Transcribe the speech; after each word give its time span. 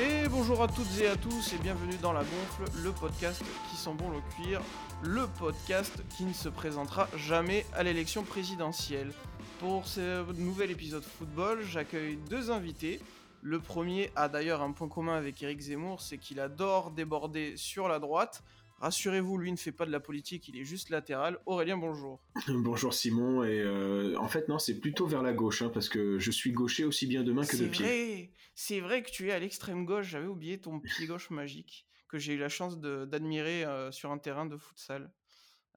Et 0.00 0.28
bonjour 0.28 0.62
à 0.62 0.68
toutes 0.68 1.00
et 1.00 1.08
à 1.08 1.16
tous 1.16 1.52
et 1.54 1.58
bienvenue 1.58 1.96
dans 2.00 2.12
La 2.12 2.20
Gonfle, 2.20 2.70
le 2.84 2.92
podcast 2.92 3.42
qui 3.68 3.76
sent 3.76 3.94
bon 3.94 4.10
le 4.10 4.20
cuir, 4.32 4.60
le 5.02 5.26
podcast 5.26 5.92
qui 6.16 6.22
ne 6.22 6.32
se 6.32 6.48
présentera 6.48 7.08
jamais 7.16 7.66
à 7.74 7.82
l'élection 7.82 8.22
présidentielle. 8.22 9.10
Pour 9.58 9.88
ce 9.88 10.24
nouvel 10.34 10.70
épisode 10.70 11.02
football, 11.02 11.62
j'accueille 11.64 12.16
deux 12.30 12.52
invités. 12.52 13.00
Le 13.42 13.58
premier 13.58 14.12
a 14.14 14.28
d'ailleurs 14.28 14.62
un 14.62 14.70
point 14.70 14.86
commun 14.86 15.16
avec 15.16 15.42
Eric 15.42 15.58
Zemmour, 15.58 16.00
c'est 16.00 16.18
qu'il 16.18 16.38
adore 16.38 16.92
déborder 16.92 17.56
sur 17.56 17.88
la 17.88 17.98
droite. 17.98 18.44
Rassurez-vous, 18.80 19.38
lui 19.38 19.50
ne 19.50 19.56
fait 19.56 19.72
pas 19.72 19.86
de 19.86 19.90
la 19.90 19.98
politique, 19.98 20.46
il 20.46 20.56
est 20.56 20.64
juste 20.64 20.90
latéral. 20.90 21.38
Aurélien, 21.46 21.76
bonjour. 21.76 22.22
bonjour 22.48 22.94
Simon, 22.94 23.42
et 23.42 23.60
euh, 23.60 24.16
en 24.18 24.28
fait 24.28 24.48
non, 24.48 24.60
c'est 24.60 24.78
plutôt 24.78 25.06
vers 25.06 25.22
la 25.22 25.32
gauche, 25.32 25.62
hein, 25.62 25.70
parce 25.74 25.88
que 25.88 26.20
je 26.20 26.30
suis 26.30 26.52
gaucher 26.52 26.84
aussi 26.84 27.08
bien 27.08 27.24
de 27.24 27.32
main 27.32 27.44
que 27.44 27.56
de 27.56 27.66
pied. 27.66 28.32
C'est 28.54 28.78
vrai 28.78 29.02
que 29.02 29.10
tu 29.10 29.28
es 29.28 29.32
à 29.32 29.38
l'extrême 29.40 29.84
gauche, 29.84 30.06
j'avais 30.06 30.28
oublié 30.28 30.60
ton 30.60 30.78
pied 30.78 31.06
gauche 31.06 31.30
magique, 31.30 31.86
que 32.08 32.18
j'ai 32.18 32.34
eu 32.34 32.38
la 32.38 32.48
chance 32.48 32.78
d'admirer 32.78 33.64
euh, 33.64 33.90
sur 33.90 34.12
un 34.12 34.18
terrain 34.18 34.46
de 34.46 34.56
futsal. 34.56 35.12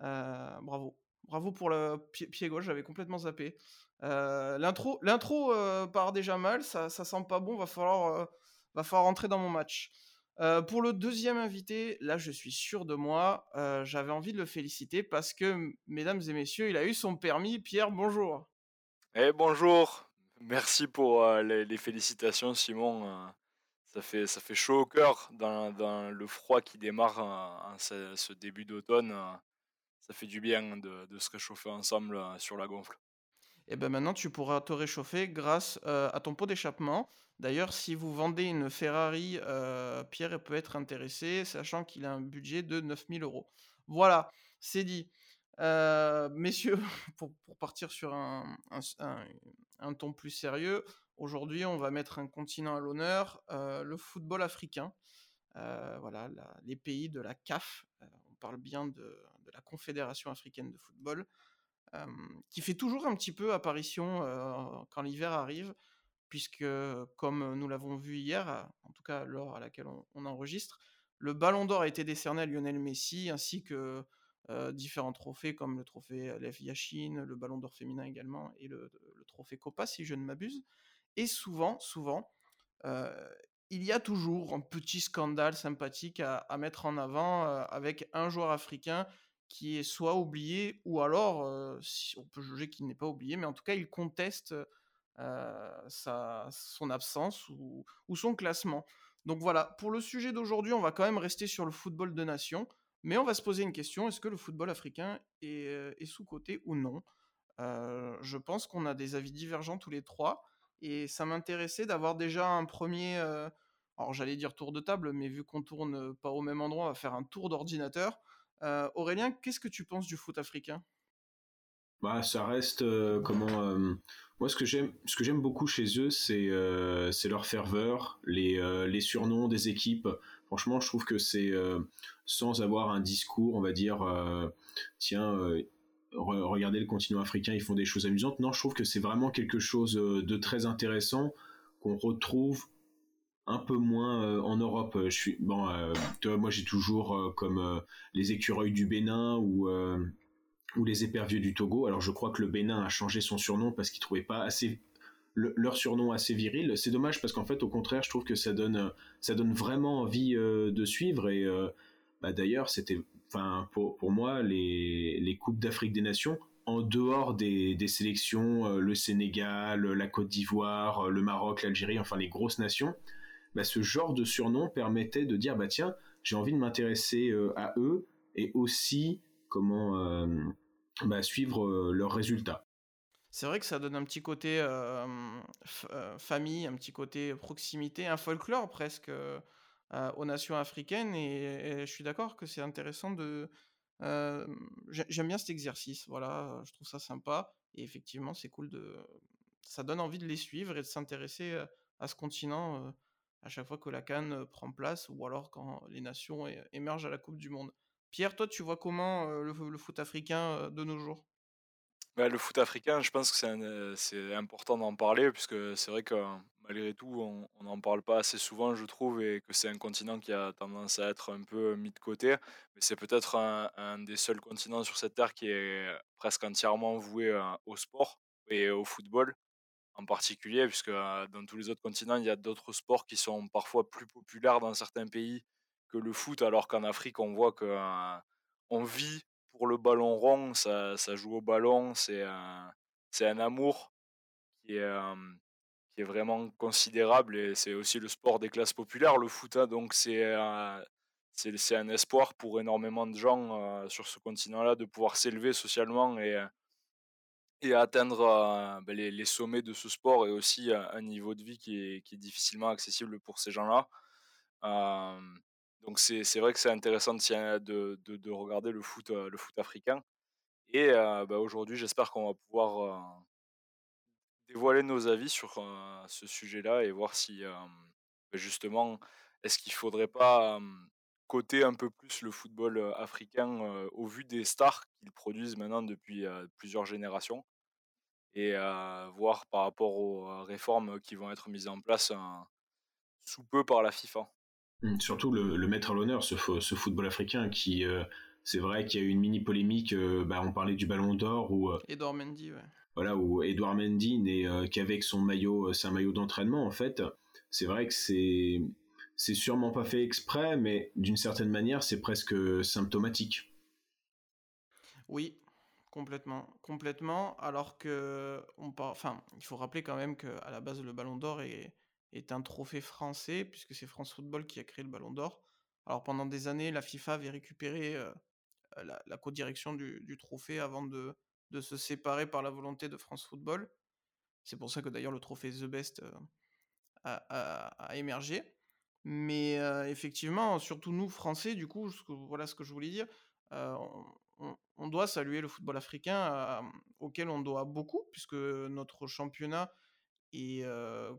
Euh, 0.03 0.49
bravo. 0.61 0.95
Bravo 1.23 1.51
pour 1.51 1.69
le 1.69 1.97
pied, 2.11 2.49
gauche, 2.49 2.65
j'avais 2.65 2.83
complètement 2.83 3.17
zappé. 3.19 3.55
l'intro, 4.01 4.99
l'intro 5.01 5.53
part 5.91 6.11
déjà 6.11 6.37
mal, 6.37 6.61
ça, 6.63 6.89
ça 6.89 7.05
sent 7.05 7.25
pas 7.27 7.39
bon, 7.39 7.55
va 7.55 7.65
falloir, 7.65 8.27
va 8.75 8.83
falloir 8.83 9.05
rentrer 9.05 9.27
dans 9.27 9.37
mon 9.37 9.49
match. 9.49 9.91
Pour 10.67 10.81
le 10.81 10.93
deuxième 10.93 11.37
invité, 11.37 11.97
là 12.01 12.17
je 12.17 12.31
suis 12.31 12.51
sûr 12.51 12.85
de 12.85 12.95
moi, 12.95 13.47
j'avais 13.83 14.11
envie 14.11 14.33
de 14.33 14.37
le 14.37 14.45
féliciter 14.45 15.03
parce 15.03 15.33
que, 15.33 15.73
mesdames 15.87 16.21
et 16.27 16.33
messieurs, 16.33 16.69
il 16.69 16.77
a 16.77 16.85
eu 16.85 16.93
son 16.93 17.15
permis. 17.15 17.59
Pierre, 17.59 17.91
bonjour. 17.91 18.49
Eh 19.13 19.31
bonjour, 19.31 20.09
merci 20.39 20.87
pour 20.87 21.25
les, 21.35 21.77
félicitations 21.77 22.53
Simon. 22.53 23.31
ça, 23.85 24.01
fait, 24.01 24.55
chaud 24.55 24.81
au 24.81 24.85
cœur 24.85 25.29
dans, 25.33 26.09
le 26.11 26.27
froid 26.27 26.61
qui 26.61 26.77
démarre 26.77 27.19
en 27.19 27.77
ce, 27.77 28.33
début 28.33 28.65
d'automne. 28.65 29.15
ça 29.99 30.13
fait 30.13 30.27
du 30.27 30.41
bien 30.41 30.77
de 30.77 31.19
se 31.19 31.29
réchauffer 31.29 31.69
ensemble 31.69 32.19
sur 32.39 32.57
la 32.57 32.67
gonfle. 32.67 32.97
Et 33.67 33.75
ben 33.75 33.89
maintenant 33.89 34.13
tu 34.13 34.29
pourras 34.29 34.61
te 34.61 34.73
réchauffer 34.73 35.29
grâce 35.29 35.79
à 35.85 36.19
ton 36.21 36.35
pot 36.35 36.45
d'échappement. 36.45 37.09
D'ailleurs, 37.41 37.73
si 37.73 37.95
vous 37.95 38.13
vendez 38.13 38.43
une 38.43 38.69
Ferrari, 38.69 39.39
euh, 39.41 40.03
Pierre 40.03 40.39
peut 40.43 40.53
être 40.53 40.75
intéressé, 40.75 41.43
sachant 41.43 41.83
qu'il 41.83 42.05
a 42.05 42.13
un 42.13 42.21
budget 42.21 42.61
de 42.61 42.79
9000 42.81 43.23
euros. 43.23 43.49
Voilà, 43.87 44.29
c'est 44.59 44.83
dit. 44.83 45.09
Euh, 45.59 46.29
messieurs, 46.33 46.77
pour, 47.17 47.33
partir 47.59 47.89
sur 47.89 48.13
un, 48.13 48.57
ton 49.97 50.13
plus 50.13 50.29
sérieux, 50.29 50.85
aujourd'hui 51.17 51.65
on 51.65 51.77
va 51.77 51.89
mettre 51.89 52.19
un 52.19 52.27
continent 52.27 52.75
à 52.75 52.79
l'honneur, 52.79 53.41
euh, 53.49 53.81
le 53.81 53.97
football 53.97 54.43
africain. 54.43 54.93
voilà, 55.55 56.29
les 56.63 56.75
pays 56.75 57.09
de 57.09 57.21
la 57.21 57.33
CAF, 57.33 57.85
on 58.03 58.35
parle 58.35 58.57
bien 58.57 58.85
de, 58.85 59.19
la 59.51 59.61
Confédération 59.61 60.29
africaine 60.29 60.71
de 60.71 60.77
football, 60.77 61.25
qui 62.49 62.61
fait 62.61 62.73
toujours 62.73 63.05
un 63.05 63.15
petit 63.15 63.33
peu 63.33 63.53
apparition 63.53 64.21
quand 64.89 65.01
l'hiver 65.01 65.31
arrive 65.31 65.73
puisque, 66.31 66.65
comme 67.17 67.55
nous 67.55 67.67
l'avons 67.67 67.97
vu 67.97 68.17
hier, 68.17 68.69
en 68.83 68.91
tout 68.93 69.03
cas 69.03 69.25
l'heure 69.25 69.53
à 69.53 69.59
laquelle 69.59 69.87
on, 70.13 70.25
enregistre, 70.25 70.79
le 71.17 71.33
Ballon 71.33 71.65
d'Or 71.65 71.81
a 71.81 71.87
été 71.89 72.05
décerné 72.05 72.43
à 72.43 72.45
Lionel 72.45 72.79
Messi, 72.79 73.29
ainsi 73.29 73.63
que 73.63 74.03
différents 74.71 75.11
trophées 75.11 75.53
comme 75.53 75.77
le 75.77 75.83
trophée 75.83 76.33
Lev 76.39 76.61
Yashin, 76.61 77.25
le 77.27 77.35
Ballon 77.35 77.57
d'Or 77.57 77.73
féminin 77.73 78.05
également, 78.05 78.53
et 78.59 78.69
le, 78.69 78.89
trophée 79.27 79.57
Copa, 79.57 79.85
si 79.85 80.05
je 80.05 80.15
ne 80.15 80.23
m'abuse. 80.23 80.63
Et 81.17 81.27
souvent, 81.27 81.77
souvent, 81.81 82.31
il 83.69 83.83
y 83.83 83.91
a 83.91 83.99
toujours 83.99 84.53
un 84.53 84.61
petit 84.61 85.01
scandale 85.01 85.53
sympathique 85.53 86.21
à, 86.21 86.45
mettre 86.57 86.85
en 86.85 86.97
avant 86.97 87.43
avec 87.45 88.07
un 88.13 88.29
joueur 88.29 88.51
africain 88.51 89.05
qui 89.53 89.77
est 89.77 89.83
soit 89.83 90.15
oublié, 90.15 90.81
ou 90.85 91.01
alors, 91.01 91.77
si 91.83 92.17
on 92.17 92.25
peut 92.25 92.41
juger 92.41 92.69
qu'il 92.69 92.87
n'est 92.87 92.95
pas 92.95 93.07
oublié, 93.07 93.35
mais 93.37 93.45
en 93.45 93.53
tout 93.53 93.63
cas, 93.63 93.75
il 93.75 93.89
conteste 93.89 94.55
sa, 95.87 96.47
son 96.51 96.89
absence 96.89 97.47
ou, 97.49 97.85
son 98.15 98.35
classement. 98.35 98.85
Donc 99.25 99.39
voilà, 99.39 99.75
pour 99.77 99.91
le 99.91 100.01
sujet 100.01 100.31
d'aujourd'hui, 100.31 100.73
on 100.73 100.81
va 100.81 100.91
quand 100.91 101.03
même 101.03 101.17
rester 101.17 101.47
sur 101.47 101.65
le 101.65 101.71
football 101.71 102.15
de 102.15 102.23
nation, 102.23 102.67
mais 103.03 103.17
on 103.17 103.23
va 103.23 103.33
se 103.33 103.41
poser 103.41 103.63
une 103.63 103.73
question, 103.73 104.07
est-ce 104.07 104.19
que 104.19 104.27
le 104.27 104.37
football 104.37 104.69
africain 104.69 105.19
est, 105.41 106.05
sous-coté 106.05 106.61
ou 106.65 106.75
non? 106.75 107.03
Je 107.59 108.37
pense 108.37 108.65
qu'on 108.67 108.85
a 108.85 108.93
des 108.93 109.15
avis 109.15 109.31
divergents 109.31 109.77
tous 109.77 109.91
les 109.91 110.01
trois, 110.01 110.43
et 110.81 111.07
ça 111.07 111.25
m'intéressait 111.25 111.85
d'avoir 111.85 112.15
déjà 112.15 112.47
un 112.47 112.65
premier, 112.65 113.17
alors 113.17 114.13
j'allais 114.13 114.35
dire 114.35 114.55
tour 114.55 114.71
de 114.71 114.79
table, 114.79 115.13
mais 115.13 115.27
vu 115.27 115.43
qu'on 115.43 115.61
tourne 115.61 116.15
pas 116.15 116.29
au 116.31 116.41
même 116.41 116.61
endroit, 116.61 116.85
on 116.85 116.89
va 116.89 116.95
faire 116.95 117.13
un 117.13 117.23
tour 117.23 117.49
d'ordinateur. 117.49 118.19
Aurélien, 118.95 119.31
qu'est-ce 119.31 119.59
que 119.59 119.67
tu 119.67 119.83
penses 119.83 120.07
du 120.07 120.17
foot 120.17 120.37
africain? 120.37 120.83
Bah, 122.01 122.23
ça 122.23 122.45
reste 122.45 122.83
comment 123.21 123.87
moi, 124.41 124.49
ce 124.49 124.55
que 124.55 124.65
j'aime, 124.65 124.91
ce 125.05 125.15
que 125.15 125.23
j'aime 125.23 125.39
beaucoup 125.39 125.67
chez 125.67 125.85
eux, 125.99 126.09
c'est 126.09 126.49
euh, 126.49 127.11
c'est 127.11 127.29
leur 127.29 127.45
ferveur, 127.45 128.19
les, 128.25 128.57
euh, 128.57 128.87
les 128.87 128.99
surnoms 128.99 129.47
des 129.47 129.69
équipes. 129.69 130.07
Franchement, 130.47 130.79
je 130.79 130.87
trouve 130.87 131.05
que 131.05 131.19
c'est 131.19 131.51
euh, 131.51 131.81
sans 132.25 132.63
avoir 132.63 132.89
un 132.89 133.01
discours, 133.01 133.53
on 133.53 133.61
va 133.61 133.71
dire, 133.71 133.99
tiens, 134.97 135.37
regardez 136.13 136.79
le 136.79 136.87
continent 136.87 137.21
africain, 137.21 137.53
ils 137.53 137.61
font 137.61 137.75
des 137.75 137.85
choses 137.85 138.07
amusantes. 138.07 138.39
Non, 138.39 138.51
je 138.51 138.57
trouve 138.57 138.73
que 138.73 138.83
c'est 138.83 138.99
vraiment 138.99 139.29
quelque 139.29 139.59
chose 139.59 139.93
de 139.93 140.37
très 140.37 140.65
intéressant 140.65 141.35
qu'on 141.79 141.97
retrouve 141.97 142.65
un 143.47 143.57
peu 143.57 143.75
moins 143.75 144.39
en 144.39 144.57
Europe. 144.57 144.97
Je 145.05 145.09
suis 145.09 145.37
bon, 145.39 145.67
moi 146.25 146.49
j'ai 146.49 146.63
toujours 146.63 147.33
comme 147.35 147.81
les 148.13 148.31
écureuils 148.31 148.71
du 148.71 148.85
Bénin 148.85 149.37
ou 149.37 149.69
ou 150.77 150.85
les 150.85 151.03
éperviers 151.03 151.39
du 151.39 151.53
Togo. 151.53 151.87
Alors 151.87 152.01
je 152.01 152.11
crois 152.11 152.31
que 152.31 152.41
le 152.41 152.47
Bénin 152.47 152.81
a 152.83 152.89
changé 152.89 153.19
son 153.19 153.37
surnom 153.37 153.71
parce 153.71 153.89
qu'ils 153.89 154.01
trouvaient 154.01 154.21
pas 154.21 154.43
assez 154.43 154.79
leur 155.35 155.77
surnom 155.77 156.11
assez 156.11 156.33
viril. 156.33 156.73
C'est 156.75 156.91
dommage 156.91 157.21
parce 157.21 157.33
qu'en 157.33 157.45
fait, 157.45 157.63
au 157.63 157.69
contraire, 157.69 158.03
je 158.03 158.09
trouve 158.09 158.23
que 158.23 158.35
ça 158.35 158.53
donne, 158.53 158.91
ça 159.19 159.35
donne 159.35 159.53
vraiment 159.53 160.01
envie 160.01 160.35
euh, 160.35 160.71
de 160.71 160.85
suivre. 160.85 161.29
Et 161.29 161.43
euh, 161.43 161.69
bah, 162.21 162.33
d'ailleurs, 162.33 162.69
c'était, 162.69 162.99
enfin, 163.27 163.69
pour, 163.71 163.97
pour 163.97 164.11
moi, 164.11 164.43
les, 164.43 165.19
les 165.19 165.37
coupes 165.37 165.59
d'Afrique 165.59 165.93
des 165.93 166.01
Nations, 166.01 166.37
en 166.65 166.81
dehors 166.81 167.33
des, 167.33 167.75
des 167.75 167.87
sélections, 167.87 168.65
euh, 168.67 168.79
le 168.79 168.93
Sénégal, 168.93 169.85
la 169.85 170.07
Côte 170.07 170.27
d'Ivoire, 170.27 171.09
le 171.09 171.21
Maroc, 171.21 171.63
l'Algérie, 171.63 171.99
enfin 171.99 172.17
les 172.17 172.27
grosses 172.27 172.59
nations, 172.59 172.93
bah, 173.55 173.63
ce 173.63 173.81
genre 173.81 174.13
de 174.13 174.23
surnom 174.23 174.69
permettait 174.69 175.25
de 175.25 175.37
dire, 175.37 175.55
bah 175.55 175.67
tiens, 175.67 175.95
j'ai 176.23 176.35
envie 176.35 176.53
de 176.53 176.57
m'intéresser 176.57 177.33
à 177.55 177.73
eux 177.77 178.07
et 178.35 178.51
aussi 178.53 179.21
comment 179.49 180.25
bah, 181.05 181.23
suivre 181.23 181.65
euh, 181.65 181.91
leurs 181.91 182.11
résultats. 182.11 182.67
C'est 183.31 183.45
vrai 183.45 183.59
que 183.59 183.65
ça 183.65 183.79
donne 183.79 183.95
un 183.95 184.03
petit 184.03 184.21
côté 184.21 184.59
euh, 184.59 185.07
famille, 186.17 186.67
un 186.67 186.75
petit 186.75 186.91
côté 186.91 187.33
proximité, 187.33 188.05
un 188.05 188.17
folklore 188.17 188.69
presque 188.69 189.09
aux 190.17 190.25
nations 190.25 190.57
africaines. 190.57 191.15
Et, 191.15 191.85
je 191.85 191.91
suis 191.91 192.03
d'accord 192.03 192.35
que 192.35 192.45
c'est 192.45 192.61
intéressant 192.61 193.11
de. 193.11 193.49
J'aime 194.01 195.27
bien 195.27 195.37
cet 195.37 195.49
exercice, 195.49 196.09
voilà, 196.09 196.61
je 196.65 196.73
trouve 196.73 196.87
ça 196.87 196.99
sympa. 196.99 197.53
Et 197.75 197.83
effectivement, 197.83 198.33
c'est 198.33 198.49
cool 198.49 198.69
de. 198.69 198.97
Ça 199.61 199.83
donne 199.83 200.01
envie 200.01 200.19
de 200.19 200.27
les 200.27 200.35
suivre 200.35 200.77
et 200.77 200.81
de 200.81 200.87
s'intéresser 200.87 201.57
à 201.99 202.09
ce 202.09 202.15
continent 202.15 202.93
à 203.43 203.49
chaque 203.49 203.67
fois 203.67 203.77
que 203.77 203.89
la 203.89 204.01
Cannes 204.01 204.45
prend 204.47 204.71
place 204.71 205.07
ou 205.09 205.25
alors 205.25 205.51
quand 205.51 205.83
les 205.89 206.01
nations 206.01 206.47
émergent 206.73 207.05
à 207.05 207.09
la 207.09 207.17
Coupe 207.17 207.37
du 207.37 207.49
Monde. 207.49 207.71
Pierre, 208.11 208.35
toi, 208.35 208.47
tu 208.47 208.61
vois 208.61 208.77
comment 208.77 209.25
le, 209.25 209.77
foot 209.77 209.99
africain 209.99 210.69
de 210.69 210.83
nos 210.83 210.99
jours? 210.99 211.25
Bah, 212.17 212.27
Le 212.27 212.37
foot 212.37 212.57
africain, 212.57 213.01
je 213.01 213.09
pense 213.09 213.31
que 213.31 213.95
c'est 213.95 214.35
important 214.35 214.77
d'en 214.77 214.95
parler, 214.95 215.31
puisque 215.31 215.77
c'est 215.77 215.91
vrai 215.91 216.03
que 216.03 216.15
malgré 216.63 216.93
tout, 216.93 217.49
on 217.59 217.63
n'en 217.63 217.79
parle 217.79 218.01
pas 218.01 218.19
assez 218.19 218.37
souvent, 218.37 218.75
je 218.75 218.85
trouve, 218.85 219.21
et 219.21 219.41
que 219.41 219.53
c'est 219.53 219.69
un 219.69 219.77
continent 219.77 220.19
qui 220.19 220.33
a 220.33 220.51
tendance 220.53 220.99
à 220.99 221.09
être 221.09 221.33
un 221.33 221.43
peu 221.43 221.75
mis 221.75 221.91
de 221.91 221.99
côté. 221.99 222.35
Mais 222.75 222.81
c'est 222.81 222.97
peut-être 222.97 223.35
un, 223.35 223.99
des 223.99 224.17
seuls 224.17 224.41
continents 224.41 224.83
sur 224.83 224.97
cette 224.97 225.15
terre 225.15 225.33
qui 225.33 225.49
est 225.49 225.87
presque 226.17 226.43
entièrement 226.43 226.97
voué 226.97 227.33
au 227.65 227.77
sport 227.77 228.19
et 228.47 228.69
au 228.69 228.83
football 228.83 229.35
en 229.95 230.05
particulier, 230.05 230.67
puisque 230.67 230.89
dans 230.89 231.45
tous 231.47 231.57
les 231.57 231.69
autres 231.69 231.81
continents, 231.81 232.15
il 232.15 232.25
y 232.25 232.29
a 232.29 232.35
d'autres 232.35 232.71
sports 232.73 233.05
qui 233.05 233.17
sont 233.17 233.47
parfois 233.49 233.89
plus 233.89 234.07
populaires 234.07 234.59
dans 234.59 234.73
certains 234.73 235.05
pays 235.07 235.43
que 235.89 235.97
le 235.97 236.13
foot, 236.13 236.41
alors 236.41 236.67
qu'en 236.67 236.83
Afrique, 236.83 237.19
on 237.19 237.33
voit 237.33 237.51
qu'on 237.51 238.21
on 238.69 238.83
vit 238.83 239.21
pour 239.51 239.67
le 239.67 239.77
ballon 239.77 240.15
rond, 240.17 240.53
ça, 240.53 240.95
ça 240.97 241.15
joue 241.15 241.35
au 241.35 241.41
ballon, 241.41 241.93
c'est 241.93 242.23
un, 242.23 242.71
c'est 243.11 243.27
un 243.27 243.39
amour 243.39 243.91
qui 244.63 244.77
est, 244.77 244.99
qui 245.93 246.01
est 246.01 246.05
vraiment 246.05 246.49
considérable 246.51 247.35
et 247.35 247.55
c'est 247.55 247.73
aussi 247.73 247.99
le 247.99 248.07
sport 248.07 248.39
des 248.39 248.49
classes 248.49 248.73
populaires, 248.73 249.17
le 249.17 249.27
foot, 249.27 249.57
hein, 249.57 249.67
donc 249.67 249.93
c'est, 249.93 250.35
c'est 251.33 251.75
un 251.75 251.89
espoir 251.89 252.33
pour 252.35 252.61
énormément 252.61 253.05
de 253.05 253.17
gens 253.17 253.87
sur 253.89 254.07
ce 254.07 254.19
continent-là 254.19 254.75
de 254.75 254.85
pouvoir 254.85 255.17
s'élever 255.17 255.51
socialement 255.53 256.17
et, 256.17 256.41
et 257.61 257.73
atteindre 257.73 258.81
ben, 258.85 258.95
les, 258.95 259.11
les, 259.11 259.25
sommets 259.25 259.61
de 259.61 259.73
ce 259.73 259.89
sport 259.89 260.27
et 260.27 260.31
aussi 260.31 260.71
un 260.73 261.01
niveau 261.01 261.35
de 261.35 261.43
vie 261.43 261.57
qui 261.57 261.77
est, 261.79 262.15
difficilement 262.15 262.69
accessible 262.69 263.19
pour 263.19 263.39
ces 263.39 263.51
gens-là. 263.51 263.87
donc 265.81 265.99
c'est 265.99 266.39
vrai 266.39 266.53
que 266.53 266.59
c'est 266.59 266.71
intéressant 266.71 267.13
de, 267.13 267.59
de, 267.59 268.17
de, 268.17 268.31
regarder 268.31 268.71
le 268.71 268.81
foot, 268.81 269.09
le 269.09 269.37
foot 269.37 269.57
africain. 269.59 270.03
Et 270.73 270.91
bah, 270.91 271.37
aujourd'hui, 271.37 271.77
j'espère 271.77 272.11
qu'on 272.11 272.27
va 272.27 272.33
pouvoir 272.33 273.23
dévoiler 274.47 274.83
nos 274.83 275.07
avis 275.07 275.29
sur 275.29 275.63
ce 276.07 276.27
sujet-là 276.27 276.83
et 276.83 276.91
voir 276.91 277.15
si 277.15 277.43
bah, 277.43 278.37
justement, 278.37 278.99
est-ce 279.43 279.57
qu'il 279.57 279.73
faudrait 279.73 280.07
pas 280.07 280.59
coter 281.31 281.63
un 281.63 281.73
peu 281.73 281.89
plus 281.89 282.23
le 282.23 282.29
football 282.29 282.93
africain 282.97 283.87
au 283.93 284.05
vu 284.05 284.25
des 284.25 284.43
stars 284.43 284.83
qu'ils 284.99 285.13
produisent 285.13 285.55
maintenant 285.55 285.81
depuis 285.81 286.25
plusieurs 286.57 286.85
générations 286.85 287.45
et 288.33 288.51
voir 289.15 289.45
par 289.45 289.61
rapport 289.61 289.95
aux 289.95 290.43
réformes 290.43 290.99
qui 290.99 291.15
vont 291.15 291.31
être 291.31 291.49
mises 291.49 291.69
en 291.69 291.79
place 291.79 292.11
sous 293.23 293.45
peu 293.45 293.63
par 293.63 293.81
la 293.81 293.91
FIFA. 293.91 294.29
Mmh, 294.81 294.99
surtout 294.99 295.31
le, 295.31 295.67
mettre 295.69 295.91
à 295.91 295.93
l'honneur, 295.93 296.21
ce, 296.21 296.35
ce, 296.59 296.75
football 296.75 297.07
africain 297.07 297.47
qui, 297.47 297.85
c'est 298.43 298.59
vrai 298.59 298.83
qu'il 298.85 298.99
y 298.99 299.03
a 299.03 299.07
eu 299.07 299.09
une 299.09 299.21
mini 299.21 299.39
polémique, 299.39 299.95
bah, 300.25 300.41
on 300.45 300.51
parlait 300.51 300.75
du 300.75 300.85
ballon 300.85 301.13
d'or 301.13 301.49
ou... 301.49 301.71
Edouard 301.87 302.13
Mendy, 302.13 302.51
ouais. 302.51 302.65
Voilà, 302.95 303.15
où 303.15 303.41
Edouard 303.41 303.75
Mendy 303.75 304.19
n'est 304.19 304.67
qu'avec 304.67 305.01
son 305.01 305.21
maillot, 305.21 305.71
c'est 305.71 305.87
un 305.87 305.91
maillot 305.91 306.11
d'entraînement 306.11 306.65
en 306.65 306.71
fait. 306.71 307.01
C'est 307.49 307.67
vrai 307.67 307.87
que 307.87 307.93
c'est 307.93 308.61
c'est 309.21 309.35
sûrement 309.35 309.69
pas 309.69 309.85
fait 309.85 310.03
exprès, 310.03 310.57
mais 310.57 310.91
d'une 310.95 311.15
certaine 311.15 311.49
manière, 311.49 311.83
c'est 311.83 312.01
presque 312.01 312.33
symptomatique. 312.65 313.53
Oui, 315.07 315.39
complètement, 315.91 316.51
complètement. 316.63 317.37
Alors 317.37 317.77
que, 317.77 318.43
on 318.57 318.73
enfin, 318.79 319.23
il 319.37 319.45
faut 319.45 319.57
rappeler 319.57 319.83
quand 319.83 319.95
même 319.95 320.17
qu'à 320.17 320.49
la 320.49 320.59
base, 320.59 320.81
le 320.81 320.91
Ballon 320.91 321.17
d'Or 321.17 321.43
est, 321.43 321.71
un 322.31 322.41
trophée 322.41 322.81
français, 322.81 323.45
puisque 323.45 323.75
c'est 323.75 323.85
France 323.85 324.11
Football 324.11 324.47
qui 324.47 324.59
a 324.59 324.63
créé 324.63 324.83
le 324.83 324.89
Ballon 324.89 325.11
d'Or. 325.11 325.43
Alors 325.85 326.01
pendant 326.01 326.25
des 326.25 326.47
années, 326.47 326.71
la 326.71 326.81
FIFA 326.81 327.13
avait 327.13 327.29
récupéré 327.29 327.95
euh, 327.95 328.11
la, 328.83 328.99
la 329.05 329.17
co-direction 329.17 329.75
du, 329.75 330.17
trophée 330.17 330.59
avant 330.59 330.81
de, 330.81 331.15
se 331.61 331.77
séparer 331.77 332.25
par 332.25 332.41
la 332.41 332.49
volonté 332.49 332.89
de 332.89 332.97
France 332.97 333.23
Football. 333.25 333.69
C'est 334.43 334.57
pour 334.57 334.71
ça 334.71 334.81
que 334.81 334.89
d'ailleurs 334.89 335.11
le 335.11 335.19
trophée 335.19 335.51
The 335.51 335.65
Best 335.65 336.01
euh, 336.01 336.11
a, 337.03 337.95
émergé. 337.95 338.41
Mais 339.03 339.55
effectivement, 339.89 340.59
surtout 340.59 340.91
nous, 340.91 341.09
Français, 341.09 341.55
du 341.55 341.67
coup, 341.67 341.89
voilà 342.07 342.45
ce 342.45 342.55
que 342.55 342.63
je 342.63 342.73
voulais 342.73 342.89
dire, 342.89 343.07
on, 343.49 344.87
doit 344.87 345.07
saluer 345.07 345.41
le 345.41 345.47
football 345.47 345.77
africain 345.77 346.61
auquel 346.99 347.29
on 347.29 347.39
doit 347.39 347.65
beaucoup, 347.65 348.07
puisque 348.11 348.33
notre 348.33 349.07
championnat 349.07 349.71
est 350.33 350.65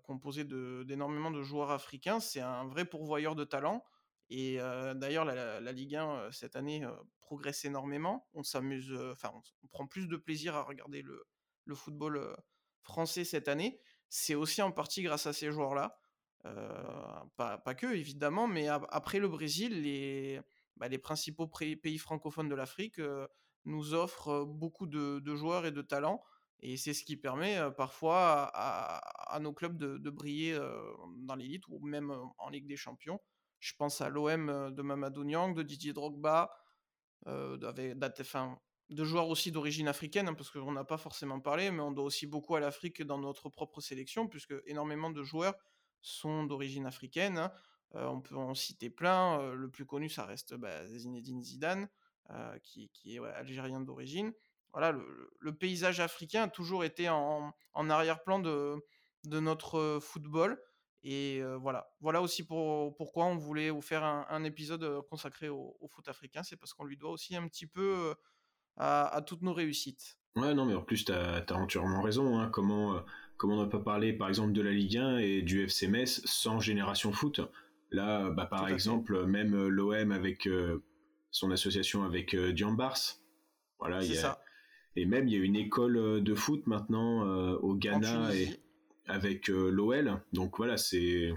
composé 0.05 0.45
d'énormément 0.45 1.31
de, 1.31 1.43
joueurs 1.43 1.71
africains. 1.71 2.21
C'est 2.21 2.41
un 2.41 2.67
vrai 2.67 2.85
pourvoyeur 2.85 3.35
de 3.35 3.45
talent. 3.45 3.85
Et 4.31 4.59
d'ailleurs, 4.95 5.25
la, 5.25 5.73
Ligue 5.73 5.97
1, 5.97 6.31
cette 6.31 6.57
année, 6.57 6.87
progresse 7.21 7.65
énormément. 7.65 8.29
On 8.35 8.43
s'amuse, 8.43 8.93
enfin, 9.11 9.33
on, 9.63 9.67
prend 9.69 9.87
plus 9.87 10.07
de 10.07 10.17
plaisir 10.17 10.55
à 10.55 10.63
regarder 10.63 11.03
le, 11.03 11.25
le 11.65 11.75
football 11.75 12.37
français 12.83 13.25
cette 13.25 13.49
année. 13.49 13.81
C'est 14.09 14.35
aussi 14.35 14.63
en 14.63 14.73
partie 14.73 15.03
grâce 15.03 15.27
à 15.27 15.33
ces 15.33 15.51
joueurs-là. 15.51 15.97
Euh, 16.47 17.21
pas, 17.37 17.75
que, 17.75 17.95
évidemment, 17.95 18.49
mais 18.49 18.69
après 18.69 19.19
le 19.19 19.29
Brésil, 19.29 19.83
les, 19.83 20.41
bah, 20.77 20.89
principaux 20.99 21.47
pays 21.47 21.99
francophones 21.99 22.49
de 22.49 22.55
l'Afrique 22.55 22.99
euh, 22.99 23.27
nous 23.65 23.95
offrent 23.95 24.45
beaucoup 24.45 24.87
de, 24.87 25.35
joueurs 25.35 25.67
et 25.67 25.73
de 25.73 25.83
talents. 25.83 26.23
Et 26.61 26.77
c'est 26.77 26.95
ce 26.95 27.05
qui 27.05 27.17
permet 27.17 27.59
euh, 27.59 27.71
parfois 27.71 28.51
à, 28.55 29.39
nos 29.41 29.53
clubs 29.53 29.77
de, 29.77 30.11
briller 30.11 30.59
dans 31.19 31.35
l'élite 31.37 31.65
ou 31.69 31.81
même 31.81 32.13
en 32.39 32.49
Ligue 32.49 32.67
des 32.67 32.77
Champions. 32.77 33.21
Je 33.61 33.75
pense 33.77 34.01
à 34.01 34.09
l'OM 34.09 34.75
de 34.75 34.83
Mamadou 34.83 35.25
Niang, 35.25 35.55
de 35.55 35.63
Didier 35.63 35.93
Drogba, 35.93 36.51
de 37.27 39.05
joueurs 39.05 39.29
aussi 39.29 39.53
d'origine 39.53 39.89
africaine, 39.89 40.29
hein, 40.29 40.35
parce 40.35 40.51
qu'on 40.51 40.73
n'a 40.73 40.85
pas 40.85 40.99
forcément 40.99 41.41
parlé, 41.41 41.71
mais 41.71 41.81
on 41.81 41.93
doit 41.93 42.05
aussi 42.05 42.27
beaucoup 42.27 42.57
à 42.57 42.61
l'Afrique 42.61 43.03
dans 43.03 43.19
notre 43.19 43.49
propre 43.49 43.81
sélection, 43.81 44.29
puisque 44.29 44.55
énormément 44.67 45.11
de 45.11 45.23
joueurs 45.23 45.55
sont 46.03 46.45
d'origine 46.45 46.87
africaine. 46.87 47.39
Hein. 47.39 47.53
on 47.95 48.21
peut 48.21 48.37
en 48.37 48.55
citer 48.55 48.91
plein. 48.91 49.53
le 49.55 49.71
plus 49.71 49.87
connu, 49.87 50.09
ça 50.09 50.25
reste 50.25 50.55
bah, 50.55 50.87
Zinedine 50.87 51.43
Zidane, 51.43 51.89
qui, 52.63 52.91
est 53.07 53.19
algérien 53.19 53.81
d'origine. 53.81 54.33
Voilà, 54.73 54.93
le, 54.93 55.55
paysage 55.55 56.01
africain 56.01 56.45
a 56.45 56.49
toujours 56.49 56.85
été 56.85 57.09
en, 57.09 57.53
arrière-plan 57.75 58.39
de, 58.39 58.83
notre 59.25 59.99
football. 60.01 60.61
Et 61.03 61.43
voilà, 61.61 61.93
voilà 62.01 62.23
aussi 62.23 62.47
pour, 62.47 62.95
pourquoi 62.97 63.27
on 63.27 63.37
voulait 63.37 63.71
vous 63.71 63.83
faire 63.83 64.05
un, 64.05 64.45
épisode 64.45 65.03
consacré 65.09 65.49
au, 65.49 65.77
foot 65.91 66.09
africain. 66.09 66.43
C'est 66.43 66.57
parce 66.57 66.73
qu'on 66.73 66.85
lui 66.85 66.97
doit 66.97 67.11
aussi 67.11 67.37
un 67.37 67.47
petit 67.47 67.67
peu 67.67 68.15
à, 68.77 69.23
toutes 69.27 69.43
nos 69.43 69.53
réussites. 69.53 70.19
Ouais, 70.35 70.55
non, 70.55 70.65
mais 70.65 70.75
en 70.75 70.83
plus, 70.83 71.05
tu 71.05 71.13
as, 71.13 71.45
entièrement 71.51 72.01
raison. 72.01 72.39
Hein. 72.39 72.49
Comment 72.51 73.03
Comment 73.43 73.59
on 73.59 73.65
peut 73.65 73.79
pas 73.79 73.85
parler 73.95 74.13
par 74.13 74.29
exemple 74.29 74.53
de 74.53 74.63
la 74.63 74.71
Ligue 74.71 74.99
1 74.99 75.19
et 75.19 75.43
du 75.43 75.65
FC 75.65 75.89
Metz 75.89 76.23
sans 76.27 76.61
Génération 76.61 77.11
Foot 77.11 77.41
Là, 77.91 78.31
bah, 78.31 78.47
par 78.47 78.69
exemple, 78.69 79.27
même 79.27 79.57
euh, 79.57 79.67
l'OM 79.69 80.13
avec 80.13 80.47
euh, 80.47 80.81
son 81.33 81.51
association 81.51 82.05
avec 82.05 82.35
euh, 82.35 82.55
Bars. 82.77 83.01
Voilà, 83.81 84.01
y 84.05 84.15
ça. 84.15 84.45
Et 84.95 85.07
même, 85.07 85.27
il 85.27 85.35
y 85.35 85.41
a 85.41 85.43
une 85.43 85.57
école 85.57 86.23
de 86.23 86.35
foot 86.37 86.69
maintenant 86.69 87.27
au 87.57 87.75
Ghana 87.75 88.33
et 88.33 88.61
avec 89.09 89.49
l'OL. 89.49 90.21
Donc 90.33 90.59
voilà, 90.59 90.77
c'est 90.77 91.35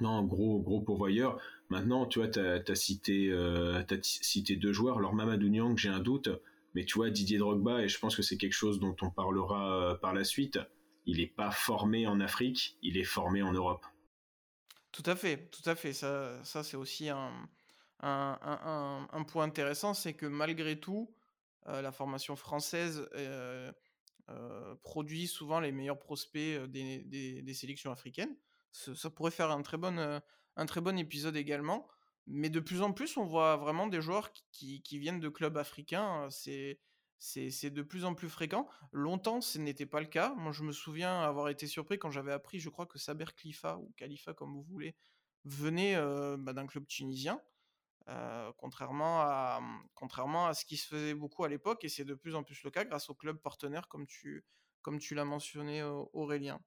non 0.00 0.22
gros 0.22 0.60
gros 0.60 0.82
pourvoyeur. 0.82 1.40
Maintenant, 1.68 2.06
tu 2.06 2.20
vois, 2.20 2.28
tu 2.28 2.38
as, 2.38 2.74
cité 2.76 3.32
as 3.32 4.02
cité 4.02 4.54
deux 4.54 4.72
joueurs. 4.72 4.98
Alors 4.98 5.14
Mamadou 5.14 5.48
Niang, 5.48 5.76
j'ai 5.76 5.88
un 5.88 5.98
doute, 5.98 6.28
mais 6.74 6.84
tu 6.84 6.94
vois 6.94 7.10
Didier 7.10 7.38
Drogba 7.38 7.82
et 7.82 7.88
je 7.88 7.98
pense 7.98 8.14
que 8.14 8.22
c'est 8.22 8.36
quelque 8.36 8.52
chose 8.52 8.78
dont 8.78 8.94
on 9.02 9.10
parlera 9.10 9.98
par 10.00 10.14
la 10.14 10.22
suite 10.22 10.60
il 11.06 11.18
n'est 11.18 11.26
pas 11.26 11.50
formé 11.50 12.06
en 12.06 12.20
Afrique, 12.20 12.78
il 12.82 12.96
est 12.96 13.04
formé 13.04 13.42
en 13.42 13.52
Europe. 13.52 13.84
Tout 14.92 15.02
à 15.06 15.16
fait, 15.16 15.50
tout 15.50 15.68
à 15.68 15.74
fait. 15.74 15.92
Ça, 15.92 16.42
ça 16.44 16.62
c'est 16.62 16.76
aussi 16.76 17.08
un, 17.08 17.48
un, 18.00 19.24
point 19.26 19.44
intéressant, 19.44 19.94
c'est 19.94 20.14
que 20.14 20.26
malgré 20.26 20.78
tout, 20.78 21.14
euh, 21.68 21.80
la 21.80 21.92
formation 21.92 22.36
française 22.36 23.08
euh, 23.14 23.72
euh, 24.28 24.74
produit 24.82 25.26
souvent 25.26 25.60
les 25.60 25.72
meilleurs 25.72 25.98
prospects 25.98 26.62
des, 26.66 27.02
des, 27.42 27.54
sélections 27.54 27.90
africaines. 27.90 28.36
Ça, 28.72 29.10
pourrait 29.10 29.30
faire 29.30 29.50
un 29.50 29.62
très, 29.62 29.76
bon, 29.76 30.20
un 30.56 30.66
très 30.66 30.80
bon 30.80 30.98
épisode 30.98 31.36
également. 31.36 31.86
Mais 32.26 32.48
de 32.48 32.60
plus 32.60 32.82
en 32.82 32.92
plus, 32.92 33.16
on 33.16 33.24
voit 33.24 33.56
vraiment 33.56 33.86
des 33.86 34.00
joueurs 34.00 34.32
qui, 34.50 34.82
viennent 34.98 35.20
de 35.20 35.28
clubs 35.28 35.56
africains. 35.56 36.28
C'est 36.30 36.80
c'est 37.24 37.70
de 37.70 37.82
plus 37.82 38.04
en 38.04 38.14
plus 38.14 38.28
fréquent. 38.28 38.68
Longtemps, 38.92 39.40
ce 39.40 39.58
n'était 39.58 39.86
pas 39.86 40.00
le 40.00 40.06
cas. 40.06 40.34
Moi, 40.34 40.52
je 40.52 40.62
me 40.62 40.72
souviens 40.72 41.22
avoir 41.22 41.48
été 41.48 41.66
surpris 41.66 41.98
quand 41.98 42.10
j'avais 42.10 42.32
appris, 42.32 42.60
je 42.60 42.68
crois 42.68 42.84
que 42.84 42.98
Saber 42.98 43.24
Khalifa, 43.34 43.78
ou 43.78 43.90
Khalifa 43.96 44.34
comme 44.34 44.52
vous 44.52 44.62
voulez, 44.62 44.94
venait 45.44 45.96
euh, 45.96 46.36
bah, 46.38 46.52
d'un 46.52 46.66
club 46.66 46.86
tunisien, 46.86 47.40
euh, 48.08 48.52
contrairement, 48.58 49.22
à, 49.22 49.60
contrairement 49.94 50.46
à 50.48 50.54
ce 50.54 50.66
qui 50.66 50.76
se 50.76 50.86
faisait 50.86 51.14
beaucoup 51.14 51.44
à 51.44 51.48
l'époque, 51.48 51.82
et 51.84 51.88
c'est 51.88 52.04
de 52.04 52.14
plus 52.14 52.34
en 52.34 52.42
plus 52.42 52.62
le 52.62 52.70
cas 52.70 52.84
grâce 52.84 53.08
aux 53.08 53.14
clubs 53.14 53.38
partenaires, 53.38 53.88
comme 53.88 54.06
tu, 54.06 54.44
comme 54.82 54.98
tu 54.98 55.14
l'as 55.14 55.24
mentionné, 55.24 55.82
Aurélien. 55.82 56.60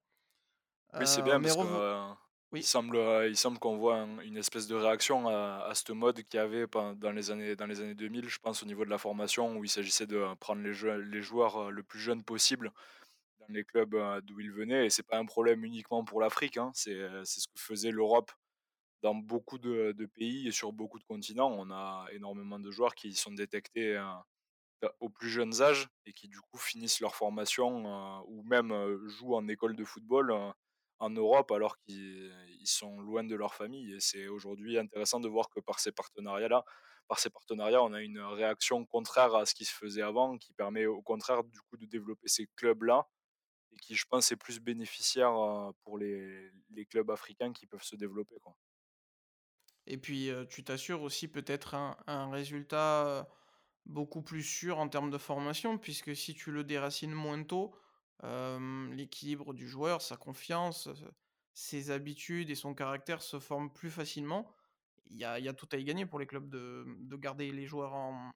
Oui, 0.94 1.06
c'est 1.06 1.22
bien, 1.22 1.38
euh, 1.38 1.40
parce 1.40 1.56
que 1.56 2.27
il 2.56 2.64
semble, 2.64 2.96
euh, 2.96 3.28
il 3.28 3.36
semble 3.36 3.58
qu'on 3.58 3.76
voit 3.76 4.06
une 4.24 4.36
espèce 4.36 4.66
de 4.66 4.74
réaction 4.74 5.28
à, 5.28 5.70
ce 5.74 5.92
mode 5.92 6.22
qu'il 6.22 6.38
y 6.38 6.42
avait 6.42 6.66
dans 6.66 7.12
les, 7.12 7.30
années, 7.30 7.56
dans 7.56 7.66
les 7.66 7.80
années 7.80 7.94
2000, 7.94 8.28
je 8.28 8.38
pense, 8.38 8.62
au 8.62 8.66
niveau 8.66 8.84
de 8.84 8.90
la 8.90 8.98
formation, 8.98 9.56
où 9.56 9.64
il 9.64 9.68
s'agissait 9.68 10.06
de 10.06 10.34
prendre 10.36 10.62
les, 10.62 10.72
joueurs 10.72 11.56
euh, 11.56 11.70
le 11.70 11.82
plus 11.82 12.00
jeunes 12.00 12.24
possible 12.24 12.72
dans 13.40 13.46
les 13.50 13.64
clubs 13.64 13.94
euh, 13.94 14.20
d'où 14.22 14.40
ils 14.40 14.52
venaient. 14.52 14.86
Et 14.86 14.90
c'est 14.90 15.06
pas 15.06 15.18
un 15.18 15.26
problème 15.26 15.64
uniquement 15.64 16.04
pour 16.04 16.20
l'Afrique, 16.20 16.56
hein, 16.56 16.70
c'est 16.74 16.96
ce 17.24 17.46
que 17.48 17.60
faisait 17.60 17.90
l'Europe 17.90 18.32
dans 19.02 19.14
beaucoup 19.14 19.58
de, 19.58 19.92
de, 19.92 20.06
pays 20.06 20.48
et 20.48 20.52
sur 20.52 20.72
beaucoup 20.72 20.98
de 20.98 21.04
continents. 21.04 21.52
On 21.52 21.70
a 21.70 22.06
énormément 22.12 22.58
de 22.58 22.70
joueurs 22.70 22.94
qui 22.94 23.12
sont 23.14 23.30
détectés 23.32 24.02
aux 24.98 25.08
plus 25.08 25.28
jeunes 25.28 25.60
âges 25.62 25.88
et 26.06 26.12
qui 26.12 26.28
du 26.28 26.40
coup 26.40 26.58
finissent 26.58 27.00
leur 27.00 27.14
formation 27.14 28.24
ou 28.26 28.42
même 28.42 28.72
jouent 29.06 29.36
en 29.36 29.46
école 29.46 29.76
de 29.76 29.84
football 29.84 30.52
en 30.98 31.10
Europe 31.10 31.50
alors 31.52 31.78
qu'ils 31.78 32.32
sont 32.64 33.00
loin 33.00 33.24
de 33.24 33.34
leur 33.34 33.54
famille. 33.54 33.94
Et 33.94 34.00
c'est 34.00 34.28
aujourd'hui 34.28 34.78
intéressant 34.78 35.20
de 35.20 35.28
voir 35.28 35.48
que 35.50 35.60
par 35.60 35.80
ces 35.80 35.92
partenariats-là, 35.92 36.64
par 37.08 37.18
ces 37.18 37.30
partenariats, 37.30 37.82
on 37.82 37.92
a 37.92 38.02
une 38.02 38.20
réaction 38.20 38.84
contraire 38.84 39.34
à 39.34 39.46
ce 39.46 39.54
qui 39.54 39.64
se 39.64 39.72
faisait 39.72 40.02
avant, 40.02 40.36
qui 40.36 40.52
permet 40.52 40.86
au 40.86 41.00
contraire 41.02 41.44
du 41.44 41.60
coup 41.62 41.76
de 41.76 41.86
développer 41.86 42.28
ces 42.28 42.46
clubs-là 42.56 43.08
et 43.72 43.76
qui, 43.76 43.94
je 43.94 44.04
pense, 44.06 44.30
est 44.32 44.36
plus 44.36 44.60
bénéficiaire 44.60 45.32
pour 45.82 45.98
les, 45.98 46.52
clubs 46.90 47.10
africains 47.10 47.52
qui 47.52 47.66
peuvent 47.66 47.82
se 47.82 47.96
développer. 47.96 48.36
Et 49.86 49.96
puis, 49.96 50.30
tu 50.50 50.64
t'assures 50.64 51.02
aussi 51.02 51.28
peut-être 51.28 51.74
un, 51.74 51.96
un, 52.06 52.30
résultat 52.30 53.28
beaucoup 53.86 54.22
plus 54.22 54.42
sûr 54.42 54.78
en 54.78 54.88
termes 54.88 55.10
de 55.10 55.18
formation, 55.18 55.78
puisque 55.78 56.14
si 56.14 56.34
tu 56.34 56.50
le 56.50 56.64
déracines 56.64 57.12
moins 57.12 57.42
tôt, 57.42 57.74
l'équilibre 58.22 59.54
du 59.54 59.68
joueur, 59.68 60.02
sa 60.02 60.16
confiance, 60.16 60.88
ses 61.54 61.90
habitudes 61.90 62.50
et 62.50 62.54
son 62.54 62.74
caractère 62.74 63.22
se 63.22 63.38
forment 63.38 63.72
plus 63.72 63.90
facilement. 63.90 64.54
il 65.10 65.16
y 65.16 65.24
a, 65.24 65.52
tout 65.52 65.68
à 65.72 65.76
y 65.76 65.84
gagner 65.84 66.06
pour 66.06 66.18
les 66.18 66.26
clubs 66.26 66.48
de, 66.48 67.16
garder 67.16 67.50
les 67.50 67.66
joueurs 67.66 67.94
en, 67.94 68.32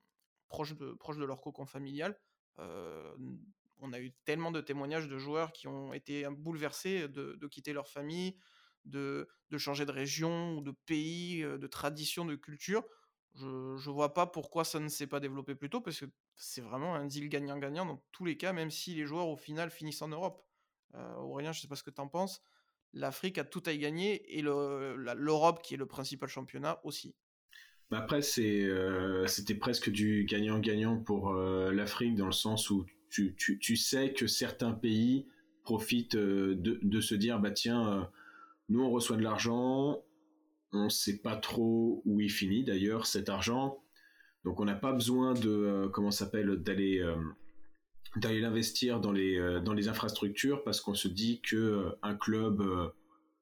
proche, 0.48 0.74
de, 0.74 0.96
de 0.96 1.24
leur 1.24 1.40
cocon 1.40 1.66
familial. 1.66 2.18
on 2.58 3.92
a 3.92 4.00
eu 4.00 4.12
tellement 4.24 4.52
de 4.52 4.60
témoignages 4.60 5.08
de 5.08 5.18
joueurs 5.18 5.52
qui 5.52 5.66
ont 5.68 5.92
été 5.92 6.26
bouleversés 6.30 7.08
de, 7.08 7.46
quitter 7.48 7.72
leur 7.72 7.88
famille, 7.88 8.36
de, 8.84 9.28
changer 9.56 9.86
de 9.86 9.92
région, 9.92 10.60
de 10.60 10.72
pays, 10.86 11.42
de 11.42 11.66
tradition, 11.66 12.24
de 12.24 12.36
culture. 12.36 12.84
Je 13.34 13.46
ne 13.46 13.92
vois 13.92 14.12
pas 14.12 14.26
pourquoi 14.26 14.64
ça 14.64 14.78
ne 14.78 14.88
s'est 14.88 15.06
pas 15.06 15.20
développé 15.20 15.54
plus 15.54 15.70
tôt, 15.70 15.80
parce 15.80 15.98
que 15.98 16.06
c'est 16.36 16.60
vraiment 16.60 16.94
un 16.94 17.06
deal 17.06 17.28
gagnant-gagnant 17.28 17.86
dans 17.86 18.04
tous 18.12 18.24
les 18.24 18.36
cas, 18.36 18.52
même 18.52 18.70
si 18.70 18.94
les 18.94 19.06
joueurs 19.06 19.28
au 19.28 19.36
final 19.36 19.70
finissent 19.70 20.02
en 20.02 20.08
Europe. 20.08 20.44
Aurélien, 21.18 21.52
je 21.52 21.60
sais 21.60 21.68
pas 21.68 21.76
ce 21.76 21.82
que 21.82 21.90
tu 21.90 22.00
en 22.00 22.08
penses. 22.08 22.42
L'Afrique 22.92 23.38
a 23.38 23.44
tout 23.44 23.62
à 23.64 23.72
y 23.72 23.78
gagner 23.78 24.38
et 24.38 24.42
l'Europe, 24.42 25.62
qui 25.62 25.74
est 25.74 25.78
le 25.78 25.86
principal 25.86 26.28
championnat, 26.28 26.80
aussi. 26.84 27.14
Bah, 27.90 27.98
après, 27.98 28.20
c'était 28.22 29.54
presque 29.58 29.90
du 29.90 30.24
gagnant-gagnant 30.24 30.98
pour 30.98 31.32
l'Afrique, 31.32 32.16
dans 32.16 32.26
le 32.26 32.32
sens 32.32 32.68
où 32.68 32.84
tu, 33.08 33.76
sais 33.76 34.12
que 34.12 34.26
certains 34.26 34.72
pays 34.72 35.26
profitent 35.62 36.16
de, 36.16 36.78
de, 36.82 37.00
se 37.00 37.14
dire, 37.14 37.38
bah 37.38 37.50
tiens, 37.50 38.10
nous 38.68 38.82
on 38.82 38.90
reçoit 38.90 39.16
de 39.16 39.22
l'argent, 39.22 40.02
on 40.72 40.84
ne 40.84 40.88
sait 40.88 41.18
pas 41.18 41.36
trop 41.36 42.02
où 42.04 42.20
il 42.20 42.30
finit 42.30 42.64
d'ailleurs 42.64 43.06
cet 43.06 43.28
argent. 43.28 43.82
Donc 44.44 44.60
on 44.60 44.64
n'a 44.64 44.74
pas 44.74 44.92
besoin 44.92 45.34
de 45.34 45.50
euh, 45.50 45.88
comment 45.88 46.10
s'appelle 46.10 46.56
d'aller 46.56 46.98
euh, 46.98 47.16
d'aller 48.16 48.40
l'investir 48.40 49.00
dans 49.00 49.12
les 49.12 49.38
euh, 49.38 49.60
dans 49.60 49.74
les 49.74 49.88
infrastructures 49.88 50.64
parce 50.64 50.80
qu'on 50.80 50.94
se 50.94 51.08
dit 51.08 51.40
que 51.42 51.94
un 52.02 52.14
club 52.14 52.62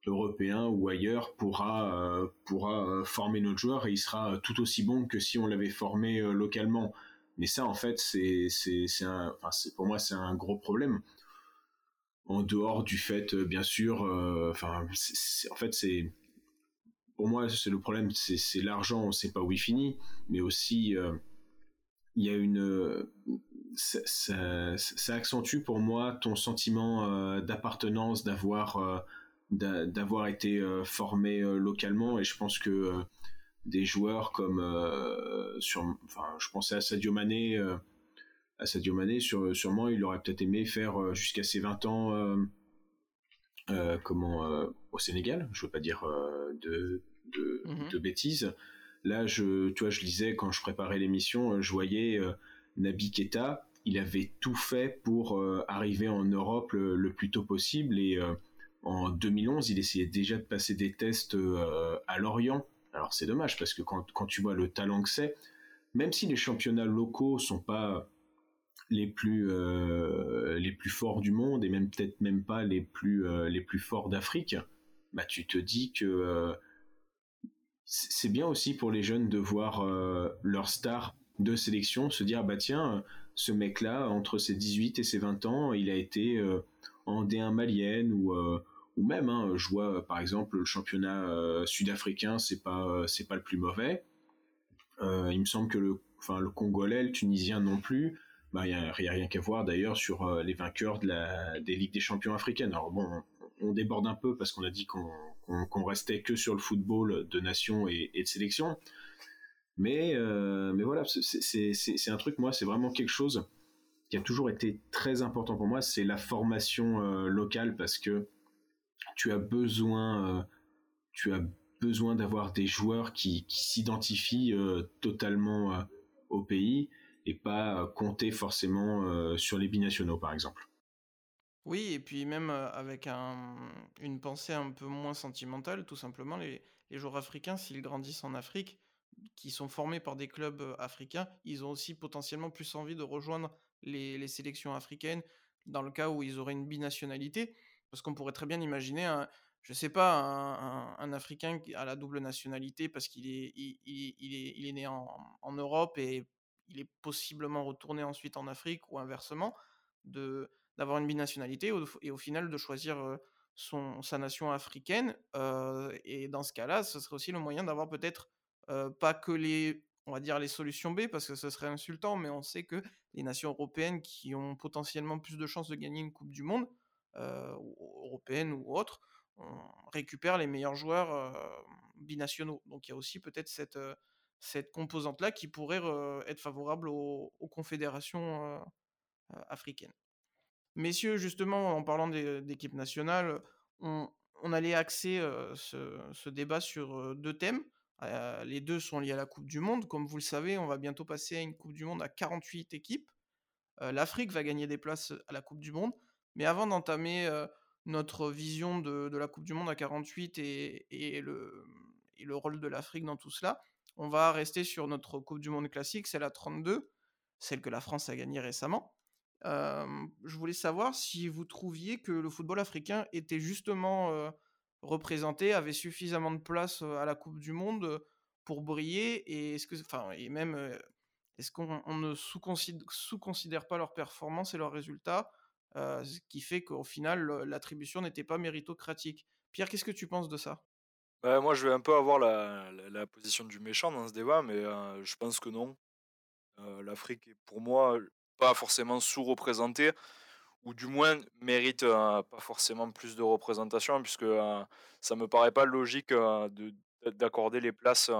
européen 0.06 0.66
ou 0.66 0.88
ailleurs 0.88 1.34
pourra 1.36 2.30
pourra 2.44 3.04
former 3.04 3.40
notre 3.40 3.58
joueur 3.58 3.86
et 3.86 3.92
il 3.92 3.98
sera 3.98 4.38
tout 4.42 4.60
aussi 4.60 4.82
bon 4.82 5.06
que 5.06 5.18
si 5.18 5.38
on 5.38 5.46
l'avait 5.46 5.70
formé 5.70 6.20
localement. 6.20 6.94
Mais 7.38 7.46
ça 7.46 7.64
en 7.64 7.74
fait 7.74 7.98
c'est 7.98 8.48
c'est 8.48 8.86
c'est 8.86 9.04
un 9.04 9.36
pour 9.76 9.86
moi 9.86 9.98
c'est 9.98 10.14
un 10.14 10.34
gros 10.34 10.56
problème. 10.56 11.00
En 12.26 12.42
dehors 12.42 12.84
du 12.84 12.98
fait 12.98 13.34
bien 13.34 13.62
sûr 13.62 14.02
enfin 14.50 14.86
en 15.50 15.56
fait 15.56 15.74
c'est 15.74 16.12
pour 17.20 17.28
moi, 17.28 17.50
c'est 17.50 17.68
le 17.68 17.78
problème, 17.78 18.10
c'est 18.12 18.62
l'argent, 18.62 19.02
on 19.02 19.12
sait 19.12 19.30
pas 19.30 19.42
où 19.42 19.52
il 19.52 19.58
finit, 19.58 19.98
mais 20.30 20.40
aussi 20.40 20.96
euh, 20.96 21.12
il 22.16 22.24
y 22.24 22.30
a 22.30 22.34
une 22.34 23.06
ça, 23.76 25.14
accentue 25.14 25.58
pour 25.58 25.80
moi 25.80 26.18
ton 26.22 26.34
sentiment 26.34 27.04
euh, 27.04 27.42
d'appartenance, 27.42 28.24
d'avoir 28.24 28.78
euh, 28.78 29.00
d'avoir 29.50 30.28
été 30.28 30.64
formé 30.84 31.40
localement, 31.40 32.18
et 32.18 32.24
je 32.24 32.34
pense 32.38 32.58
que 32.58 32.94
des 33.66 33.84
joueurs 33.84 34.32
comme 34.32 34.64
sur, 35.58 35.94
enfin, 36.06 36.24
je 36.38 36.48
pensais 36.50 36.76
à 36.76 36.80
Sadio 36.80 37.12
Mané, 37.12 37.58
à 38.58 38.64
Sadio 38.64 38.94
Mané, 38.94 39.20
sûrement 39.20 39.88
il 39.88 40.02
aurait 40.04 40.22
peut-être 40.22 40.40
aimé 40.40 40.64
faire 40.64 41.14
jusqu'à 41.14 41.42
ses 41.42 41.60
20 41.60 41.84
ans. 41.84 42.46
comment 44.04 44.70
au 44.92 44.98
Sénégal, 44.98 45.50
je 45.52 45.66
veux 45.66 45.70
pas 45.70 45.80
dire 45.80 46.02
de 46.62 47.02
Mhm. 47.64 47.88
de, 47.90 47.98
bêtises. 47.98 48.52
Là, 49.04 49.26
je, 49.26 49.70
tu 49.70 49.84
vois, 49.84 49.90
je 49.90 50.00
lisais 50.00 50.36
quand 50.36 50.50
je 50.50 50.60
préparais 50.60 50.98
l'émission, 50.98 51.54
euh, 51.54 51.62
je 51.62 51.72
voyais 51.72 52.18
euh, 52.18 52.32
Nabi 52.76 53.10
Keita, 53.10 53.66
il 53.86 53.98
avait 53.98 54.32
tout 54.40 54.54
fait 54.54 55.00
pour 55.02 55.38
euh, 55.38 55.64
arriver 55.68 56.08
en 56.08 56.24
Europe 56.24 56.72
le, 56.72 57.12
plus 57.12 57.30
tôt 57.30 57.44
possible 57.44 57.98
et 57.98 58.20
en 58.82 59.08
2011, 59.08 59.70
il 59.70 59.78
essayait 59.78 60.06
déjà 60.06 60.36
de 60.36 60.42
passer 60.42 60.74
des 60.74 60.92
tests 60.92 61.36
à 62.06 62.18
Lorient. 62.18 62.66
Alors 62.92 63.14
c'est 63.14 63.26
dommage 63.26 63.58
parce 63.58 63.72
que 63.72 63.82
quand, 63.82 64.10
quand, 64.12 64.26
tu 64.26 64.42
vois 64.42 64.54
le 64.54 64.70
talent 64.70 65.02
que 65.02 65.08
c'est, 65.08 65.34
même 65.94 66.12
si 66.12 66.26
les 66.26 66.36
championnats 66.36 66.84
locaux 66.84 67.38
sont 67.38 67.58
pas 67.58 68.08
les 68.90 69.06
plus 69.06 69.48
les 70.58 70.72
plus 70.72 70.90
forts 70.90 71.20
du 71.20 71.30
monde 71.30 71.64
et 71.64 71.68
même 71.68 71.88
peut-être 71.90 72.20
même 72.20 72.42
pas 72.42 72.64
les 72.64 72.80
plus 72.82 73.26
les 73.48 73.60
plus 73.60 73.78
forts 73.78 74.08
d'Afrique, 74.10 74.56
bah 75.12 75.24
tu 75.24 75.46
te 75.46 75.58
dis 75.58 75.92
que 75.92 76.54
c'est 77.92 78.28
bien 78.28 78.46
aussi 78.46 78.74
pour 78.74 78.92
les 78.92 79.02
jeunes 79.02 79.28
de 79.28 79.38
voir 79.38 79.84
euh, 79.84 80.28
leur 80.44 80.68
star 80.68 81.16
de 81.40 81.56
sélection 81.56 82.08
se 82.08 82.22
dire 82.22 82.44
bah 82.44 82.56
tiens 82.56 83.02
ce 83.34 83.50
mec 83.50 83.80
là 83.80 84.08
entre 84.08 84.38
ses 84.38 84.54
18 84.54 85.00
et 85.00 85.02
ses 85.02 85.18
20 85.18 85.44
ans 85.44 85.72
il 85.72 85.90
a 85.90 85.96
été 85.96 86.38
euh, 86.38 86.60
en 87.06 87.24
D1 87.24 87.52
malienne 87.52 88.12
ou 88.12 88.32
euh, 88.32 88.62
ou 88.96 89.04
même 89.04 89.28
hein, 89.28 89.54
je 89.56 89.68
vois 89.70 90.06
par 90.06 90.20
exemple 90.20 90.58
le 90.58 90.64
championnat 90.64 91.64
sud-africain 91.66 92.38
c'est 92.38 92.62
pas 92.62 93.04
c'est 93.08 93.26
pas 93.26 93.34
le 93.34 93.42
plus 93.42 93.56
mauvais. 93.56 94.04
Il 95.02 95.40
me 95.40 95.46
semble 95.46 95.68
que 95.68 95.78
le 95.78 95.98
enfin 96.18 96.38
le 96.38 96.50
congolais 96.50 97.02
le 97.02 97.10
tunisien 97.10 97.58
non 97.58 97.78
plus. 97.78 98.20
Bah 98.52 98.66
il 98.66 98.70
y 98.70 98.74
a, 98.74 98.92
rien 98.92 99.26
qu'à 99.26 99.40
voir 99.40 99.64
d'ailleurs 99.64 99.96
sur 99.96 100.42
les 100.42 100.54
vainqueurs 100.54 100.98
de 100.98 101.06
la 101.06 101.58
des 101.60 101.76
ligues 101.76 101.94
des 101.94 102.00
champions 102.00 102.34
africaines. 102.34 102.72
Alors 102.72 102.90
bon 102.90 103.08
on 103.62 103.72
déborde 103.72 104.06
un 104.06 104.14
peu 104.14 104.36
parce 104.36 104.52
qu'on 104.52 104.64
a 104.64 104.70
dit 104.70 104.86
qu'on 104.86 105.10
restait 105.48 106.22
que 106.22 106.36
sur 106.36 106.54
le 106.54 106.60
football 106.60 107.28
de 107.28 107.40
nation 107.40 107.88
et, 107.88 108.10
de 108.14 108.26
sélection. 108.26 108.76
Mais, 109.76 110.14
euh, 110.14 110.72
mais 110.74 110.84
voilà, 110.84 111.04
c'est 111.04 112.10
un 112.10 112.16
truc, 112.16 112.38
moi, 112.38 112.52
c'est 112.52 112.64
vraiment 112.64 112.90
quelque 112.90 113.08
chose 113.08 113.48
qui 114.10 114.16
a 114.16 114.20
toujours 114.20 114.50
été 114.50 114.80
très 114.90 115.22
important 115.22 115.56
pour 115.56 115.68
moi, 115.68 115.82
c'est 115.82 116.04
la 116.04 116.16
formation 116.16 117.00
euh, 117.00 117.28
locale 117.28 117.76
parce 117.76 117.96
que 117.96 118.28
tu 119.16 119.30
as 119.30 119.38
besoin, 119.38 120.46
euh, 121.28 121.40
besoin 121.80 122.16
d'avoir 122.16 122.52
des 122.52 122.66
joueurs 122.66 123.12
qui 123.12 123.46
s'identifient 123.48 124.54
totalement 125.00 125.84
au 126.28 126.42
pays 126.42 126.90
et 127.26 127.34
pas 127.34 127.86
compter 127.94 128.30
forcément 128.30 129.36
sur 129.36 129.58
les 129.58 129.68
binationaux, 129.68 130.18
par 130.18 130.32
exemple. 130.32 130.69
Oui, 131.70 131.92
et 131.92 132.00
puis 132.00 132.24
même 132.24 132.50
avec 132.50 133.06
une 133.06 134.20
pensée 134.20 134.52
un 134.52 134.72
peu 134.72 134.86
moins 134.86 135.14
sentimentale, 135.14 135.86
tout 135.86 135.94
simplement, 135.94 136.36
les, 136.36 136.64
joueurs 136.90 137.14
africains, 137.14 137.56
s'ils 137.56 137.80
grandissent 137.80 138.24
en 138.24 138.34
Afrique, 138.34 138.80
qui 139.36 139.52
sont 139.52 139.68
formés 139.68 140.00
par 140.00 140.16
des 140.16 140.26
clubs 140.26 140.74
africains, 140.80 141.28
ils 141.44 141.64
ont 141.64 141.70
aussi 141.70 141.94
potentiellement 141.94 142.50
plus 142.50 142.74
envie 142.74 142.96
de 142.96 143.04
rejoindre 143.04 143.56
les, 143.82 144.26
sélections 144.26 144.74
africaines 144.74 145.22
dans 145.64 145.82
le 145.82 145.92
cas 145.92 146.08
où 146.08 146.24
ils 146.24 146.40
auraient 146.40 146.54
une 146.54 146.66
binationalité, 146.66 147.54
parce 147.88 148.02
qu'on 148.02 148.14
pourrait 148.14 148.32
très 148.32 148.46
bien 148.46 148.60
imaginer, 148.60 149.04
un, 149.04 149.28
je 149.62 149.72
sais 149.72 149.90
pas, 149.90 150.18
un, 150.98 151.12
Africain 151.12 151.60
qui 151.60 151.76
a 151.76 151.84
la 151.84 151.94
double 151.94 152.18
nationalité 152.18 152.88
parce 152.88 153.06
qu'il 153.06 153.28
est, 153.28 153.52
il, 153.54 154.66
est, 154.66 154.72
né 154.72 154.88
en, 154.88 155.06
en 155.40 155.52
Europe 155.52 155.98
et 155.98 156.26
il 156.66 156.80
est 156.80 156.90
possiblement 157.00 157.64
retourné 157.64 158.02
ensuite 158.02 158.36
en 158.36 158.48
Afrique 158.48 158.90
ou 158.90 158.98
inversement, 158.98 159.54
de 160.04 160.50
d'avoir 160.78 160.98
une 160.98 161.06
binationalité 161.06 161.72
et 162.02 162.10
au 162.10 162.16
final 162.16 162.48
de 162.48 162.56
choisir 162.56 163.18
son, 163.54 164.02
sa 164.02 164.18
nation 164.18 164.50
africaine. 164.50 165.16
et 166.04 166.28
dans 166.28 166.42
ce 166.42 166.52
cas-là, 166.52 166.82
ce 166.82 167.00
serait 167.00 167.16
aussi 167.16 167.32
le 167.32 167.38
moyen 167.38 167.64
d'avoir 167.64 167.88
peut-être 167.88 168.30
pas 168.98 169.14
que 169.14 169.32
les, 169.32 169.84
on 170.06 170.12
va 170.12 170.20
dire 170.20 170.38
les 170.38 170.48
solutions 170.48 170.92
B 170.92 171.06
parce 171.08 171.26
que 171.26 171.34
ce 171.34 171.50
serait 171.50 171.66
insultant, 171.66 172.16
mais 172.16 172.30
on 172.30 172.42
sait 172.42 172.64
que 172.64 172.82
les 173.14 173.22
nations 173.22 173.50
européennes 173.50 174.00
qui 174.02 174.34
ont 174.34 174.56
potentiellement 174.56 175.18
plus 175.18 175.36
de 175.36 175.46
chances 175.46 175.68
de 175.68 175.74
gagner 175.74 176.00
une 176.00 176.12
Coupe 176.12 176.30
du 176.30 176.42
Monde, 176.42 176.66
européenne 177.14 178.52
ou 178.52 178.76
autre, 178.76 179.00
on 179.36 179.90
récupère 179.92 180.38
les 180.38 180.46
meilleurs 180.46 180.76
joueurs 180.76 181.36
binationaux. 181.96 182.62
Donc 182.66 182.88
il 182.88 182.92
y 182.92 182.94
a 182.94 182.96
aussi 182.96 183.20
peut-être 183.20 183.48
cette, 183.48 183.78
cette 184.38 184.70
composante-là 184.72 185.32
qui 185.32 185.48
pourrait 185.48 185.82
être 186.26 186.40
favorable 186.40 186.88
aux 186.88 187.48
confédérations 187.50 188.64
africaines. 189.48 189.92
Messieurs, 190.76 191.16
justement, 191.16 191.76
en 191.76 191.82
parlant 191.82 192.08
d'équipe 192.08 192.74
nationale, 192.74 193.42
on, 193.80 194.08
allait 194.52 194.74
axer 194.74 195.20
ce, 195.54 196.28
débat 196.28 196.60
sur 196.60 197.14
deux 197.16 197.34
thèmes. 197.34 197.62
les 198.44 198.60
deux 198.60 198.80
sont 198.80 199.00
liés 199.00 199.12
à 199.12 199.16
la 199.16 199.26
Coupe 199.26 199.46
du 199.46 199.60
Monde. 199.60 199.88
Comme 199.88 200.06
vous 200.06 200.16
le 200.16 200.22
savez, 200.22 200.58
on 200.58 200.66
va 200.66 200.78
bientôt 200.78 201.04
passer 201.04 201.36
à 201.36 201.40
une 201.40 201.56
Coupe 201.56 201.72
du 201.72 201.84
Monde 201.84 202.02
à 202.02 202.08
48 202.08 202.74
équipes. 202.74 203.10
L'Afrique 203.80 204.30
va 204.30 204.42
gagner 204.42 204.66
des 204.66 204.78
places 204.78 205.12
à 205.28 205.32
la 205.32 205.42
Coupe 205.42 205.60
du 205.60 205.72
Monde. 205.72 205.92
Mais 206.36 206.44
avant 206.44 206.66
d'entamer 206.66 207.28
notre 207.86 208.30
vision 208.30 208.78
de, 208.78 209.16
la 209.16 209.26
Coupe 209.26 209.44
du 209.44 209.54
Monde 209.54 209.68
à 209.68 209.74
48 209.74 210.38
et, 210.38 211.20
le, 211.20 211.66
et 212.16 212.24
le 212.24 212.36
rôle 212.36 212.60
de 212.60 212.68
l'Afrique 212.68 213.04
dans 213.04 213.16
tout 213.16 213.30
cela, 213.30 213.60
on 213.96 214.08
va 214.08 214.32
rester 214.32 214.64
sur 214.64 214.86
notre 214.86 215.18
Coupe 215.18 215.40
du 215.40 215.50
Monde 215.50 215.68
classique, 215.68 216.06
celle 216.06 216.22
à 216.22 216.30
32, 216.30 216.90
celle 217.38 217.60
que 217.60 217.70
la 217.70 217.80
France 217.80 218.08
a 218.08 218.16
gagnée 218.16 218.40
récemment 218.40 218.94
je 219.44 220.36
voulais 220.36 220.52
savoir 220.52 220.94
si 220.94 221.28
vous 221.28 221.44
trouviez 221.44 222.00
que 222.00 222.12
le 222.12 222.30
football 222.30 222.60
africain 222.60 223.06
était 223.12 223.40
justement 223.40 224.32
représenté, 224.82 225.52
avait 225.52 225.72
suffisamment 225.72 226.30
de 226.30 226.40
place 226.40 226.82
à 226.82 227.04
la 227.04 227.14
Coupe 227.14 227.38
du 227.38 227.52
Monde 227.52 228.02
pour 228.44 228.62
briller, 228.62 229.16
et 229.30 229.54
est-ce 229.54 229.66
que, 229.66 229.76
enfin, 229.80 230.10
et 230.12 230.28
même, 230.28 230.76
est-ce 231.38 231.50
qu'on 231.52 231.94
ne 231.94 232.14
sous-considère 232.14 233.66
pas 233.66 233.78
leurs 233.78 233.94
performances 233.94 234.54
et 234.54 234.58
leurs 234.58 234.72
résultats, 234.72 235.30
ce 235.74 236.18
qui 236.28 236.40
fait 236.40 236.62
qu'au 236.62 236.84
final, 236.84 237.44
l'attribution 237.44 238.00
n'était 238.00 238.24
pas 238.24 238.38
méritocratique? 238.38 239.26
Pierre, 239.52 239.68
qu'est-ce 239.68 239.84
que 239.84 239.90
tu 239.90 240.06
penses 240.06 240.28
de 240.28 240.36
ça? 240.36 240.62
Bah, 241.22 241.40
moi, 241.40 241.54
je 241.54 241.68
vais 241.68 241.74
un 241.74 241.80
peu 241.80 241.94
avoir 241.94 242.18
la, 242.18 242.70
la, 242.72 243.06
position 243.06 243.44
du 243.44 243.60
méchant 243.60 243.92
dans 243.92 244.08
ce 244.08 244.12
débat, 244.12 244.42
mais 244.42 244.62
je 245.04 245.16
pense 245.16 245.38
que 245.40 245.50
non. 245.50 245.76
L'Afrique 246.82 247.26
est 247.26 247.36
pour 247.46 247.60
moi 247.60 247.98
pas 248.40 248.54
forcément 248.54 249.00
sous-représentée, 249.00 249.92
ou 250.64 250.74
du 250.74 250.86
moins 250.86 251.20
mérite 251.40 251.84
pas 251.84 252.24
forcément 252.38 252.90
plus 252.90 253.16
de 253.16 253.22
représentation, 253.22 254.02
puisque 254.02 254.26
ça 255.00 255.16
me 255.16 255.28
paraît 255.28 255.52
pas 255.52 255.64
logique 255.64 256.10
de 256.10 256.74
d'accorder 257.06 257.60
les 257.60 257.72
places 257.72 258.10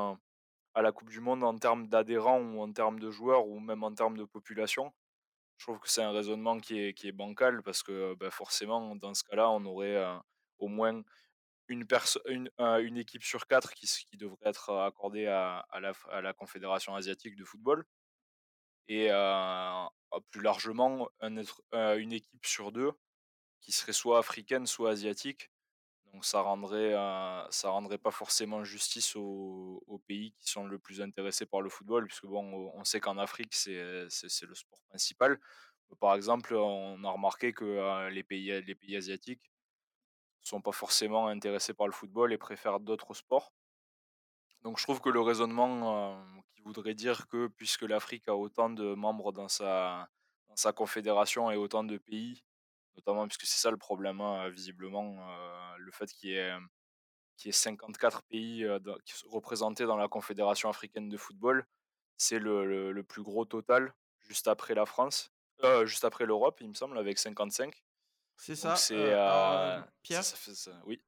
à 0.75 0.83
la 0.83 0.93
Coupe 0.93 1.11
du 1.11 1.21
Monde 1.21 1.45
en 1.45 1.57
termes 1.59 1.89
d'adhérents 1.89 2.41
ou 2.41 2.61
en 2.61 2.73
termes 2.73 2.99
de 2.99 3.11
joueurs 3.11 3.47
ou 3.47 3.61
même 3.61 3.83
en 3.85 3.93
termes 3.95 4.17
de 4.17 4.25
population. 4.25 4.93
Je 5.59 5.67
trouve 5.67 5.79
que 5.79 5.91
c'est 5.91 6.03
un 6.03 6.13
raisonnement 6.13 6.59
qui 6.59 6.81
est, 6.81 6.95
qui 6.95 7.09
est 7.09 7.13
bancal 7.13 7.63
parce 7.63 7.83
que 7.83 8.15
bah, 8.15 8.31
forcément, 8.31 8.97
dans 8.97 9.13
ce 9.13 9.23
cas-là, 9.25 9.51
on 9.51 9.65
aurait 9.67 10.03
au 10.59 10.69
moins 10.69 11.03
une, 11.69 11.85
une, 12.27 12.51
une, 12.59 12.97
équipe 12.97 13.23
sur 13.23 13.47
quatre 13.47 13.75
qui, 13.75 13.87
qui 13.87 14.17
devrait 14.17 14.39
être 14.45 14.73
accordée 14.73 15.27
à, 15.27 15.59
à, 15.71 15.81
la, 15.81 15.93
à, 16.11 16.21
la, 16.23 16.33
Confédération 16.33 16.95
asiatique 16.95 17.37
de 17.37 17.45
football. 17.45 17.85
Et 18.89 19.11
plus 20.31 20.43
largement, 20.43 21.09
un, 21.21 21.37
une 21.97 22.13
équipe 22.13 22.47
sur 22.47 22.73
deux 22.73 22.93
qui 23.61 23.73
serait 23.73 23.93
soit 23.93 24.19
africaine, 24.19 24.67
soit 24.67 24.91
asiatique. 24.91 25.51
Donc 26.13 26.25
ça 26.25 26.41
rendrait, 26.41 26.93
ça 27.51 27.71
rendrait 27.71 27.99
pas 27.99 28.11
forcément 28.11 28.65
justice 28.65 29.15
aux, 29.17 30.03
pays 30.07 30.33
qui 30.41 30.51
sont 30.51 30.67
le 30.67 30.79
plus 30.79 31.01
intéressés 31.01 31.47
par 31.47 31.61
le 31.61 31.71
football, 31.71 32.07
puisque 32.07 32.27
bon, 32.27 32.73
on 32.75 32.85
sait 32.85 33.01
qu'en 33.01 33.19
Afrique, 33.19 33.55
c'est 33.55 33.75
le 33.77 34.55
sport 34.55 34.81
principal. 34.89 35.39
Par 36.01 36.15
exemple, 36.15 36.55
on 36.55 37.03
a 37.05 37.11
remarqué 37.11 37.53
que 37.53 38.09
les, 38.09 38.25
pays, 38.25 38.61
les 38.63 38.75
pays 38.75 38.97
asiatiques 38.97 39.53
sont 40.43 40.61
pas 40.61 40.73
forcément 40.73 41.29
intéressés 41.29 41.75
par 41.75 41.87
le 41.87 41.93
football 41.93 42.33
et 42.33 42.39
préfèrent 42.39 42.81
d'autres 42.81 43.15
sports. 43.15 43.53
Donc 44.63 44.79
je 44.79 44.85
trouve 44.85 45.01
que 45.01 45.09
le 45.09 45.21
raisonnement 45.21 46.25
qui 46.61 46.67
voudrait 46.67 46.95
dire 46.95 47.27
que 47.29 47.49
puisque 47.49 47.83
l'Afrique 47.83 48.29
a 48.29 48.37
autant 48.37 48.71
de 48.71 48.95
membres 48.95 49.33
dans 49.33 49.49
sa, 49.49 50.09
dans 50.49 50.57
sa 50.57 50.73
confédération 50.73 51.51
et 51.51 51.57
autant 51.57 51.85
de 51.85 51.99
pays, 51.99 52.45
notamment 52.97 53.27
puisque 53.27 53.47
c'est 53.47 53.61
ça 53.61 53.71
le 53.71 53.77
problème, 53.77 54.21
hein, 54.21 54.49
visiblement, 54.51 55.17
le 55.79 55.91
fait 55.93 56.13
qu'il 56.13 56.31
y 56.31 56.35
ait, 56.35 56.55
qu'il 57.37 57.49
y 57.49 57.51
ait 57.51 57.53
54 57.53 58.23
pays 58.25 58.67
représentés 59.27 59.87
dans 59.87 59.97
la 59.97 60.09
Confédération 60.09 60.69
africaine 60.69 61.09
de 61.09 61.17
football, 61.17 61.67
c'est 62.17 62.39
le, 62.39 62.93
le, 62.93 63.03
plus 63.03 63.23
gros 63.23 63.45
total, 63.45 63.95
juste 64.29 64.49
après 64.49 64.75
la 64.75 64.87
France, 64.87 65.33
juste 65.85 66.05
après 66.05 66.27
l'Europe, 66.27 66.59
il 66.61 66.69
me 66.69 66.75
semble, 66.75 66.99
avec 66.99 67.19
55. 67.19 67.83
C'est 68.37 68.57
ça. 68.57 68.77
C'est 68.77 69.15
Pierre. 70.03 70.25
Ça, 70.25 70.37
fait 70.37 70.55
ça, 70.55 70.81
oui. 70.85 71.03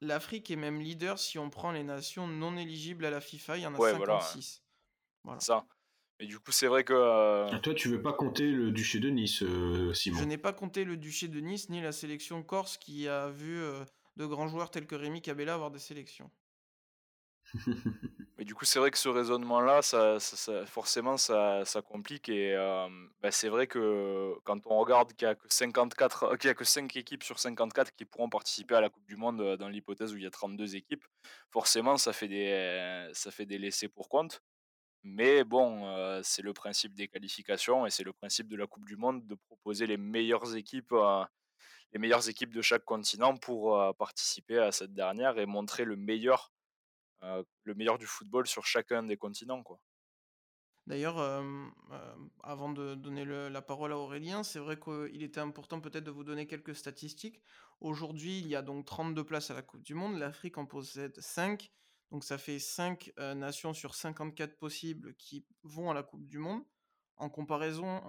L'Afrique 0.00 0.50
est 0.50 0.56
même 0.56 0.80
leader 0.80 1.18
si 1.18 1.38
on 1.38 1.50
prend 1.50 1.72
les 1.72 1.82
nations 1.82 2.26
non 2.26 2.56
éligibles 2.56 3.04
à 3.04 3.10
la 3.10 3.20
FIFA, 3.20 3.58
il 3.58 3.62
y 3.62 3.66
en 3.66 3.74
a 3.74 3.78
56. 3.78 4.62
Voilà. 5.24 5.40
Ça. 5.40 5.64
Et 6.20 6.26
du 6.26 6.38
coup, 6.38 6.52
c'est 6.52 6.66
vrai 6.66 6.84
que. 6.84 6.92
Euh, 6.92 7.58
toi, 7.60 7.74
tu 7.74 7.88
veux 7.88 8.02
pas 8.02 8.12
compter 8.12 8.50
le 8.50 8.70
duché 8.70 9.00
de 9.00 9.08
Nice, 9.08 9.42
euh, 9.42 9.94
Simon? 9.94 10.18
Je 10.18 10.24
n'ai 10.24 10.36
pas 10.36 10.52
compté 10.52 10.84
le 10.84 10.98
duché 10.98 11.28
de 11.28 11.40
Nice 11.40 11.70
ni 11.70 11.80
la 11.80 11.92
sélection 11.92 12.42
corse 12.42 12.76
qui 12.76 13.08
a 13.08 13.30
vu 13.30 13.58
euh, 13.58 13.82
de 14.16 14.26
grands 14.26 14.46
joueurs 14.46 14.70
tels 14.70 14.86
que 14.86 14.94
Rémi 14.94 15.22
Cabella 15.22 15.54
avoir 15.54 15.70
des 15.70 15.78
sélections. 15.78 16.30
Mais 18.36 18.44
du 18.44 18.54
coup, 18.54 18.66
c'est 18.66 18.78
vrai 18.78 18.90
que 18.90 18.98
ce 18.98 19.08
raisonnement-là, 19.08 19.80
ça, 19.80 20.18
forcément, 20.66 21.16
ça, 21.16 21.64
complique. 21.86 22.28
Et 22.28 22.54
bah, 23.22 23.30
c'est 23.30 23.48
vrai 23.48 23.66
que 23.66 24.34
quand 24.44 24.58
on 24.66 24.78
regarde 24.78 25.14
qu'il 25.14 25.26
n'y 25.26 25.32
a, 25.32 25.34
que 25.34 25.46
54, 25.48 26.36
qu'il 26.36 26.50
a 26.50 26.54
que 26.54 26.64
5 26.64 26.96
équipes 26.96 27.22
sur 27.22 27.38
54 27.38 27.92
qui 27.96 28.04
pourront 28.04 28.28
participer 28.28 28.74
à 28.74 28.80
la 28.80 28.88
Coupe 28.88 29.06
du 29.06 29.16
Monde 29.16 29.56
dans 29.56 29.68
l'hypothèse 29.68 30.12
où 30.14 30.16
il 30.16 30.22
y 30.22 30.26
a 30.26 30.30
32 30.30 30.76
équipes, 30.76 31.04
forcément, 31.50 31.96
ça 31.96 32.12
fait 32.12 32.28
des, 32.28 33.10
ça 33.14 33.30
fait 33.30 33.46
des 33.46 33.58
laissés 33.58 33.88
pour 33.88 34.08
compte. 34.08 34.42
Mais 35.02 35.44
bon, 35.44 36.22
c'est 36.22 36.42
le 36.42 36.52
principe 36.52 36.94
des 36.94 37.08
qualifications 37.08 37.86
et 37.86 37.90
c'est 37.90 38.04
le 38.04 38.12
principe 38.12 38.48
de 38.48 38.56
la 38.56 38.66
Coupe 38.66 38.84
du 38.86 38.96
Monde 38.96 39.26
de 39.26 39.34
proposer 39.34 39.86
les 39.86 39.96
meilleures 39.96 40.56
équipes, 40.56 40.94
équipes 41.94 42.54
de 42.54 42.62
chaque 42.62 42.84
continent 42.84 43.36
pour 43.36 43.96
participer 43.96 44.58
à 44.58 44.72
cette 44.72 44.92
dernière 44.92 45.38
et 45.38 45.46
montrer 45.46 45.84
le 45.84 45.96
meilleur 45.96 46.52
le 47.22 47.74
meilleur 47.74 47.98
du 47.98 48.06
football 48.06 48.46
sur 48.46 48.64
chacun 48.64 49.02
des 49.02 49.16
continents. 49.18 49.62
D'ailleurs, 50.86 51.18
avant 52.42 52.72
de 52.72 52.94
donner 52.94 53.24
la 53.24 53.62
parole 53.62 53.92
à 53.92 53.98
Aurélien, 53.98 54.42
c'est 54.42 54.58
vrai 54.58 54.78
qu'il 54.80 55.22
était 55.22 55.40
important 55.40 55.80
peut-être 55.80 56.04
de 56.04 56.10
vous 56.10 56.24
donner 56.24 56.46
quelques 56.46 56.74
statistiques. 56.74 57.42
Aujourd'hui, 57.80 58.38
il 58.38 58.48
y 58.48 58.56
a 58.56 58.62
donc 58.62 58.86
32 58.86 59.22
places 59.24 59.50
à 59.50 59.54
la 59.54 59.62
Coupe 59.62 59.82
du 59.82 59.94
Monde, 59.94 60.18
l'Afrique 60.18 60.58
en 60.58 60.66
possède 60.66 61.20
5, 61.20 61.70
donc 62.10 62.24
ça 62.24 62.38
fait 62.38 62.58
5 62.58 63.12
nations 63.36 63.72
sur 63.72 63.94
54 63.94 64.58
possibles 64.58 65.14
qui 65.14 65.44
vont 65.62 65.90
à 65.90 65.94
la 65.94 66.02
Coupe 66.02 66.26
du 66.26 66.38
Monde. 66.38 66.62
En 67.16 67.28
comparaison, 67.28 68.02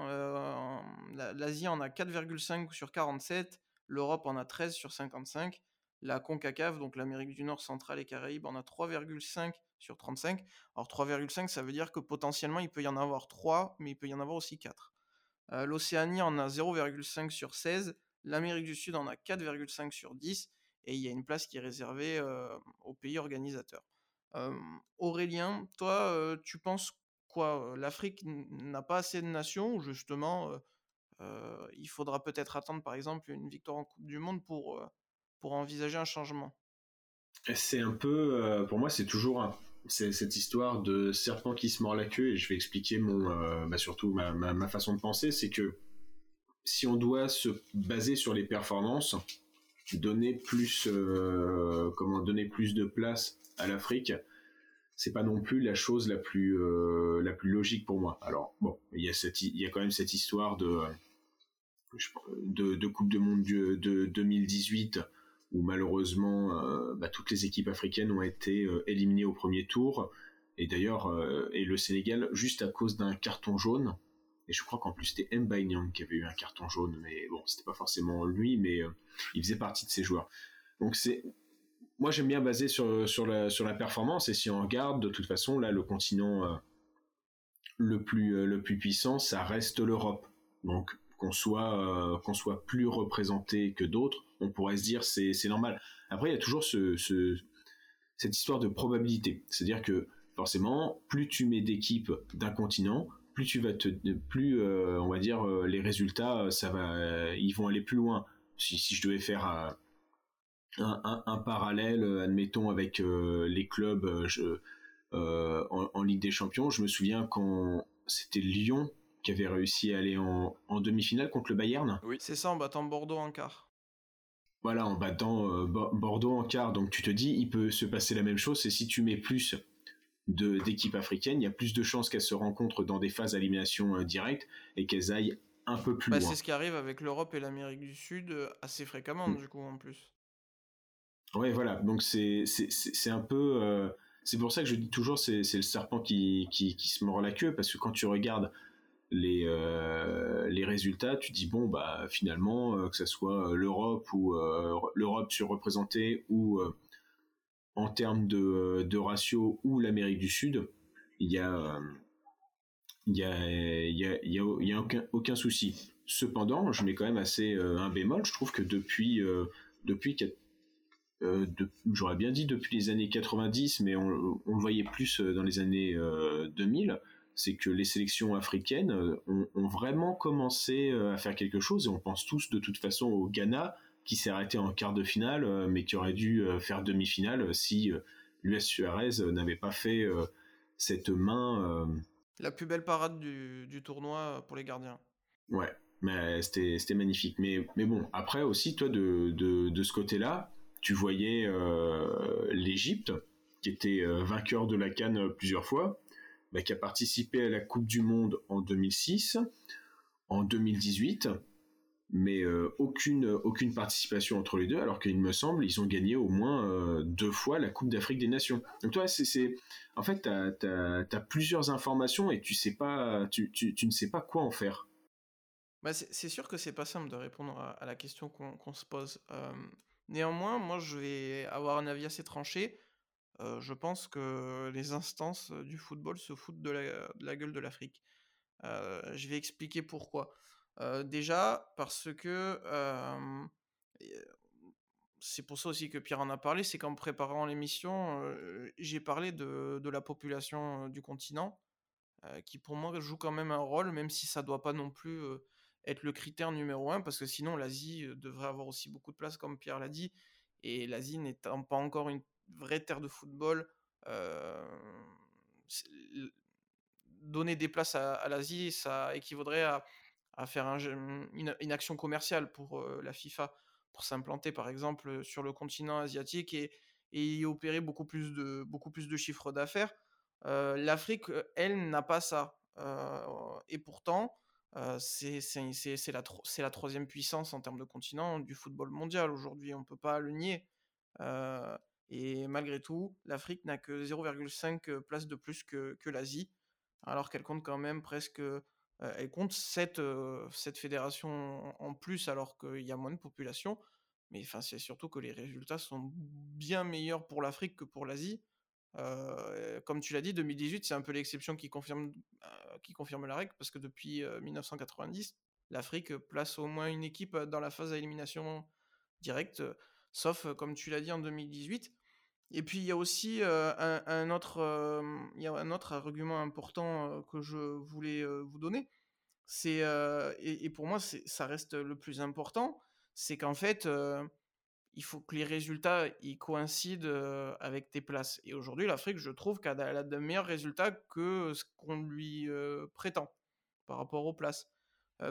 l'Asie 1.13 1.67
en 1.67 1.81
a 1.81 1.89
4,5 1.89 2.71
sur 2.71 2.91
47, 2.91 3.59
l'Europe 3.87 4.25
en 4.25 4.37
a 4.37 4.45
13 4.45 4.73
sur 4.73 4.93
55, 4.93 5.61
la 6.01 6.19
CONCACAF, 6.19 6.79
donc 6.79 6.95
l'Amérique 6.95 7.35
du 7.35 7.43
Nord, 7.43 7.61
centrale 7.61 7.99
et 7.99 8.05
Caraïbes, 8.05 8.45
en 8.45 8.55
a 8.55 8.61
3,5 8.61 9.53
sur 9.77 9.97
35. 9.97 10.43
Alors 10.75 10.87
3,5, 10.87 11.47
ça 11.47 11.61
veut 11.61 11.71
dire 11.71 11.91
que 11.91 11.99
potentiellement 11.99 12.59
il 12.59 12.69
peut 12.69 12.81
y 12.81 12.87
en 12.87 12.97
avoir 12.97 13.27
3, 13.27 13.75
mais 13.79 13.91
il 13.91 13.95
peut 13.95 14.07
y 14.07 14.13
en 14.13 14.19
avoir 14.19 14.37
aussi 14.37 14.57
4. 14.57 14.93
Euh, 15.53 15.65
L'Océanie 15.65 16.21
en 16.21 16.37
a 16.37 16.47
0,5 16.47 17.29
sur 17.29 17.55
16, 17.55 17.95
l'Amérique 18.23 18.65
du 18.65 18.75
Sud 18.75 18.95
en 18.95 19.07
a 19.07 19.15
4,5 19.15 19.91
sur 19.91 20.15
10, 20.15 20.49
et 20.85 20.95
il 20.95 21.01
y 21.01 21.07
a 21.07 21.11
une 21.11 21.25
place 21.25 21.47
qui 21.47 21.57
est 21.57 21.61
réservée 21.61 22.17
euh, 22.17 22.47
aux 22.81 22.93
pays 22.93 23.17
organisateurs. 23.17 23.83
Aurélien, 24.97 25.67
toi, 25.77 26.37
tu 26.45 26.57
penses 26.57 26.93
quoi? 27.27 27.73
L'Afrique 27.75 28.23
n'a 28.23 28.81
pas 28.81 28.97
assez 28.97 29.21
de 29.21 29.27
nations, 29.27 29.75
ou 29.75 29.81
justement, 29.81 30.57
il 31.73 31.89
faudra 31.89 32.23
peut-être 32.23 32.55
attendre 32.55 32.81
par 32.81 32.93
exemple 32.93 33.31
une 33.31 33.49
victoire 33.49 33.75
en 33.75 33.83
Coupe 33.83 34.05
du 34.05 34.19
Monde 34.19 34.41
pour 34.45 34.81
pour 35.41 35.51
envisager 35.51 35.97
un 35.97 36.05
changement? 36.05 36.55
C'est 37.53 37.81
un 37.81 37.91
peu, 37.91 38.65
pour 38.69 38.79
moi, 38.79 38.89
c'est 38.89 39.05
toujours 39.05 39.53
cette 39.87 40.35
histoire 40.35 40.81
de 40.81 41.11
serpent 41.11 41.53
qui 41.53 41.69
se 41.69 41.83
mord 41.83 41.95
la 41.95 42.05
queue, 42.05 42.29
et 42.29 42.37
je 42.37 42.47
vais 42.47 42.55
expliquer 42.55 42.99
mon, 42.99 43.67
bah, 43.67 43.77
surtout 43.77 44.13
ma, 44.13 44.67
façon 44.67 44.95
de 44.95 45.01
penser, 45.01 45.31
c'est 45.31 45.49
que 45.49 45.77
si 46.63 46.87
on 46.87 46.95
doit 46.95 47.27
se 47.27 47.49
baser 47.73 48.15
sur 48.15 48.33
les 48.33 48.43
performances, 48.43 49.15
donner 49.93 50.33
plus, 50.33 50.87
euh, 50.87 51.91
comment 51.97 52.21
donner 52.21 52.45
plus 52.45 52.73
de 52.73 52.85
place 52.85 53.39
à 53.57 53.67
l'Afrique, 53.67 54.13
c'est 54.95 55.13
pas 55.13 55.23
non 55.23 55.41
plus 55.41 55.61
la 55.61 55.75
chose 55.75 56.07
la 56.07 56.17
plus 56.17 56.57
la 57.21 57.33
plus 57.33 57.49
logique 57.49 57.85
pour 57.85 57.99
moi. 57.99 58.19
Alors 58.21 58.55
bon, 58.61 58.77
il 58.93 59.03
y 59.03 59.09
a 59.09 59.13
cette 59.13 59.41
il 59.41 59.57
y 59.57 59.65
a 59.65 59.69
quand 59.69 59.79
même 59.79 59.91
cette 59.91 60.13
histoire 60.13 60.57
de 60.57 60.81
de, 62.43 62.87
Coupe 62.87 63.09
de 63.09 63.17
Monde 63.17 63.43
de, 63.43 63.75
de 63.75 64.05
2018 64.05 64.99
où 65.51 65.61
malheureusement 65.61 66.63
euh, 66.63 66.93
bah, 66.95 67.09
toutes 67.09 67.31
les 67.31 67.45
équipes 67.45 67.67
africaines 67.67 68.11
ont 68.11 68.21
été 68.21 68.63
euh, 68.63 68.83
éliminées 68.87 69.25
au 69.25 69.33
premier 69.33 69.65
tour. 69.65 70.11
Et 70.57 70.67
d'ailleurs, 70.67 71.07
euh, 71.07 71.49
et 71.53 71.65
le 71.65 71.77
Sénégal, 71.77 72.29
juste 72.31 72.61
à 72.61 72.67
cause 72.67 72.97
d'un 72.97 73.13
carton 73.15 73.57
jaune, 73.57 73.95
et 74.51 74.53
je 74.53 74.63
crois 74.65 74.79
qu'en 74.79 74.91
plus 74.91 75.05
c'était 75.05 75.33
Mbaye 75.33 75.69
qui 75.93 76.03
avait 76.03 76.17
eu 76.17 76.25
un 76.25 76.33
carton 76.33 76.67
jaune, 76.67 76.97
mais 77.01 77.25
bon, 77.29 77.41
c'était 77.45 77.63
pas 77.63 77.73
forcément 77.73 78.25
lui, 78.25 78.57
mais 78.57 78.81
il 79.33 79.41
faisait 79.41 79.55
partie 79.55 79.85
de 79.85 79.91
ces 79.91 80.03
joueurs. 80.03 80.29
Donc 80.81 80.97
c'est, 80.97 81.23
moi 81.99 82.11
j'aime 82.11 82.27
bien 82.27 82.41
baser 82.41 82.67
sur 82.67 83.07
sur 83.07 83.25
la 83.25 83.49
sur 83.49 83.63
la 83.63 83.73
performance, 83.73 84.27
et 84.27 84.33
si 84.33 84.49
on 84.49 84.61
regarde, 84.61 85.01
de 85.01 85.07
toute 85.07 85.25
façon 85.25 85.57
là 85.57 85.71
le 85.71 85.83
continent 85.83 86.61
le 87.77 88.03
plus 88.03 88.45
le 88.45 88.61
plus 88.61 88.77
puissant, 88.77 89.19
ça 89.19 89.41
reste 89.45 89.79
l'Europe. 89.79 90.27
Donc 90.65 90.91
qu'on 91.17 91.31
soit 91.31 92.19
qu'on 92.25 92.33
soit 92.33 92.65
plus 92.65 92.87
représenté 92.87 93.71
que 93.71 93.85
d'autres, 93.85 94.25
on 94.41 94.49
pourrait 94.49 94.75
se 94.75 94.83
dire 94.83 95.05
c'est 95.05 95.31
c'est 95.31 95.47
normal. 95.47 95.79
Après, 96.09 96.29
il 96.29 96.33
y 96.33 96.35
a 96.35 96.39
toujours 96.39 96.65
ce, 96.65 96.97
cette 98.17 98.35
histoire 98.35 98.59
de 98.59 98.67
probabilité, 98.67 99.45
c'est-à-dire 99.49 99.81
que 99.81 100.09
forcément, 100.35 101.01
plus 101.07 101.27
tu 101.27 101.45
mets 101.45 101.61
d'équipes 101.61 102.11
d'un 102.33 102.49
continent, 102.49 103.07
plus 103.33 103.45
tu 103.45 103.59
vas 103.59 103.73
te, 103.73 103.89
plus 104.29 104.61
euh, 104.61 104.99
on 105.01 105.09
va 105.09 105.19
dire 105.19 105.45
euh, 105.45 105.67
les 105.67 105.81
résultats, 105.81 106.49
ça 106.51 106.69
va, 106.69 107.35
ils 107.35 107.53
vont 107.53 107.67
aller 107.67 107.81
plus 107.81 107.97
loin. 107.97 108.25
Si, 108.57 108.77
si 108.77 108.95
je 108.95 109.07
devais 109.07 109.19
faire 109.19 109.75
un, 110.77 111.23
un, 111.25 111.37
parallèle, 111.37 112.03
admettons 112.23 112.69
avec 112.69 112.99
euh, 112.99 113.47
les 113.47 113.67
clubs 113.67 114.25
je, 114.27 114.59
en, 115.11 116.03
Ligue 116.03 116.21
des 116.21 116.31
Champions, 116.31 116.69
je 116.69 116.81
me 116.81 116.87
souviens 116.87 117.27
quand 117.27 117.85
c'était 118.07 118.39
Lyon 118.39 118.89
qui 119.23 119.31
avait 119.31 119.47
réussi 119.47 119.93
à 119.93 119.99
aller 119.99 120.17
en, 120.17 120.55
en 120.67 120.81
demi-finale 120.81 121.29
contre 121.29 121.51
le 121.51 121.55
Bayern. 121.57 121.99
Oui, 122.03 122.17
c'est 122.19 122.35
ça, 122.35 122.49
en 122.49 122.55
battant 122.55 122.83
Bordeaux 122.83 123.17
en 123.17 123.31
quart 123.31 123.71
voilà, 124.63 124.85
en 124.85 124.95
battant 124.95 125.47
euh, 125.47 125.65
Bordeaux 125.65 126.37
en 126.37 126.43
quart. 126.43 126.71
Donc 126.71 126.89
tu 126.91 127.01
te 127.01 127.09
dis, 127.09 127.33
il 127.37 127.49
peut 127.49 127.71
se 127.71 127.85
passer 127.85 128.15
la 128.15 128.23
même 128.23 128.37
chose. 128.37 128.65
Et 128.65 128.69
si 128.69 128.87
tu 128.87 129.01
mets 129.01 129.17
plus 129.17 129.55
d'équipes 130.27 130.95
africaines, 130.95 131.41
il 131.41 131.43
y 131.43 131.47
a 131.47 131.51
plus 131.51 131.73
de 131.73 131.83
chances 131.83 132.09
qu'elles 132.09 132.21
se 132.21 132.35
rencontrent 132.35 132.83
dans 132.83 132.99
des 132.99 133.09
phases 133.09 133.31
d'élimination 133.31 133.97
euh, 133.97 134.03
directe 134.03 134.47
et 134.77 134.85
qu'elles 134.85 135.11
aillent 135.11 135.37
un 135.65 135.77
peu 135.77 135.97
plus 135.97 136.11
bah, 136.11 136.19
loin. 136.19 136.29
C'est 136.29 136.35
ce 136.35 136.43
qui 136.43 136.51
arrive 136.51 136.75
avec 136.75 137.01
l'Europe 137.01 137.33
et 137.33 137.39
l'Amérique 137.39 137.79
du 137.79 137.95
Sud 137.95 138.31
euh, 138.31 138.49
assez 138.61 138.85
fréquemment, 138.85 139.27
mm. 139.27 139.37
du 139.37 139.47
coup, 139.47 139.61
en 139.61 139.77
plus. 139.77 140.11
Ouais, 141.35 141.51
voilà. 141.51 141.75
Donc 141.75 142.01
c'est 142.01 142.45
un 143.07 143.19
peu 143.19 143.59
euh, 143.61 143.89
c'est 144.23 144.37
pour 144.37 144.51
ça 144.51 144.63
que 144.63 144.67
je 144.67 144.75
dis 144.75 144.89
toujours 144.89 145.17
c'est 145.17 145.43
c'est 145.43 145.57
le 145.57 145.63
serpent 145.63 145.99
qui, 145.99 146.47
qui 146.51 146.75
qui 146.75 146.89
se 146.89 147.05
mord 147.05 147.21
la 147.21 147.31
queue 147.31 147.53
parce 147.55 147.71
que 147.71 147.77
quand 147.77 147.91
tu 147.91 148.05
regardes 148.05 148.51
les 149.11 149.45
euh, 149.45 150.49
les 150.49 150.65
résultats, 150.65 151.15
tu 151.15 151.31
dis 151.31 151.47
bon 151.47 151.67
bah 151.67 152.05
finalement 152.09 152.77
euh, 152.77 152.89
que 152.89 152.97
ce 152.97 153.05
soit 153.05 153.53
l'Europe 153.55 154.11
ou 154.13 154.35
l'Europe 154.95 155.31
surreprésentée 155.31 156.25
ou 156.29 156.61
en 157.75 157.89
termes 157.89 158.27
de 158.27 158.83
de 158.83 158.97
ratio 158.97 159.59
ou 159.63 159.79
l'Amérique 159.79 160.19
du 160.19 160.29
Sud, 160.29 160.67
il 161.19 161.31
y 161.31 161.37
a 161.37 161.79
il 163.07 163.17
y 163.17 163.23
a 163.23 163.47
y 163.49 164.05
a 164.05 164.17
y 164.23 164.73
a, 164.73 164.79
aucun 164.79 165.03
aucun 165.11 165.35
souci. 165.35 165.93
Cependant, 166.05 166.71
je 166.71 166.83
mets 166.83 166.93
quand 166.93 167.05
même 167.05 167.17
assez 167.17 167.55
un 167.55 167.89
bémol. 167.89 168.25
Je 168.25 168.33
trouve 168.33 168.51
que 168.51 168.61
depuis 168.61 169.21
depuis 169.85 170.15
euh, 171.23 171.45
j'aurais 171.91 172.15
bien 172.15 172.31
dit 172.31 172.45
depuis 172.45 172.75
les 172.75 172.89
années 172.89 173.09
90, 173.09 173.81
mais 173.81 173.95
on, 173.95 174.09
le 174.09 174.59
voyait 174.59 174.83
plus 174.83 175.21
euh, 175.21 175.33
dans 175.33 175.43
les 175.43 175.59
années 175.59 175.95
2000, 176.55 176.91
euh, 176.91 176.95
c'est 177.35 177.55
que 177.55 177.69
les 177.69 177.83
sélections 177.83 178.35
africaines 178.35 178.91
ont, 179.27 179.67
vraiment 179.67 180.13
commencé 180.13 180.91
à 180.91 181.17
faire 181.17 181.35
quelque 181.35 181.59
chose, 181.59 181.85
et 181.85 181.89
on 181.89 181.99
pense 181.99 182.25
tous 182.25 182.49
de 182.49 182.59
toute 182.59 182.77
façon 182.77 183.07
au 183.07 183.27
Ghana, 183.29 183.75
qui 184.11 184.17
s'est 184.17 184.29
arrêté 184.29 184.57
en 184.57 184.73
quart 184.73 184.93
de 184.93 185.03
finale, 185.03 185.69
mais 185.69 185.85
qui 185.85 185.95
aurait 185.95 186.11
dû 186.11 186.45
faire 186.59 186.83
demi-finale 186.83 187.55
si 187.55 187.93
l'US 188.43 188.59
Suarez 188.59 189.23
n'avait 189.31 189.55
pas 189.55 189.71
fait 189.71 190.05
cette 190.77 191.07
main. 191.07 191.87
La 192.39 192.51
plus 192.51 192.65
belle 192.65 192.83
parade 192.83 193.21
du, 193.21 193.81
tournoi 193.85 194.43
pour 194.49 194.57
les 194.57 194.65
gardiens. 194.65 194.99
Ouais, 195.47 195.71
mais 196.01 196.41
c'était 196.41 196.93
magnifique. 196.93 197.39
Mais, 197.39 197.65
mais 197.77 197.85
bon, 197.85 198.05
après 198.11 198.41
aussi, 198.41 198.75
toi, 198.75 198.89
de, 198.89 199.29
de 199.31 199.83
ce 199.83 199.93
côté-là, 199.93 200.51
tu 200.81 200.93
voyais 200.93 201.45
euh, 201.45 202.47
l'Égypte, 202.51 203.13
qui 203.61 203.69
était 203.69 204.01
euh, 204.01 204.23
vainqueur 204.23 204.67
de 204.67 204.75
la 204.75 204.89
Cannes 204.89 205.29
plusieurs 205.37 205.63
fois, 205.63 206.01
bah, 206.51 206.61
qui 206.61 206.73
a 206.73 206.75
participé 206.75 207.45
à 207.45 207.49
la 207.49 207.59
Coupe 207.59 207.85
du 207.85 208.01
Monde 208.01 208.41
en 208.49 208.61
2006, 208.61 209.37
en 210.29 210.43
2018, 210.43 211.29
mais 212.11 212.41
euh, 212.41 212.75
aucune, 212.77 213.25
aucune 213.25 213.73
participation 213.73 214.37
entre 214.37 214.57
les 214.57 214.67
deux, 214.67 214.79
alors 214.79 214.99
qu'il 214.99 215.19
me 215.19 215.31
semble, 215.31 215.65
ils 215.65 215.79
ont 215.79 215.85
gagné 215.85 216.15
au 216.15 216.27
moins 216.27 217.01
deux 217.03 217.31
fois 217.31 217.59
la 217.59 217.69
Coupe 217.69 217.89
d'Afrique 217.89 218.19
des 218.19 218.27
Nations. 218.27 218.61
Donc 218.83 218.91
toi, 218.91 219.07
c'est, 219.07 219.55
en 219.95 220.03
fait, 220.03 220.21
tu 220.59 220.67
as, 220.67 221.19
plusieurs 221.29 221.69
informations 221.69 222.31
et 222.31 222.41
tu, 222.41 222.53
sais 222.53 222.75
pas, 222.75 223.27
tu, 223.27 223.51
tu, 223.51 223.85
ne 223.85 223.91
sais 223.91 224.09
pas 224.09 224.21
quoi 224.21 224.41
en 224.41 224.51
faire. 224.51 224.87
Bah 225.83 225.93
c'est, 225.93 226.29
sûr 226.29 226.47
que 226.47 226.57
c'est 226.57 226.73
pas 226.73 226.85
simple 226.85 227.09
de 227.09 227.15
répondre 227.15 227.57
à, 227.59 227.85
la 227.85 227.95
question 227.95 228.29
qu'on, 228.29 228.73
se 228.73 228.85
pose. 228.85 229.23
Néanmoins, 230.09 230.59
moi, 230.59 230.79
je 230.79 230.97
vais 230.97 231.45
avoir 231.47 231.77
un 231.77 231.87
avis 231.87 232.05
assez 232.05 232.23
tranché. 232.23 232.77
je 233.39 233.73
pense 233.73 234.07
que 234.07 234.69
les 234.73 234.91
instances 234.91 235.51
du 235.51 235.77
football 235.77 236.17
se 236.19 236.35
foutent 236.35 236.61
de 236.61 236.71
la, 237.19 237.35
gueule 237.35 237.53
de 237.53 237.59
l'Afrique. 237.59 238.03
je 238.63 239.27
vais 239.27 239.37
expliquer 239.37 239.81
pourquoi. 239.81 240.33
Déjà, 241.03 241.73
parce 241.77 242.09
que 242.13 242.59
c'est 245.19 245.43
pour 245.43 245.57
ça 245.57 245.69
aussi 245.69 245.89
que 245.89 245.97
Pierre 245.97 246.19
en 246.19 246.29
a 246.29 246.37
parlé, 246.37 246.63
c'est 246.63 246.77
qu'en 246.77 246.95
préparant 246.95 247.45
l'émission, 247.45 248.21
j'ai 248.77 248.99
parlé 248.99 249.31
de, 249.31 249.79
de, 249.83 249.89
la 249.89 250.01
population 250.01 250.89
du 250.89 251.01
continent, 251.01 251.59
qui 252.45 252.57
pour 252.57 252.75
moi 252.75 252.99
joue 252.99 253.17
quand 253.17 253.31
même 253.31 253.51
un 253.51 253.57
rôle, 253.57 253.91
même 253.91 254.09
si 254.09 254.25
ça 254.25 254.41
doit 254.41 254.61
pas 254.61 254.73
non 254.73 254.89
plus 254.89 255.21
être 255.85 256.03
le 256.03 256.11
critère 256.11 256.51
numéro 256.51 256.91
un, 256.91 257.01
parce 257.01 257.17
que 257.17 257.25
sinon 257.25 257.55
l'Asie 257.55 258.07
devrait 258.15 258.47
avoir 258.47 258.67
aussi 258.67 258.89
beaucoup 258.89 259.11
de 259.11 259.17
place, 259.17 259.37
comme 259.37 259.57
Pierre 259.57 259.79
l'a 259.79 259.89
dit, 259.89 260.11
et 260.63 260.87
l'Asie 260.87 261.17
n'étant 261.17 261.63
pas 261.63 261.75
encore 261.75 262.09
une 262.09 262.21
vraie 262.57 262.79
terre 262.79 263.01
de 263.01 263.07
football, 263.07 263.67
donner 267.21 267.55
des 267.55 267.67
places 267.67 267.95
à, 267.95 268.27
l'Asie, 268.27 268.71
ça 268.71 269.15
équivaudrait 269.15 269.63
à, 269.63 269.83
faire 270.45 270.67
une, 270.67 271.71
action 271.71 271.95
commerciale 271.95 272.51
pour 272.51 272.79
euh, 272.79 273.01
la 273.03 273.13
FIFA, 273.13 273.53
pour 273.91 274.03
s'implanter 274.03 274.51
par 274.51 274.69
exemple 274.69 275.23
sur 275.23 275.43
le 275.43 275.53
continent 275.53 275.99
asiatique 275.99 276.53
et, 276.53 276.71
y 277.13 277.43
opérer 277.45 277.81
beaucoup 277.81 278.05
plus 278.05 278.33
de, 278.33 278.63
beaucoup 278.65 278.89
plus 278.89 279.07
de 279.07 279.17
chiffres 279.17 279.51
d'affaires. 279.51 279.93
L'Afrique, 280.45 281.25
elle, 281.55 281.89
n'a 281.89 282.01
pas 282.01 282.21
ça. 282.21 282.57
et 283.67 283.77
pourtant, 283.77 284.33
c'est 284.97 285.41
la, 286.07 286.23
la, 286.57 286.69
troisième 286.69 287.07
puissance 287.07 287.53
en 287.53 287.59
termes 287.59 287.77
de 287.77 287.83
continent 287.83 288.39
du 288.39 288.55
football 288.55 288.89
mondial 288.89 289.29
aujourd'hui, 289.29 289.73
on 289.73 289.79
ne 289.79 289.85
peut 289.85 289.97
pas 289.97 290.19
le 290.19 290.31
nier. 290.31 290.65
et 292.09 292.47
malgré 292.47 292.79
tout, 292.79 293.13
l'Afrique 293.25 293.65
n'a 293.65 293.77
que 293.77 294.05
0,5 294.05 295.01
places 295.01 295.27
de 295.27 295.35
plus 295.35 295.63
que, 295.63 295.97
que 295.99 296.09
l'Asie, 296.09 296.49
alors 297.03 297.29
qu'elle 297.29 297.43
compte 297.43 297.61
quand 297.61 297.77
même 297.77 298.01
presque... 298.01 298.41
elle 299.01 299.29
compte 299.29 299.51
7, 299.51 299.99
cette 300.51 300.77
fédérations 300.77 301.81
en 301.81 301.93
plus 301.93 302.27
alors 302.27 302.57
qu'il 302.57 302.81
y 302.81 302.91
a 302.91 302.97
moins 302.97 303.11
de 303.11 303.17
population. 303.17 303.77
Mais 304.29 304.43
c'est 304.61 304.79
surtout 304.79 305.09
que 305.09 305.19
les 305.19 305.33
résultats 305.33 305.77
sont 305.77 306.11
bien 306.15 306.83
meilleurs 306.83 307.27
pour 307.27 307.41
l'Afrique 307.41 307.75
que 307.75 307.83
pour 307.83 308.05
l'Asie. 308.05 308.41
comme 309.85 310.01
tu 310.01 310.13
l'as 310.13 310.21
dit, 310.21 310.33
2018, 310.33 310.85
c'est 310.85 310.93
un 310.93 311.01
peu 311.01 311.11
l'exception 311.11 311.55
qui 311.55 311.69
confirme 311.69 312.13
qui 312.83 312.93
confirme 312.93 313.25
la 313.25 313.35
règle, 313.35 313.53
parce 313.57 313.69
que 313.69 313.79
depuis 313.79 314.23
1990, 314.41 315.35
l'Afrique 315.69 316.15
place 316.15 316.57
au 316.59 316.67
moins 316.67 316.87
une 316.87 317.03
équipe 317.03 317.37
dans 317.37 317.59
la 317.59 317.69
phase 317.69 317.91
d'élimination 317.91 318.65
directe, 319.21 319.61
sauf, 320.11 320.51
comme 320.55 320.73
tu 320.73 320.89
l'as 320.89 321.01
dit, 321.01 321.11
en 321.11 321.19
2018. 321.19 321.93
Et 322.53 322.63
puis 322.63 322.79
il 322.79 322.83
y 322.83 322.91
a 322.91 322.97
aussi 322.97 323.41
un, 323.43 324.29
autre, 324.29 325.01
il 325.35 325.41
y 325.41 325.47
a 325.47 325.53
un 325.53 325.71
autre 325.71 325.93
argument 325.93 326.41
important 326.41 327.23
que 327.31 327.41
je 327.41 327.57
voulais 327.57 328.25
vous 328.25 328.59
donner. 328.59 328.89
C'est 329.45 329.81
et, 330.39 330.69
pour 330.69 330.87
moi 330.87 330.99
ça 330.99 331.45
reste 331.45 331.73
le 331.73 331.95
plus 331.95 332.21
important, 332.21 332.81
c'est 333.13 333.37
qu'en 333.37 333.53
fait 333.53 333.87
il 334.93 335.03
faut 335.03 335.21
que 335.21 335.35
les 335.35 335.45
résultats 335.45 336.07
ils 336.21 336.37
coïncident 336.37 337.55
avec 337.61 337.89
tes 337.89 338.01
places. 338.01 338.41
Et 338.43 338.53
aujourd'hui, 338.53 338.85
l'Afrique, 338.85 339.17
je 339.17 339.31
trouve 339.31 339.59
qu'elle 339.59 339.79
a, 339.79 340.03
de 340.03 340.17
meilleurs 340.17 340.45
résultats 340.45 340.91
que 340.91 341.53
ce 341.53 341.63
qu'on 341.77 342.01
lui 342.01 342.49
prétend 342.95 343.31
par 343.87 343.97
rapport 343.97 344.25
aux 344.25 344.33
places. 344.33 344.67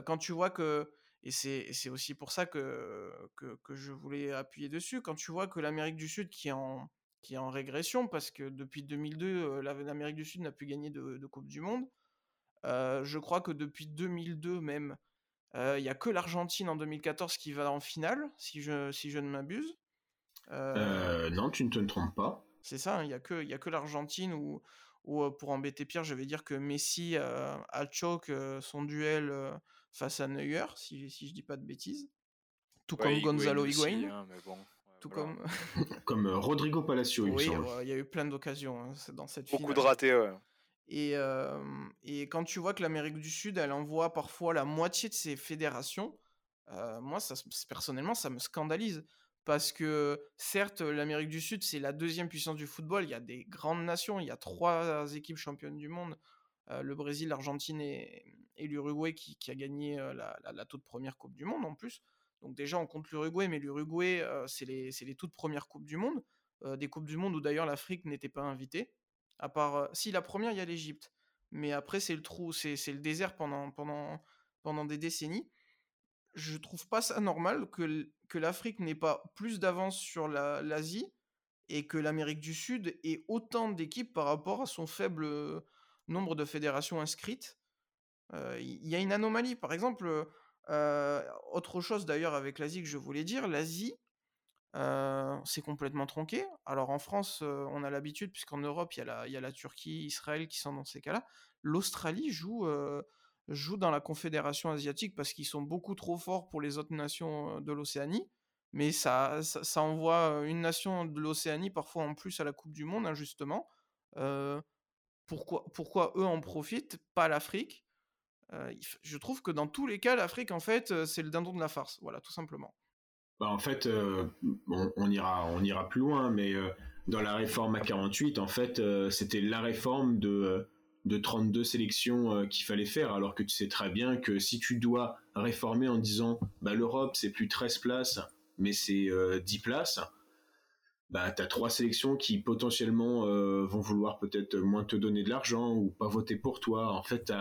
quand 0.06 0.16
tu 0.16 0.32
vois 0.32 0.50
que, 0.50 0.90
et 1.22 1.30
c'est 1.30 1.90
aussi 1.90 2.14
pour 2.14 2.32
ça 2.32 2.46
que, 2.46 3.12
que, 3.36 3.74
je 3.74 3.92
voulais 3.92 4.32
appuyer 4.32 4.70
dessus, 4.70 5.02
quand 5.02 5.14
tu 5.14 5.32
vois 5.32 5.48
que 5.48 5.60
l'Amérique 5.60 5.96
du 5.96 6.08
Sud 6.08 6.30
qui 6.30 6.48
est 6.48 6.52
en, 6.52 6.90
qui 7.22 7.34
est 7.34 7.38
en 7.38 7.50
régression, 7.50 8.08
parce 8.08 8.30
que 8.30 8.48
depuis 8.48 8.82
2002, 8.82 9.60
l'Amérique 9.60 10.16
du 10.16 10.24
Sud 10.24 10.42
n'a 10.42 10.52
plus 10.52 10.66
gagné 10.66 10.90
de, 10.90 11.18
de, 11.18 11.26
Coupe 11.26 11.46
du 11.46 11.60
Monde, 11.60 11.86
je 12.64 13.18
crois 13.18 13.40
que 13.40 13.52
depuis 13.52 13.86
2002 13.86 14.60
même, 14.60 14.96
il 15.54 15.82
n'y 15.82 15.88
a 15.88 15.94
que 15.94 16.10
l'Argentine 16.10 16.68
en 16.68 16.76
2014 16.76 17.36
qui 17.36 17.52
va 17.52 17.70
en 17.70 17.80
finale, 17.80 18.30
si 18.36 18.62
je, 18.62 18.90
si 18.92 19.10
je 19.10 19.18
ne 19.18 19.28
m'abuse. 19.28 19.76
non, 20.50 21.50
tu 21.50 21.64
ne 21.64 21.70
te 21.70 21.78
trompes 21.80 22.14
pas. 22.14 22.44
C'est 22.62 22.78
ça, 22.78 22.98
hein, 22.98 23.04
il 23.04 23.08
n'y 23.08 23.14
a 23.14 23.20
que, 23.20 23.56
que 23.56 23.70
l'Argentine 23.70 24.34
où, 24.34 24.62
pour 25.04 25.50
embêter 25.50 25.84
Pierre, 25.84 26.04
je 26.04 26.14
vais 26.14 26.26
dire 26.26 26.44
que 26.44 26.54
Messi 26.54 27.16
a 27.16 27.86
choke 27.90 28.30
son 28.60 28.84
duel 28.84 29.32
face 29.92 30.20
à 30.20 30.28
Neuer, 30.28 30.66
si, 30.76 31.10
si 31.10 31.28
je 31.28 31.34
dis 31.34 31.42
pas 31.42 31.56
de 31.56 31.64
bêtises. 31.64 32.08
Tout 32.86 32.96
comme 32.96 33.20
Gonzalo 33.20 33.66
Higuain. 33.66 34.10
Hein, 34.10 34.28
tout 35.00 35.08
comme... 35.08 35.42
comme 36.04 36.26
Rodrigo 36.26 36.82
Palacio, 36.82 37.26
il 37.26 37.32
Oui, 37.32 37.50
il 37.82 37.88
y 37.88 37.92
a 37.92 37.96
eu 37.96 38.04
plein 38.04 38.24
d'occasions 38.24 38.80
hein, 38.80 38.92
dans 39.12 39.26
cette 39.26 39.48
finale. 39.48 39.62
Beaucoup 39.62 39.74
de 39.74 39.80
ratés, 39.80 40.14
ouais. 40.14 40.32
Et, 40.88 41.14
et 42.02 42.22
quand 42.28 42.44
tu 42.44 42.58
vois 42.58 42.74
que 42.74 42.82
l'Amérique 42.82 43.18
du 43.18 43.30
Sud, 43.30 43.58
elle 43.58 43.70
envoie 43.70 44.12
parfois 44.12 44.52
la 44.52 44.64
moitié 44.64 45.08
de 45.08 45.14
ses 45.14 45.36
fédérations, 45.36 46.18
moi, 47.00 47.20
ça, 47.20 47.34
personnellement, 47.68 48.14
ça 48.14 48.28
me 48.28 48.38
scandalise. 48.38 49.04
Parce 49.44 49.72
que, 49.72 50.20
certes, 50.36 50.80
l'Amérique 50.80 51.28
du 51.28 51.40
Sud, 51.40 51.62
c'est 51.62 51.78
la 51.78 51.92
deuxième 51.92 52.28
puissance 52.28 52.56
du 52.56 52.66
football. 52.66 53.04
Il 53.04 53.10
y 53.10 53.14
a 53.14 53.20
des 53.20 53.44
grandes 53.44 53.84
nations, 53.84 54.20
il 54.20 54.26
y 54.26 54.30
a 54.30 54.36
trois 54.36 55.14
équipes 55.14 55.38
championnes 55.38 55.78
du 55.78 55.88
monde. 55.88 56.18
le 56.68 56.94
Brésil, 56.94 57.28
l'Argentine 57.28 57.80
et, 57.80 58.24
et 58.56 58.66
l'Uruguay 58.66 59.14
qui, 59.14 59.36
qui, 59.36 59.50
a 59.50 59.54
gagné 59.54 59.96
la, 59.96 60.38
la, 60.52 60.64
toute 60.64 60.84
première 60.84 61.16
Coupe 61.16 61.34
du 61.34 61.44
Monde 61.44 61.64
en 61.64 61.74
plus. 61.74 62.02
Donc 62.42 62.54
déjà, 62.54 62.78
on 62.78 62.86
compte 62.86 63.10
l'Uruguay, 63.10 63.48
mais 63.48 63.58
l'Uruguay, 63.58 64.26
c'est 64.46 64.64
les, 64.64 65.14
toutes 65.16 65.34
premières 65.34 65.68
Coupes 65.68 65.84
du 65.84 65.96
Monde. 65.96 66.22
des 66.76 66.88
Coupes 66.88 67.06
du 67.06 67.16
Monde 67.16 67.34
où 67.34 67.40
d'ailleurs 67.40 67.66
l'Afrique 67.66 68.04
n'était 68.04 68.28
pas 68.28 68.42
invitée. 68.42 68.90
À 69.38 69.48
part, 69.48 69.88
si 69.92 70.10
la 70.10 70.22
première, 70.22 70.52
il 70.52 70.58
y 70.58 70.60
a 70.60 70.64
l'Égypte, 70.64 71.12
mais 71.50 71.72
après 71.72 72.00
c'est 72.00 72.14
le 72.14 72.22
trou, 72.22 72.52
c'est 72.52 72.74
le 72.86 72.98
désert 72.98 73.36
pendant, 73.36 74.84
des 74.84 74.98
décennies. 74.98 75.50
Je 76.34 76.56
trouve 76.56 76.86
pas 76.88 77.02
ça 77.02 77.20
normal 77.20 77.68
que 77.70 78.38
l'Afrique 78.38 78.80
n'ait 78.80 78.94
pas 78.94 79.22
plus 79.34 79.58
d'avance 79.58 79.98
sur 79.98 80.28
l'Asie 80.28 81.06
et 81.68 81.86
que 81.86 81.98
l'Amérique 81.98 82.40
du 82.40 82.54
Sud 82.54 82.98
ait 83.04 83.24
autant 83.28 83.70
d'équipes 83.70 84.12
par 84.12 84.26
rapport 84.26 84.62
à 84.62 84.66
son 84.66 84.86
faible 84.86 85.26
nombre 86.08 86.34
de 86.34 86.44
fédérations 86.44 87.00
inscrites. 87.00 87.58
Il 88.32 88.86
y 88.86 88.94
a 88.94 88.98
une 88.98 89.12
anomalie, 89.12 89.56
par 89.56 89.72
exemple, 89.72 90.28
autre 90.70 91.80
chose 91.80 92.06
d'ailleurs 92.06 92.34
avec 92.34 92.58
l'Asie 92.58 92.82
que 92.82 92.88
je 92.88 92.98
voulais 92.98 93.24
dire, 93.24 93.48
l'Asie, 93.48 93.94
c'est 95.44 95.62
complètement 95.62 96.06
tronqué. 96.06 96.44
Alors 96.64 96.90
en 96.90 96.98
France, 96.98 97.42
on 97.42 97.82
a 97.82 97.90
l'habitude, 97.90 98.32
puisqu'en 98.32 98.58
Europe, 98.58 98.92
il 98.94 98.98
y, 98.98 99.36
a 99.36 99.40
la, 99.40 99.52
Turquie, 99.52 100.04
Israël 100.04 100.48
qui 100.48 100.58
sont 100.58 100.72
dans 100.72 100.84
ces 100.84 101.00
cas-là. 101.00 101.24
L'Australie 101.62 102.30
joue, 102.30 102.66
dans 103.78 103.90
la 103.90 104.00
Confédération 104.00 104.70
asiatique 104.70 105.14
parce 105.16 105.32
qu'ils 105.32 105.46
sont 105.46 105.62
beaucoup 105.62 105.94
trop 105.94 106.16
forts 106.16 106.48
pour 106.48 106.60
les 106.60 106.78
autres 106.78 106.94
nations 106.94 107.60
de 107.60 107.72
l'Océanie. 107.72 108.28
Mais 108.72 108.92
ça, 108.92 109.40
envoie 109.76 110.42
une 110.46 110.60
nation 110.60 111.04
de 111.04 111.18
l'Océanie 111.18 111.70
parfois 111.70 112.04
en 112.04 112.14
plus 112.14 112.38
à 112.38 112.44
la 112.44 112.52
Coupe 112.52 112.72
du 112.72 112.84
Monde, 112.84 113.06
injustement. 113.06 113.68
pourquoi, 115.26 115.64
pourquoi 115.74 116.12
eux 116.16 116.24
en 116.24 116.40
profitent, 116.40 116.98
pas 117.14 117.26
l'Afrique 117.26 117.84
Je 119.02 119.16
trouve 119.16 119.42
que 119.42 119.50
dans 119.50 119.66
tous 119.66 119.86
les 119.86 119.98
cas, 119.98 120.16
l'Afrique, 120.16 120.50
en 120.50 120.60
fait, 120.60 121.04
c'est 121.04 121.22
le 121.22 121.30
dindon 121.30 121.54
de 121.54 121.60
la 121.60 121.68
farce. 121.68 121.98
Voilà, 122.02 122.20
tout 122.20 122.32
simplement. 122.32 122.74
Bah, 123.38 123.48
en 123.48 123.58
fait, 123.58 123.88
on, 124.96 125.10
ira, 125.10 125.46
on 125.46 125.62
ira 125.62 125.88
plus 125.88 126.00
loin, 126.00 126.30
mais 126.30 126.54
dans 127.06 127.22
la 127.22 127.36
réforme 127.36 127.76
à 127.76 127.80
48, 127.80 128.38
en 128.38 128.48
fait, 128.48 128.82
c'était 129.10 129.40
la 129.40 129.60
réforme 129.60 130.18
de 130.18 130.68
de 131.06 131.16
32 131.16 131.64
sélections 131.64 132.46
qu'il 132.48 132.64
fallait 132.64 132.84
faire, 132.84 133.12
alors 133.12 133.34
que 133.34 133.42
tu 133.42 133.56
sais 133.56 133.68
très 133.68 133.90
bien 133.90 134.16
que 134.16 134.38
si 134.38 134.58
tu 134.58 134.78
dois 134.78 135.16
réformer 135.34 135.88
en 135.88 135.98
disant 135.98 136.40
bah, 136.62 136.74
l'Europe 136.74 137.16
c'est 137.16 137.30
plus 137.30 137.48
13 137.48 137.78
places, 137.78 138.20
mais 138.58 138.72
c'est 138.72 139.04
10 139.04 139.10
euh, 139.10 139.40
places, 139.62 140.00
bah 141.08 141.34
as 141.36 141.46
trois 141.46 141.70
sélections 141.70 142.16
qui 142.16 142.38
potentiellement 142.38 143.22
vont 143.64 143.80
vouloir 143.80 144.18
peut-être 144.18 144.56
moins 144.58 144.84
te 144.84 144.94
donner 144.94 145.24
de 145.24 145.30
l'argent 145.30 145.74
ou 145.74 145.90
pas 145.98 146.06
voter 146.06 146.36
pour 146.36 146.60
toi. 146.60 146.92
En 146.92 147.02
fait, 147.02 147.32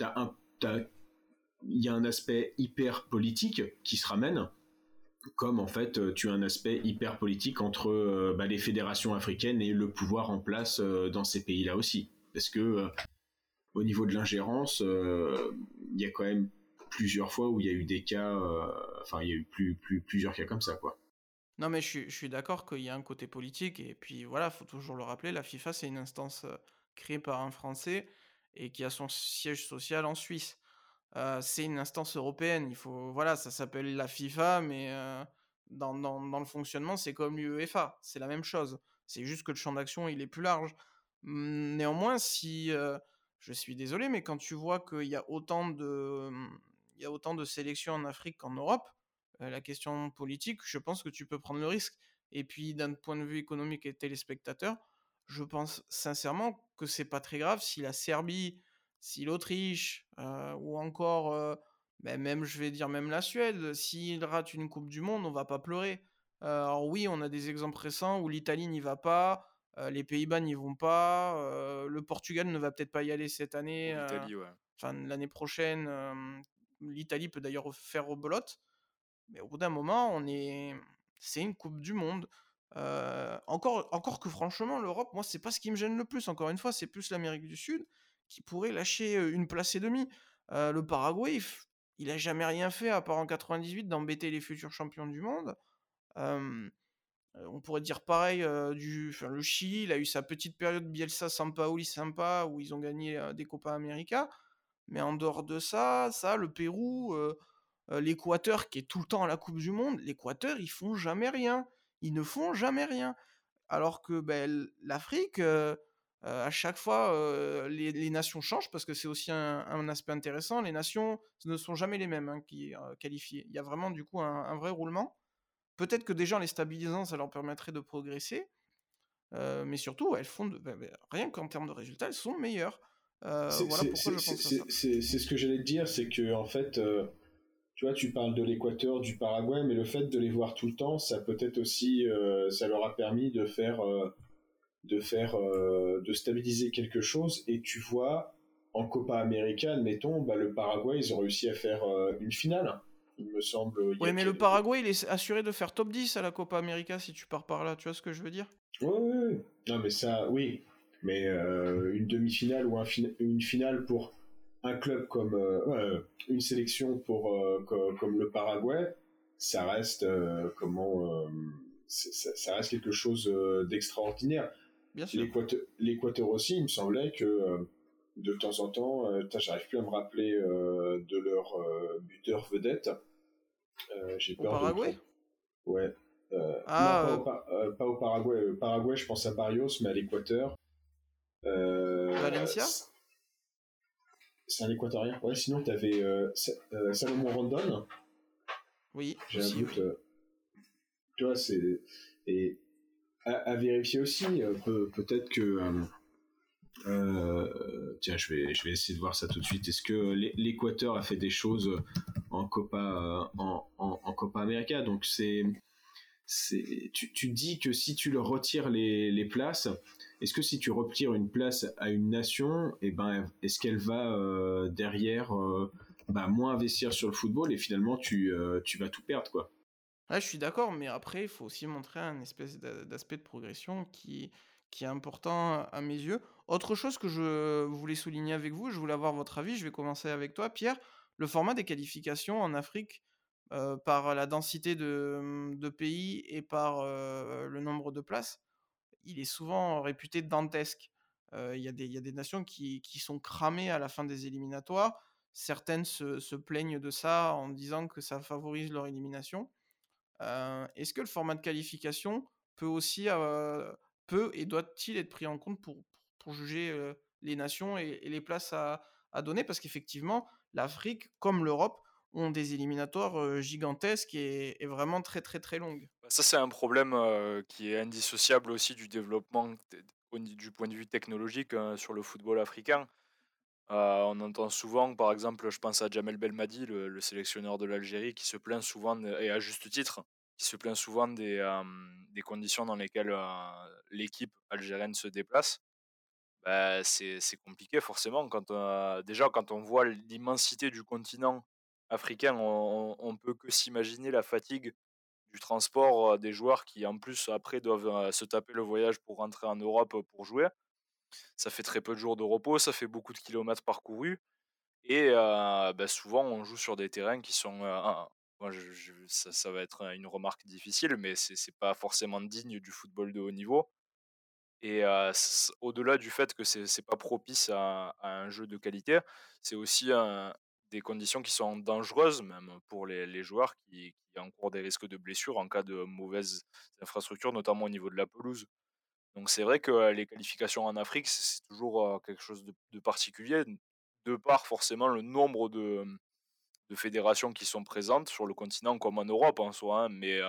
il 0.00 1.84
y 1.84 1.88
a 1.88 1.94
un 1.94 2.04
aspect 2.04 2.54
hyper 2.58 3.04
politique 3.08 3.62
qui 3.84 3.96
se 3.96 4.06
ramène, 4.06 4.48
comme 5.36 5.60
en 5.60 5.66
fait 5.66 6.14
tu 6.14 6.28
as 6.28 6.32
un 6.32 6.42
aspect 6.42 6.80
hyper 6.84 7.18
politique 7.18 7.60
entre 7.60 8.34
bah, 8.38 8.46
les 8.46 8.58
fédérations 8.58 9.14
africaines 9.14 9.60
et 9.60 9.72
le 9.72 9.90
pouvoir 9.90 10.30
en 10.30 10.38
place 10.38 10.80
dans 10.80 11.24
ces 11.24 11.44
pays-là 11.44 11.76
aussi 11.76 12.10
parce 12.32 12.48
que 12.48 12.60
euh, 12.60 12.88
au 13.74 13.82
niveau 13.82 14.06
de 14.06 14.14
l'ingérence, 14.14 14.82
euh, 14.82 15.56
il 15.92 16.00
y 16.00 16.06
a 16.06 16.10
quand 16.10 16.24
même 16.24 16.48
plusieurs 16.90 17.32
fois 17.32 17.48
où 17.48 17.60
il 17.60 17.66
y 17.66 17.68
a 17.68 17.72
eu 17.72 17.84
des 17.84 18.02
cas, 18.02 18.34
euh, 18.34 18.66
enfin 19.02 19.22
il 19.22 19.28
y 19.28 19.32
a 19.32 19.36
eu 19.36 19.44
plus, 19.44 19.74
plus, 19.74 20.00
plusieurs 20.00 20.34
cas 20.34 20.44
comme 20.44 20.60
ça, 20.60 20.74
quoi. 20.74 20.98
Non, 21.58 21.68
mais 21.68 21.82
je 21.82 22.08
suis, 22.08 22.28
d'accord 22.30 22.64
qu'il 22.64 22.80
y 22.80 22.88
a 22.88 22.94
un 22.94 23.02
côté 23.02 23.26
politique, 23.26 23.80
et 23.80 23.94
puis 23.94 24.24
voilà, 24.24 24.50
faut 24.50 24.64
toujours 24.64 24.96
le 24.96 25.02
rappeler, 25.02 25.30
la 25.30 25.42
FIFA, 25.42 25.74
c'est 25.74 25.88
une 25.88 25.98
instance 25.98 26.46
créée 26.96 27.18
par 27.18 27.42
un 27.42 27.50
Français 27.50 28.08
et 28.54 28.70
qui 28.70 28.84
a 28.84 28.90
son 28.90 29.08
siège 29.08 29.66
social 29.66 30.04
en 30.06 30.14
Suisse. 30.14 30.58
c'est 31.40 31.64
une 31.64 31.78
instance 31.78 32.16
européenne, 32.16 32.68
il 32.68 32.76
faut, 32.76 33.12
voilà, 33.12 33.36
ça 33.36 33.50
s'appelle 33.50 33.96
la 33.96 34.08
FIFA, 34.08 34.60
mais 34.60 34.90
dans, 35.70 35.94
dans, 35.94 36.38
le 36.38 36.44
fonctionnement, 36.44 36.96
c'est 36.96 37.14
comme 37.14 37.36
l'UEFA, 37.36 37.98
c'est 38.02 38.18
la 38.18 38.26
même 38.26 38.44
chose. 38.44 38.78
C'est 39.06 39.24
juste 39.24 39.42
que 39.42 39.52
le 39.52 39.56
champ 39.56 39.72
d'action, 39.72 40.08
il 40.08 40.20
est 40.20 40.26
plus 40.26 40.42
large. 40.42 40.74
Mmh, 41.22 41.76
néanmoins, 41.76 42.18
si 42.18 42.70
je 43.38 43.52
suis 43.52 43.76
désolé, 43.76 44.08
mais 44.08 44.22
quand 44.22 44.36
tu 44.36 44.54
vois 44.54 44.80
qu'il 44.80 45.08
y 45.08 45.16
a 45.16 45.28
autant 45.30 45.68
de, 45.68 46.28
mmh, 46.30 46.60
il 46.96 47.02
y 47.02 47.06
a 47.06 47.10
autant 47.10 47.34
de 47.34 47.44
sélections 47.44 47.94
en 47.94 48.04
Afrique 48.04 48.36
qu'en 48.36 48.50
Europe, 48.50 48.86
la 49.40 49.62
question 49.62 50.10
politique, 50.10 50.60
je 50.64 50.76
pense 50.76 51.02
que 51.02 51.08
tu 51.08 51.24
peux 51.24 51.38
prendre 51.38 51.60
le 51.60 51.66
risque. 51.66 51.94
Et 52.30 52.44
puis, 52.44 52.74
d'un 52.74 52.92
point 52.92 53.16
de 53.16 53.24
vue 53.24 53.38
économique 53.38 53.86
et 53.86 53.94
téléspectateur, 53.94 54.76
je 55.30 55.44
pense 55.44 55.84
sincèrement 55.88 56.66
que 56.76 56.86
c'est 56.86 57.04
pas 57.04 57.20
très 57.20 57.38
grave 57.38 57.62
si 57.62 57.80
la 57.80 57.92
Serbie, 57.92 58.60
si 58.98 59.24
l'Autriche, 59.24 60.08
ou 60.18 60.78
encore, 60.78 61.56
ben, 62.00 62.20
même, 62.20 62.44
je 62.44 62.58
vais 62.58 62.70
dire 62.70 62.88
même 62.88 63.10
la 63.10 63.22
Suède, 63.22 63.72
s'ils 63.72 64.24
ratent 64.24 64.54
une 64.54 64.68
Coupe 64.68 64.88
du 64.88 65.00
Monde, 65.00 65.24
on 65.24 65.30
va 65.30 65.44
pas 65.44 65.60
pleurer. 65.60 66.02
alors 66.40 66.86
oui, 66.86 67.06
on 67.08 67.20
a 67.20 67.28
des 67.28 67.48
exemples 67.48 67.78
récents 67.78 68.20
où 68.20 68.28
l'Italie 68.28 68.66
n'y 68.66 68.80
va 68.80 68.96
pas, 68.96 69.46
les 69.90 70.02
Pays-Bas 70.02 70.40
n'y 70.40 70.54
vont 70.54 70.74
pas. 70.74 71.34
le 71.88 72.02
Portugal 72.02 72.48
ne 72.48 72.58
va 72.58 72.72
peut-être 72.72 72.92
pas 72.92 73.04
y 73.04 73.12
aller 73.12 73.28
cette 73.28 73.54
année. 73.54 73.96
Enfin, 74.76 74.92
l'année 74.94 75.28
prochaine, 75.28 75.88
l'Italie 76.80 77.28
peut 77.28 77.40
d'ailleurs 77.40 77.72
faire 77.74 78.16
belote. 78.16 78.60
Mais 79.28 79.40
au 79.40 79.46
bout 79.46 79.58
d'un 79.58 79.68
moment, 79.68 80.12
on 80.12 80.26
est, 80.26 80.74
c'est 81.20 81.40
une 81.40 81.54
Coupe 81.54 81.80
du 81.80 81.92
Monde. 81.92 82.28
Encore, 82.76 83.88
encore 83.92 84.20
que 84.20 84.28
franchement, 84.28 84.78
l'Europe, 84.80 85.12
moi, 85.12 85.22
c'est 85.22 85.38
pas 85.38 85.50
ce 85.50 85.60
qui 85.60 85.70
me 85.70 85.76
gêne 85.76 85.96
le 85.96 86.04
plus. 86.04 86.28
Encore 86.28 86.50
une 86.50 86.58
fois, 86.58 86.72
c'est 86.72 86.86
plus 86.86 87.10
l'Amérique 87.10 87.46
du 87.46 87.56
Sud 87.56 87.86
qui 88.28 88.42
pourrait 88.42 88.72
lâcher 88.72 89.16
une 89.16 89.46
place 89.46 89.74
et 89.74 89.80
demie. 89.80 90.08
le 90.50 90.80
Paraguay, 90.82 91.40
il, 91.98 92.10
a 92.10 92.18
jamais 92.18 92.44
rien 92.44 92.70
fait 92.70 92.90
à 92.90 93.00
part 93.00 93.18
en 93.18 93.26
98 93.26 93.88
d'embêter 93.88 94.30
les 94.30 94.40
futurs 94.40 94.72
champions 94.72 95.06
du 95.06 95.20
monde 95.20 95.56
on 97.34 97.60
pourrait 97.60 97.80
dire 97.80 98.00
pareil 98.00 98.44
du, 98.74 99.14
le 99.20 99.42
Chili, 99.42 99.84
il 99.84 99.92
a 99.92 99.98
eu 99.98 100.04
sa 100.04 100.22
petite 100.22 100.56
période 100.56 100.90
Bielsa 100.90 101.28
Sampaoli 101.28 101.84
sympa 101.84 102.46
où 102.48 102.60
ils 102.60 102.74
ont 102.74 102.78
gagné 102.78 103.20
des 103.34 103.44
Copa 103.44 103.72
América. 103.72 104.28
Mais 104.88 105.00
en 105.00 105.14
dehors 105.14 105.44
de 105.44 105.58
ça, 105.58 106.10
ça, 106.12 106.36
le 106.36 106.52
Pérou, 106.52 107.16
l'Équateur 107.88 108.68
qui 108.68 108.80
est 108.80 108.88
tout 108.88 108.98
le 108.98 109.04
temps 109.04 109.22
à 109.22 109.26
la 109.26 109.36
Coupe 109.36 109.58
du 109.58 109.70
Monde, 109.70 110.00
l'Équateur, 110.00 110.58
ils 110.58 110.70
font 110.70 110.94
jamais 110.94 111.28
rien. 111.28 111.66
Ils 112.00 112.14
ne 112.14 112.22
font 112.22 112.54
jamais 112.54 112.84
rien. 112.84 113.14
Alors 113.68 114.02
que 114.02 114.20
ben, 114.20 114.68
l'Afrique, 114.82 115.40
à 116.22 116.50
chaque 116.50 116.76
fois, 116.76 117.68
les, 117.68 118.10
nations 118.10 118.40
changent 118.40 118.70
parce 118.70 118.84
que 118.84 118.94
c'est 118.94 119.08
aussi 119.08 119.30
un, 119.30 119.88
aspect 119.88 120.12
intéressant. 120.12 120.60
Les 120.60 120.72
nations 120.72 121.20
ne 121.44 121.56
sont 121.56 121.74
jamais 121.74 121.98
les 121.98 122.06
mêmes 122.06 122.28
hein, 122.28 122.40
qui 122.40 122.74
qualifiées. 122.98 123.46
Il 123.48 123.54
y 123.54 123.58
a 123.58 123.62
vraiment 123.62 123.90
du 123.90 124.04
coup 124.04 124.20
un 124.20 124.56
vrai 124.56 124.70
roulement. 124.70 125.16
Peut-être 125.80 126.04
que 126.04 126.12
déjà 126.12 126.36
en 126.36 126.40
les 126.40 126.46
stabilisant, 126.46 127.06
ça 127.06 127.16
leur 127.16 127.30
permettrait 127.30 127.72
de 127.72 127.80
progresser. 127.80 128.46
Mais 129.32 129.78
surtout, 129.78 130.14
elles 130.16 130.24
font 130.24 130.46
bah, 130.46 130.74
bah, 130.76 130.86
rien 131.10 131.30
qu'en 131.30 131.48
termes 131.48 131.66
de 131.66 131.72
résultats, 131.72 132.06
elles 132.06 132.12
sont 132.12 132.36
meilleures. 132.36 132.80
Voilà 133.22 133.50
pourquoi 133.58 134.12
je 134.16 134.26
pense 134.26 134.64
C'est 134.68 135.00
ce 135.00 135.26
que 135.26 135.36
j'allais 135.36 135.58
te 135.58 135.62
dire, 135.62 135.88
c'est 135.88 136.08
que 136.08 136.34
en 136.34 136.44
fait, 136.44 136.78
tu 137.80 137.86
vois, 137.86 137.94
tu 137.94 138.12
parles 138.12 138.34
de 138.34 138.42
l'Équateur, 138.42 139.00
du 139.00 139.16
Paraguay, 139.16 139.62
mais 139.64 139.72
le 139.72 139.84
fait 139.84 140.04
de 140.04 140.18
les 140.18 140.28
voir 140.28 140.52
tout 140.52 140.66
le 140.66 140.74
temps, 140.74 140.98
ça 140.98 141.18
peut-être 141.18 141.56
aussi, 141.56 142.06
ça 142.50 142.68
leur 142.68 142.84
a 142.84 142.94
permis 142.94 143.30
de 143.30 143.46
faire, 143.46 143.80
de 144.84 145.00
faire, 145.00 145.34
de 145.34 146.12
stabiliser 146.12 146.72
quelque 146.72 147.00
chose. 147.00 147.42
Et 147.48 147.62
tu 147.62 147.78
vois, 147.78 148.34
en 148.74 148.86
Copa 148.86 149.16
América, 149.16 149.72
admettons, 149.72 150.20
bah, 150.20 150.36
le 150.36 150.52
Paraguay, 150.52 150.98
ils 150.98 151.14
ont 151.14 151.20
réussi 151.20 151.48
à 151.48 151.54
faire 151.54 151.80
une 152.20 152.32
finale 152.32 152.82
il 153.20 153.32
me 153.32 153.40
semble. 153.40 153.96
Oui, 154.00 154.12
mais 154.12 154.24
le 154.24 154.34
Paraguay, 154.34 154.80
il 154.80 154.86
est 154.86 155.06
assuré 155.08 155.42
de 155.42 155.52
faire 155.52 155.72
top 155.72 155.90
10 155.90 156.16
à 156.16 156.22
la 156.22 156.30
Copa 156.30 156.58
América 156.58 156.98
si 156.98 157.12
tu 157.12 157.26
pars 157.26 157.44
par 157.44 157.64
là. 157.64 157.76
Tu 157.76 157.84
vois 157.84 157.94
ce 157.94 158.02
que 158.02 158.12
je 158.12 158.22
veux 158.22 158.30
dire? 158.30 158.46
Oui, 158.80 158.88
oui, 158.98 159.38
Non, 159.68 159.78
mais 159.78 159.90
ça, 159.90 160.28
oui. 160.30 160.62
Mais 161.02 161.26
euh, 161.26 161.94
une 161.94 162.06
demi-finale 162.06 162.66
ou 162.66 162.78
une 163.20 163.40
finale 163.40 163.84
pour 163.84 164.12
un 164.62 164.76
club 164.76 165.06
comme. 165.08 165.34
Euh, 165.34 166.00
une 166.28 166.40
sélection 166.40 166.98
pour, 166.98 167.34
euh, 167.34 167.64
comme, 167.98 168.18
le 168.18 168.30
Paraguay, 168.30 168.94
ça 169.38 169.64
reste. 169.70 170.06
comment. 170.56 171.26
Ça, 171.86 172.54
reste 172.54 172.70
quelque 172.70 172.92
chose 172.92 173.32
d'extraordinaire. 173.68 174.50
Bien 174.94 175.06
sûr. 175.06 175.26
L'Équateur 175.78 176.28
aussi, 176.28 176.56
il 176.56 176.62
me 176.62 176.68
semblait 176.68 177.12
que 177.12 177.66
de 178.16 178.32
temps 178.34 178.60
en 178.60 178.68
temps, 178.68 179.04
j'arrive 179.38 179.66
plus 179.68 179.78
à 179.78 179.82
me 179.82 179.88
rappeler 179.88 180.32
de 180.32 181.18
leur 181.18 181.58
buteur 182.02 182.48
vedette. 182.52 182.90
Euh, 183.96 184.16
j'ai 184.18 184.34
peur. 184.34 184.52
Au 184.52 184.58
Paraguay? 184.58 184.98
Ouais. 185.66 185.94
Euh, 186.32 186.60
ah, 186.66 187.18
euh, 187.50 187.72
pas, 187.72 187.86
au 187.86 187.96
Paraguay. 187.96 188.52
Paraguay, 188.58 188.96
je 188.96 189.06
pense 189.06 189.26
à 189.26 189.32
Barrios, 189.32 189.80
mais 189.80 189.90
à 189.90 189.92
l'Équateur. 189.92 190.56
Valencia? 191.42 192.64
C'est 194.50 194.64
un 194.64 194.70
Équatorien. 194.70 195.18
Ouais, 195.22 195.34
sinon, 195.36 195.62
tu 195.62 195.70
avais 195.70 196.02
Salomon 196.92 197.32
Rondon. 197.32 197.86
Oui. 198.94 199.16
J'ai 199.28 199.42
un 199.42 199.50
doute. 199.50 199.80
tu 201.16 201.24
vois, 201.24 201.36
c'est. 201.36 201.80
Et 202.26 202.58
à, 203.24 203.54
vérifier 203.54 204.00
aussi, 204.00 204.26
peut, 204.64 204.90
peut-être 204.92 205.28
que. 205.28 205.60
tiens, 208.00 208.16
je 208.16 208.34
vais, 208.34 208.52
je 208.54 208.64
vais 208.64 208.72
essayer 208.72 208.94
de 208.96 209.00
voir 209.00 209.14
ça 209.14 209.28
tout 209.28 209.38
de 209.38 209.44
suite. 209.44 209.68
Est-ce 209.68 209.82
que 209.82 210.12
l'Équateur 210.36 210.96
a 210.96 211.02
fait 211.02 211.16
des 211.16 211.30
choses 211.30 211.70
en 212.30 212.48
Copa 212.48 213.30
en, 213.38 213.68
en, 213.78 214.12
Copa 214.14 214.40
América? 214.40 214.82
Donc 214.82 215.04
c'est 215.04 215.44
c'est 216.26 216.90
tu, 216.92 217.12
tu 217.12 217.28
dis 217.28 217.60
que 217.60 217.72
si 217.72 217.94
tu 217.94 218.10
leur 218.10 218.26
retires 218.26 218.68
les, 218.68 219.12
les 219.12 219.24
places, 219.26 219.68
est-ce 220.20 220.34
que 220.34 220.42
si 220.42 220.58
tu 220.58 220.70
retires 220.70 221.14
une 221.14 221.30
place 221.30 221.66
à 221.78 221.90
une 221.90 222.10
nation, 222.10 222.76
eh 222.82 222.90
ben 222.90 223.26
est-ce 223.42 223.58
qu'elle 223.58 223.78
va 223.78 224.12
euh, 224.12 224.68
derrière 224.68 225.34
euh, 225.34 225.72
bah, 226.08 226.26
moins 226.28 226.52
investir 226.52 226.92
sur 226.92 227.08
le 227.08 227.14
football 227.14 227.52
et 227.52 227.56
finalement 227.56 227.96
tu, 227.96 228.32
euh, 228.32 228.60
vas 228.78 228.88
tout 228.88 229.02
perdre 229.02 229.30
quoi? 229.30 229.50
je 230.12 230.18
suis 230.18 230.38
d'accord, 230.38 230.72
mais 230.72 230.88
après 230.88 231.22
il 231.22 231.28
faut 231.28 231.44
aussi 231.44 231.66
montrer 231.66 232.00
un 232.00 232.20
espèce 232.20 232.58
d'aspect 232.58 233.16
de 233.16 233.22
progression 233.22 233.84
qui 233.92 234.30
est 234.80 234.84
important 234.84 235.68
à 235.70 235.80
mes 235.80 235.96
yeux. 235.96 236.20
Autre 236.48 236.74
chose 236.74 236.98
que 236.98 237.08
je 237.08 237.64
voulais 237.64 237.94
souligner 237.94 238.32
avec 238.32 238.52
vous, 238.52 238.70
je 238.70 238.78
voulais 238.78 238.92
avoir 238.92 239.12
votre 239.12 239.38
avis, 239.38 239.56
je 239.56 239.64
vais 239.64 239.70
commencer 239.70 240.08
avec 240.08 240.34
toi 240.34 240.50
Pierre 240.50 240.76
le 241.16 241.28
format 241.28 241.54
des 241.54 241.64
qualifications 241.64 242.42
en 242.42 242.54
Afrique, 242.54 243.04
par 243.84 244.14
la 244.14 244.26
densité 244.26 244.74
de, 244.74 245.52
de 245.54 245.68
pays 245.68 246.24
et 246.28 246.42
par 246.42 246.84
le 246.84 247.60
nombre 247.60 247.92
de 247.92 248.00
places, 248.00 248.40
il 249.04 249.18
est 249.18 249.24
souvent 249.24 249.80
réputé 249.82 250.22
dantesque. 250.22 250.90
Il 251.32 251.60
y, 251.60 251.68
a 251.68 251.72
des 251.72 252.12
nations 252.12 252.42
qui, 252.42 252.82
sont 252.98 253.20
cramées 253.20 253.70
à 253.70 253.78
la 253.78 253.88
fin 253.88 254.04
des 254.04 254.26
éliminatoires. 254.26 254.98
Certaines 255.32 255.84
se, 255.84 256.34
plaignent 256.34 256.80
de 256.80 256.90
ça 256.90 257.34
en 257.34 257.48
disant 257.50 257.86
que 257.86 258.00
ça 258.00 258.20
favorise 258.20 258.72
leur 258.72 258.88
élimination. 258.88 259.48
Est-ce 260.20 260.92
que 260.92 261.00
le 261.00 261.06
format 261.06 261.36
de 261.36 261.40
qualification 261.40 262.26
peut 262.56 262.66
aussi 262.66 263.06
peut 264.06 264.30
et 264.34 264.44
doit-il 264.44 264.96
être 264.96 265.08
pris 265.08 265.26
en 265.26 265.38
compte 265.38 265.60
pour, 265.60 265.84
juger 266.32 266.94
les 267.22 267.36
nations 267.36 267.78
et, 267.78 268.00
les 268.02 268.20
places 268.20 268.52
à, 268.52 268.82
à 269.12 269.22
donner? 269.22 269.44
Parce 269.44 269.60
qu'effectivement, 269.60 270.28
l'Afrique, 270.52 271.10
comme 271.20 271.44
l'Europe, 271.44 271.80
ont 272.12 272.30
des 272.30 272.54
éliminatoires 272.54 273.40
gigantesques 273.40 274.14
et, 274.14 274.56
vraiment 274.66 275.02
très 275.02 275.20
très 275.20 275.40
très 275.40 275.58
longues. 275.58 275.88
Ça, 276.12 276.24
c'est 276.24 276.36
un 276.36 276.48
problème 276.48 276.92
qui 277.46 277.72
est 277.72 277.78
indissociable 277.78 278.50
aussi 278.50 278.74
du 278.74 278.88
développement 278.88 279.54
du 280.12 280.50
point 280.50 280.66
de 280.66 280.74
vue 280.74 280.88
technologique 280.88 281.54
hein, 281.54 281.76
sur 281.76 281.92
le 281.92 282.02
football 282.02 282.40
africain. 282.40 282.88
on 283.68 284.20
entend 284.20 284.48
souvent, 284.50 284.96
par 284.96 285.12
exemple, 285.12 285.50
je 285.50 285.60
pense 285.60 285.82
à 285.82 285.88
Jamel 285.88 286.16
Belmadi, 286.16 286.66
le, 286.66 287.00
sélectionneur 287.00 287.58
de 287.58 287.66
l'Algérie, 287.66 288.12
qui 288.14 288.26
se 288.26 288.36
plaint 288.36 288.60
souvent, 288.60 289.00
et 289.04 289.30
à 289.30 289.38
juste 289.38 289.70
titre, 289.70 290.04
qui 290.36 290.46
se 290.46 290.56
plaint 290.56 290.74
souvent 290.74 291.06
des, 291.06 291.38
des 292.10 292.22
conditions 292.22 292.66
dans 292.66 292.74
lesquelles 292.76 293.14
l'équipe 293.92 294.32
algérienne 294.50 294.94
se 294.94 295.06
déplace. 295.06 295.60
Bah, 296.44 296.82
c'est 296.82 297.20
compliqué 297.44 297.80
forcément. 297.80 298.28
Quand 298.28 298.50
déjà, 299.04 299.28
quand 299.30 299.52
on 299.52 299.60
voit 299.60 299.84
l'immensité 299.86 300.72
du 300.72 300.82
continent 300.82 301.44
africain, 301.88 302.34
on, 302.36 302.96
on 302.98 303.16
peut 303.16 303.34
que 303.34 303.48
s'imaginer 303.52 304.10
la 304.10 304.24
fatigue 304.24 304.74
du 305.32 305.40
transport 305.40 306.18
des 306.18 306.32
joueurs 306.32 306.64
qui 306.64 306.86
en 306.86 306.98
plus 306.98 307.28
après 307.28 307.60
doivent 307.60 308.10
se 308.10 308.24
taper 308.24 308.52
le 308.52 308.62
voyage 308.62 308.98
pour 309.00 309.18
rentrer 309.18 309.46
en 309.46 309.56
Europe 309.56 309.94
pour 310.12 310.24
jouer. 310.24 310.48
Ça 311.36 311.50
fait 311.50 311.62
très 311.62 311.80
peu 311.80 311.94
de 311.94 311.98
jours 311.98 312.16
de 312.16 312.22
repos, 312.22 312.58
ça 312.58 312.72
fait 312.72 312.86
beaucoup 312.86 313.12
de 313.12 313.18
kilomètres 313.18 313.62
parcourus 313.62 314.20
et 314.84 315.10
bah, 315.10 315.86
souvent 315.86 316.24
on 316.24 316.44
joue 316.44 316.56
sur 316.56 316.76
des 316.76 316.88
terrains 316.88 317.20
qui 317.20 317.32
sont 317.32 317.60
ça, 319.08 319.50
va 319.50 319.62
être 319.62 319.82
une 319.94 320.06
remarque 320.06 320.46
difficile, 320.46 320.96
mais 320.96 321.14
c'est 321.14 321.56
pas 321.58 321.74
forcément 321.74 322.20
digne 322.20 322.58
du 322.58 322.70
football 322.70 323.12
de 323.12 323.20
haut 323.20 323.30
niveau. 323.30 323.68
Et 324.62 324.82
au-delà 325.60 325.98
du 325.98 326.10
fait 326.10 326.34
que 326.34 326.44
c'est 326.44 326.82
pas 326.82 326.96
propice 326.96 327.50
à, 327.52 327.94
un 328.02 328.30
jeu 328.30 328.46
de 328.46 328.56
qualité, 328.56 329.00
c'est 329.42 329.56
aussi 329.56 329.90
des 330.70 330.80
conditions 330.80 331.22
qui 331.22 331.32
sont 331.32 331.56
dangereuses, 331.56 332.22
même 332.22 332.58
pour 332.68 332.86
les, 332.86 333.22
joueurs 333.22 333.54
qui, 333.56 333.92
qui, 334.12 334.20
encourent 334.20 334.50
des 334.50 334.60
risques 334.60 334.86
de 334.86 334.96
blessures 334.96 335.38
en 335.38 335.48
cas 335.48 335.62
de 335.62 335.84
mauvaises 335.84 336.44
infrastructures, 336.80 337.32
notamment 337.32 337.64
au 337.64 337.68
niveau 337.68 337.90
de 337.90 337.96
la 337.96 338.06
pelouse. 338.06 338.46
Donc 339.16 339.28
c'est 339.28 339.42
vrai 339.42 339.58
que 339.60 339.90
les 339.90 340.06
qualifications 340.06 340.64
en 340.64 340.76
Afrique, 340.76 341.08
c'est 341.08 341.42
toujours 341.48 342.00
quelque 342.02 342.22
chose 342.22 342.44
de, 342.44 342.78
particulier, 342.78 343.42
de 344.04 344.16
par 344.16 344.46
forcément 344.46 344.88
le 344.88 345.02
nombre 345.02 345.48
de, 345.48 345.84
de, 346.68 346.76
fédérations 346.76 347.32
qui 347.32 347.44
sont 347.44 347.64
présentes 347.64 348.08
sur 348.08 348.26
le 348.26 348.34
continent 348.34 348.78
comme 348.78 348.98
en 348.98 349.04
Europe 349.04 349.40
en 349.40 349.52
soi, 349.52 349.84
hein, 349.84 349.88
mais 349.88 350.20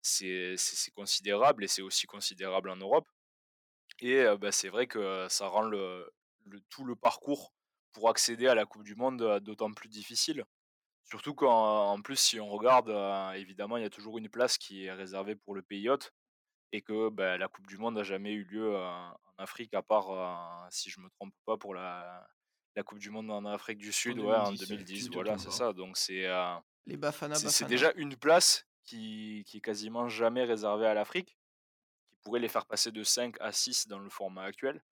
c'est 0.00 0.56
considérable 0.94 1.64
et 1.64 1.68
c'est 1.68 1.82
aussi 1.82 2.06
considérable 2.06 2.70
en 2.70 2.76
Europe. 2.76 3.08
Et 4.00 4.24
bah, 4.40 4.52
c'est 4.52 4.68
vrai 4.68 4.86
que 4.86 5.26
ça 5.28 5.48
rend 5.48 5.62
le, 5.62 6.12
tout 6.70 6.84
le 6.84 6.94
parcours 6.94 7.52
pour 7.92 8.08
accéder 8.08 8.46
à 8.46 8.54
la 8.54 8.66
Coupe 8.66 8.84
du 8.84 8.94
Monde 8.94 9.40
d'autant 9.40 9.72
plus 9.72 9.88
difficile. 9.88 10.44
Surtout 11.04 11.34
qu'en 11.34 12.00
plus, 12.02 12.16
si 12.16 12.38
on 12.38 12.48
regarde, 12.48 12.90
évidemment, 13.36 13.76
il 13.76 13.82
y 13.82 13.86
a 13.86 13.90
toujours 13.90 14.18
une 14.18 14.28
place 14.28 14.58
qui 14.58 14.84
est 14.84 14.92
réservée 14.92 15.36
pour 15.36 15.54
le 15.54 15.62
pays 15.62 15.88
hôte 15.88 16.12
et 16.72 16.82
que 16.82 17.08
bah, 17.08 17.38
la 17.38 17.48
Coupe 17.48 17.66
du 17.66 17.78
Monde 17.78 17.94
n'a 17.94 18.02
jamais 18.02 18.32
eu 18.32 18.44
lieu 18.44 18.76
en 18.76 19.16
Afrique, 19.38 19.72
à 19.72 19.82
part, 19.82 20.68
si 20.70 20.90
je 20.90 21.00
ne 21.00 21.04
me 21.06 21.10
trompe 21.10 21.32
pas, 21.46 21.56
pour 21.56 21.74
la, 21.74 22.28
la 22.76 22.82
Coupe 22.82 22.98
du 22.98 23.10
Monde 23.10 23.30
en 23.30 23.44
Afrique 23.46 23.78
du 23.78 23.92
Sud, 23.92 24.20
en 24.20 24.24
2010. 24.24 24.28
Ouais, 24.28 24.36
en 24.36 24.52
2010 24.52 25.10
voilà, 25.10 25.38
c'est 25.38 25.50
ça. 25.50 25.72
Donc 25.72 25.96
c'est 25.96 26.26
déjà 27.66 27.92
une 27.96 28.16
place 28.16 28.66
qui, 28.84 29.44
qui 29.46 29.58
est 29.58 29.62
quasiment 29.62 30.08
jamais 30.08 30.44
réservée 30.44 30.86
à 30.86 30.94
l'Afrique 30.94 31.38
pourrait 32.22 32.40
les 32.40 32.48
faire 32.48 32.66
passer 32.66 32.92
de 32.92 33.02
5 33.02 33.36
à 33.40 33.52
6 33.52 33.88
dans 33.88 33.98
le 33.98 34.10
format 34.10 34.44
actuel. 34.44 34.82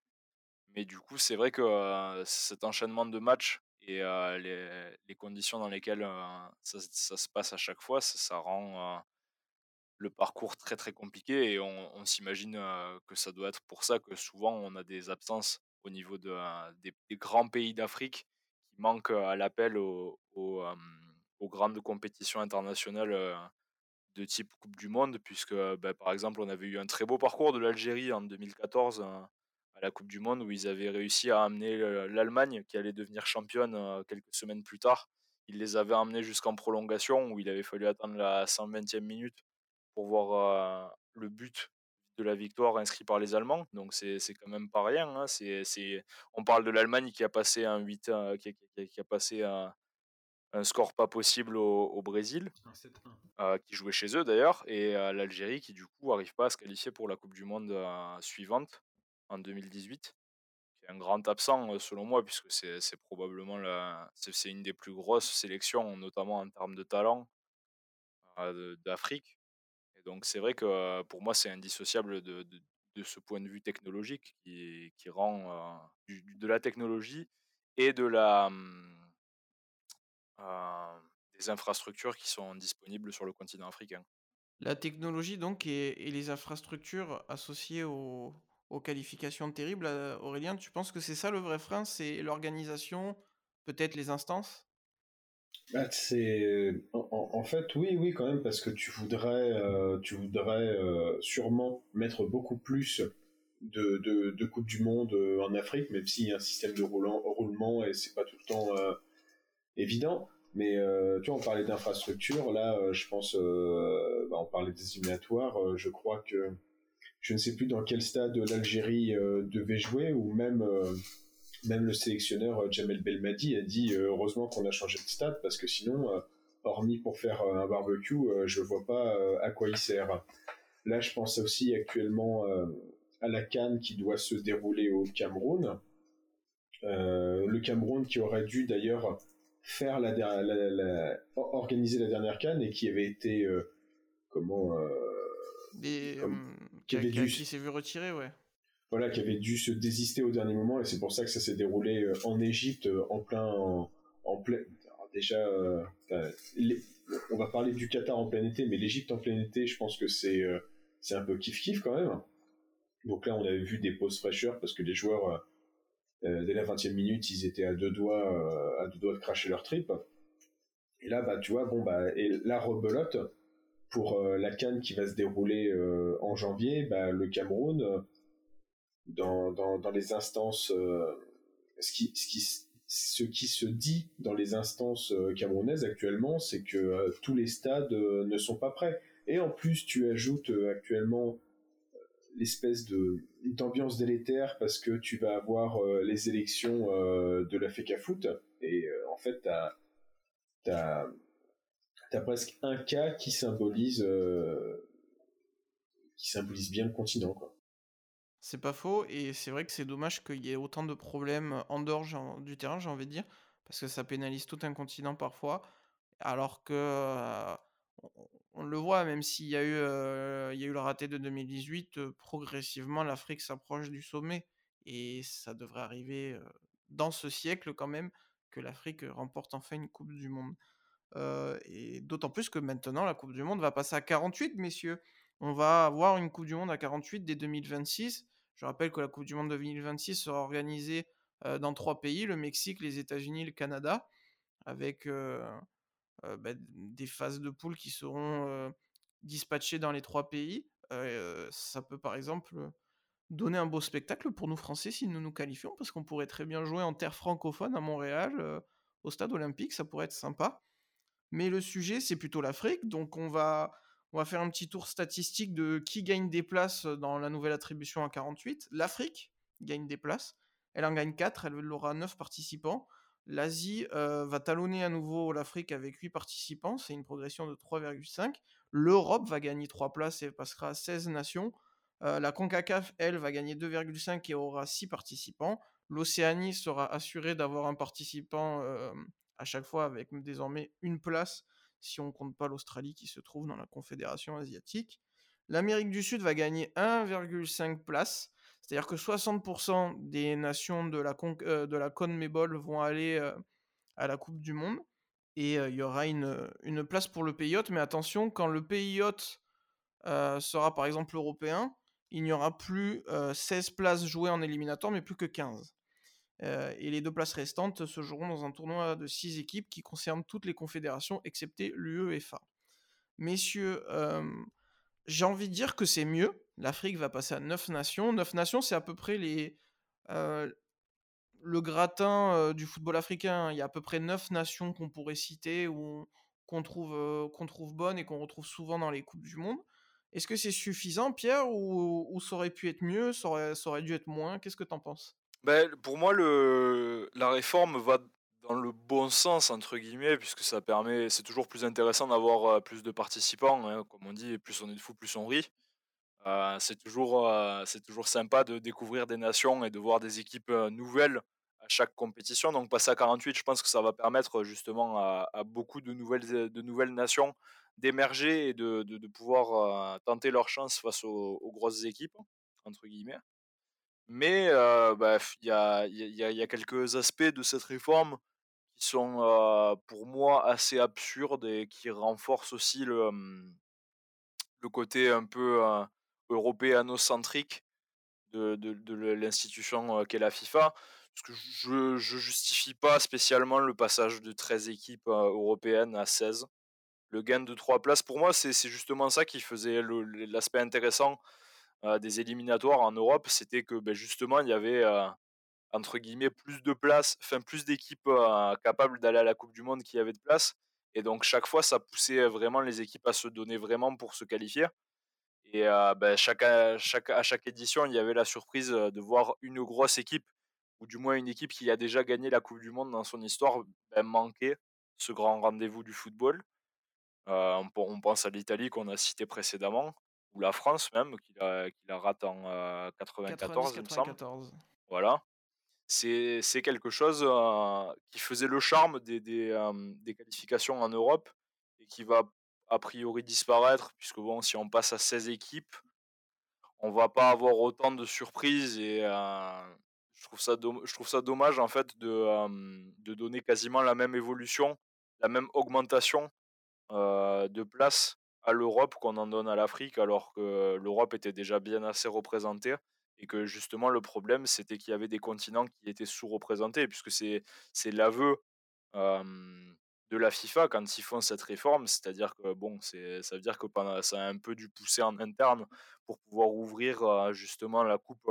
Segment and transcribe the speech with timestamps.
[0.76, 6.06] Mais du coup, c'est vrai que cet enchaînement de matchs et les, conditions dans lesquelles
[6.62, 6.78] ça,
[7.16, 9.02] se passe à chaque fois, ça, rend
[9.98, 12.60] le parcours très très compliqué et on, s'imagine
[13.06, 16.36] que ça doit être pour ça que souvent on a des absences au niveau de,
[16.82, 18.26] des, grands pays d'Afrique
[18.68, 20.68] qui manquent à l'appel aux, aux,
[21.48, 23.38] grandes compétitions internationales
[24.14, 27.16] de type Coupe du Monde, puisque bah, par exemple on avait eu un très beau
[27.16, 29.30] parcours de l'Algérie en 2014 hein,
[29.76, 31.76] à la Coupe du Monde où ils avaient réussi à amener
[32.08, 35.08] l'Allemagne qui allait devenir championne quelques semaines plus tard.
[35.48, 39.38] Ils les avaient emmenés jusqu'en prolongation où il avait fallu attendre la 120e minute
[39.94, 41.70] pour voir le but
[42.18, 43.66] de la victoire inscrit par les Allemands.
[43.72, 45.08] Donc c'est quand même pas rien.
[45.08, 45.26] Hein.
[46.34, 48.10] On parle de l'Allemagne qui a passé un 8
[48.40, 48.56] qui,
[48.88, 49.72] qui, a passé un,
[50.52, 52.50] un score pas possible au, Brésil,
[53.40, 56.56] euh, qui jouait chez eux d'ailleurs, et l'Algérie qui du coup n'arrive pas à se
[56.56, 58.82] qualifier pour la Coupe du Monde euh, suivante
[59.28, 60.14] en 2018.
[60.80, 65.30] C'est un grand absent selon moi, puisque c'est probablement la, c'est une des plus grosses
[65.30, 67.28] sélections, notamment en termes de talent
[68.84, 69.38] d'Afrique.
[69.96, 72.42] Et donc c'est vrai que pour moi c'est indissociable de,
[72.94, 77.28] de, ce point de vue technologique qui, qui rend de la technologie
[77.76, 78.96] et de la hum,
[81.38, 84.04] des infrastructures qui sont disponibles sur le continent africain.
[84.60, 87.84] La technologie donc et, les infrastructures associées
[88.70, 93.16] aux, qualifications terribles, euh, Aurélien, tu penses que c'est ça le vrai frein C'est l'organisation,
[93.64, 94.66] peut-être les instances?
[95.72, 100.62] Bah, c'est en, fait oui oui quand même parce que tu voudrais euh, tu voudrais
[100.62, 103.02] euh, sûrement mettre beaucoup plus
[103.62, 105.12] de, de, Coupe du Monde
[105.42, 108.46] en Afrique même s'il y a un système de roulement et c'est pas tout le
[108.46, 108.68] temps
[109.76, 110.28] évident.
[110.54, 110.78] Mais
[111.22, 112.52] tu vois, on parlait d'infrastructure.
[112.52, 115.76] Là, je pense, bah, on parlait des éliminatoires.
[115.76, 116.56] je crois que
[117.26, 120.64] je ne sais plus dans quel stade l'Algérie devait jouer, ou même
[121.64, 125.66] même le sélectionneur Jamel Belmadi a dit heureusement qu'on a changé de stade parce que
[125.66, 126.08] sinon,
[126.62, 130.22] hormis pour faire un barbecue, je vois pas à quoi il sert.
[130.84, 132.44] Là, je pense aussi actuellement
[133.20, 135.80] à la Cannes qui doit se dérouler au Cameroun.
[136.82, 139.18] le Cameroun qui aurait dû d'ailleurs
[139.66, 143.68] faire la, la, organiser la dernière canne et qui avait été euh,
[144.30, 144.88] comment euh,
[145.84, 146.28] euh,
[146.86, 148.30] qui, avait dû s'est vu retirer ouais
[148.90, 151.40] voilà qui avait dû se désister au dernier moment et c'est pour ça que ça
[151.40, 153.46] s'est déroulé en Égypte en plein
[154.24, 154.58] en, plein
[155.12, 155.38] déjà
[157.30, 159.96] on va parler du Qatar en plein été, mais l'Égypte en plein été, je pense
[159.96, 160.42] que c'est
[161.00, 162.20] c'est un peu kiff kiff quand même.
[163.04, 165.46] Donc là, on avait vu des pauses fraîcheurs parce que les joueurs,
[166.22, 169.62] dès la 20e minute, ils étaient à deux doigts, à deux doigts de cracher leur
[169.62, 169.92] trip.
[171.00, 173.16] Et là, bah, tu vois, bon, bah, et la rebelote
[173.90, 175.72] pour la canne qui va se dérouler
[176.20, 178.04] en janvier, bah, le Cameroun,
[179.06, 180.72] dans, dans, dans les instances,
[181.78, 186.62] ce qui, ce qui, ce qui se dit dans les instances euh, camerounaises actuellement, c'est
[186.62, 189.00] que euh, tous les stades euh, ne sont pas prêts.
[189.26, 191.38] Et en plus, tu ajoutes actuellement
[192.36, 198.26] l'espèce de d'ambiance délétère parce que tu vas avoir les élections de la FECA Foot
[198.60, 199.40] et en fait
[200.62, 201.06] t'as
[202.16, 204.06] t'as as presque un cas qui symbolise
[206.16, 207.56] qui symbolise bien le continent quoi.
[208.48, 211.64] C'est pas faux, et c'est vrai que c'est dommage qu'il y ait autant de problèmes
[211.68, 212.06] en dehors
[212.40, 213.24] du terrain, j'ai envie de dire,
[213.64, 215.62] parce que ça pénalise tout un continent parfois,
[216.20, 217.56] alors que euh,
[218.54, 221.08] on, le voit, même s'il y a eu, euh, il y a eu le raté
[221.08, 224.46] de 2018, euh, progressivement l'Afrique s'approche du sommet,
[224.84, 226.38] et ça devrait arriver
[226.88, 228.12] dans ce siècle quand même
[228.52, 230.54] que l'Afrique remporte enfin une Coupe du Monde.
[231.14, 235.00] Et d'autant plus que maintenant la Coupe du Monde va passer à 48, messieurs.
[235.40, 238.26] On va avoir une Coupe du Monde à 48 dès 2026.
[238.54, 241.06] Je rappelle que la Coupe du Monde de 2026 sera organisée
[241.60, 244.08] dans trois pays, le Mexique, les États-Unis, le Canada,
[244.64, 248.72] avec bah, des phases de poule qui seront
[249.22, 250.66] dispatchées dans les trois pays.
[251.50, 252.56] ça peut par exemple
[253.28, 256.46] donner un beau spectacle pour nous Français si nous nous qualifions, parce qu'on pourrait très
[256.46, 258.62] bien jouer en terre francophone à Montréal,
[259.02, 260.62] au stade olympique, ça pourrait être sympa.
[261.36, 263.70] Mais le sujet, c'est plutôt l'Afrique, donc on va
[264.12, 267.52] on va faire un petit tour statistique de qui gagne des places dans la nouvelle
[267.52, 268.68] attribution à 48.
[268.70, 269.30] L'Afrique
[269.60, 270.34] gagne des places.
[270.72, 272.88] Elle en gagne 4, elle aura 9 participants.
[273.26, 278.32] L'Asie va talonner à nouveau l'Afrique avec 8 participants, c'est une progression de 3,5.
[278.70, 281.52] L'Europe va gagner 3 places et passera à 16 nations.
[282.00, 285.60] la CONCACAF, elle, va gagner 2,5 et aura 6 participants.
[285.90, 288.62] L'Océanie sera assurée d'avoir un participant
[289.38, 291.44] à chaque fois avec désormais une place
[291.80, 295.00] si on compte pas l'Australie qui se trouve dans la Confédération asiatique.
[295.48, 301.66] L'Amérique du Sud va gagner 1,5 places, c'est-à-dire que 60% des nations de la, euh,
[301.66, 303.32] de la CONMEBOL vont aller euh,
[303.96, 304.78] à la Coupe du Monde,
[305.36, 308.66] et euh, il y aura une, place pour le pays hôte, mais attention, quand le
[308.66, 309.40] pays hôte
[310.04, 311.74] sera par exemple européen,
[312.12, 313.02] il n'y aura plus
[313.34, 315.74] 16 places jouées en éliminatoire, mais plus que 15.
[316.42, 319.82] Euh, et les deux places restantes se joueront dans un tournoi de 6 équipes qui
[319.82, 322.40] concerne toutes les confédérations excepté l'UEFA.
[323.18, 324.22] Messieurs, euh,
[325.06, 326.44] j'ai envie de dire que c'est mieux.
[326.58, 328.12] L'Afrique va passer à 9 nations.
[328.12, 329.56] 9 nations, c'est à peu près
[330.10, 330.52] euh,
[331.40, 333.50] le gratin du football africain.
[333.52, 336.08] Il y a à peu près 9 nations qu'on pourrait citer ou
[336.44, 339.58] qu'on trouve, qu'on trouve bonnes et qu'on retrouve souvent dans les Coupes du Monde.
[340.12, 343.92] Est-ce que c'est suffisant, Pierre, ou, ça aurait pu être mieux, aurait, ça aurait dû
[343.92, 344.38] être moins?
[344.38, 345.18] Qu'est-ce que tu en penses?
[345.44, 347.98] Ben, pour moi, le, la réforme va
[348.48, 352.82] dans le bon sens, entre guillemets, puisque ça permet, c'est toujours plus intéressant d'avoir plus
[352.82, 355.50] de participants, hein, comme on dit, plus on est de fous, plus on rit.
[356.60, 357.32] c'est toujours,
[357.66, 361.20] c'est toujours sympa de découvrir des nations et de voir des équipes nouvelles
[361.60, 362.52] à chaque compétition.
[362.52, 366.50] Donc passer à 48, je pense que ça va permettre justement à, beaucoup de nouvelles,
[366.50, 367.34] de nouvelles nations
[367.78, 372.16] d'émerger et de, de, pouvoir tenter leur chance face aux grosses équipes,
[372.64, 373.18] entre guillemets.
[374.08, 378.18] Mais il y, a, quelques aspects de cette réforme
[378.76, 383.10] qui sont pour moi assez absurdes et qui renforcent aussi le,
[384.60, 385.62] le côté un peu
[386.30, 387.64] européanocentrique
[388.32, 390.74] de, l'institution qu'est la FIFA.
[391.14, 396.46] Je ne justifie pas spécialement le passage de 13 équipes européennes à 16.
[397.10, 399.82] Le gain de 3 places, pour moi, c'est justement ça qui faisait
[400.28, 401.20] l'aspect intéressant
[402.00, 405.06] des éliminatoires en Europe, c'était que ben, justement, il y avait euh,
[405.72, 407.16] entre guillemets plus de places,
[407.46, 410.54] plus d'équipes euh, capables d'aller à la Coupe du Monde qui avaient de place.
[410.94, 414.24] Et donc chaque fois, ça poussait vraiment les équipes à se donner vraiment pour se
[414.24, 414.66] qualifier.
[415.52, 416.44] Et ben, chaque,
[416.78, 420.26] chaque, à chaque édition, il y avait la surprise de voir une grosse équipe,
[420.80, 423.20] ou du moins une équipe qui a déjà gagné la Coupe du Monde dans son
[423.20, 423.62] histoire,
[423.94, 424.56] ben, manquer
[424.98, 426.42] ce grand rendez-vous du football.
[427.26, 429.94] on, on pense à l'Italie qu'on a cité précédemment
[430.36, 434.14] ou la France même, qui la, qui la rate en 94, il me semble.
[434.88, 435.22] Voilà.
[435.86, 437.20] C'est quelque chose
[438.10, 439.56] qui faisait le charme des, des,
[440.02, 441.30] des, qualifications en Europe
[441.80, 442.22] et qui va
[442.68, 445.76] a priori disparaître, puisque bon, si on passe à 16 équipes,
[446.80, 451.58] on va pas avoir autant de surprises et je, trouve ça je trouve ça dommage
[451.58, 452.48] en fait de,
[453.02, 454.76] de donner quasiment la même évolution,
[455.20, 456.30] la même augmentation
[456.90, 461.82] de place à l'Europe qu'on en donne à l'Afrique, alors que l'Europe était déjà bien
[461.84, 462.76] assez représentée
[463.18, 467.10] et que justement le problème c'était qu'il y avait des continents qui étaient sous-représentés puisque
[467.10, 467.42] c'est
[467.92, 468.36] l'aveu
[468.94, 472.96] de la FIFA quand ils font cette réforme, c'est-à-dire que bon, ça
[473.32, 475.66] veut dire que pendant, ça a un peu dû pousser en interne
[476.06, 478.30] pour pouvoir ouvrir justement la coupe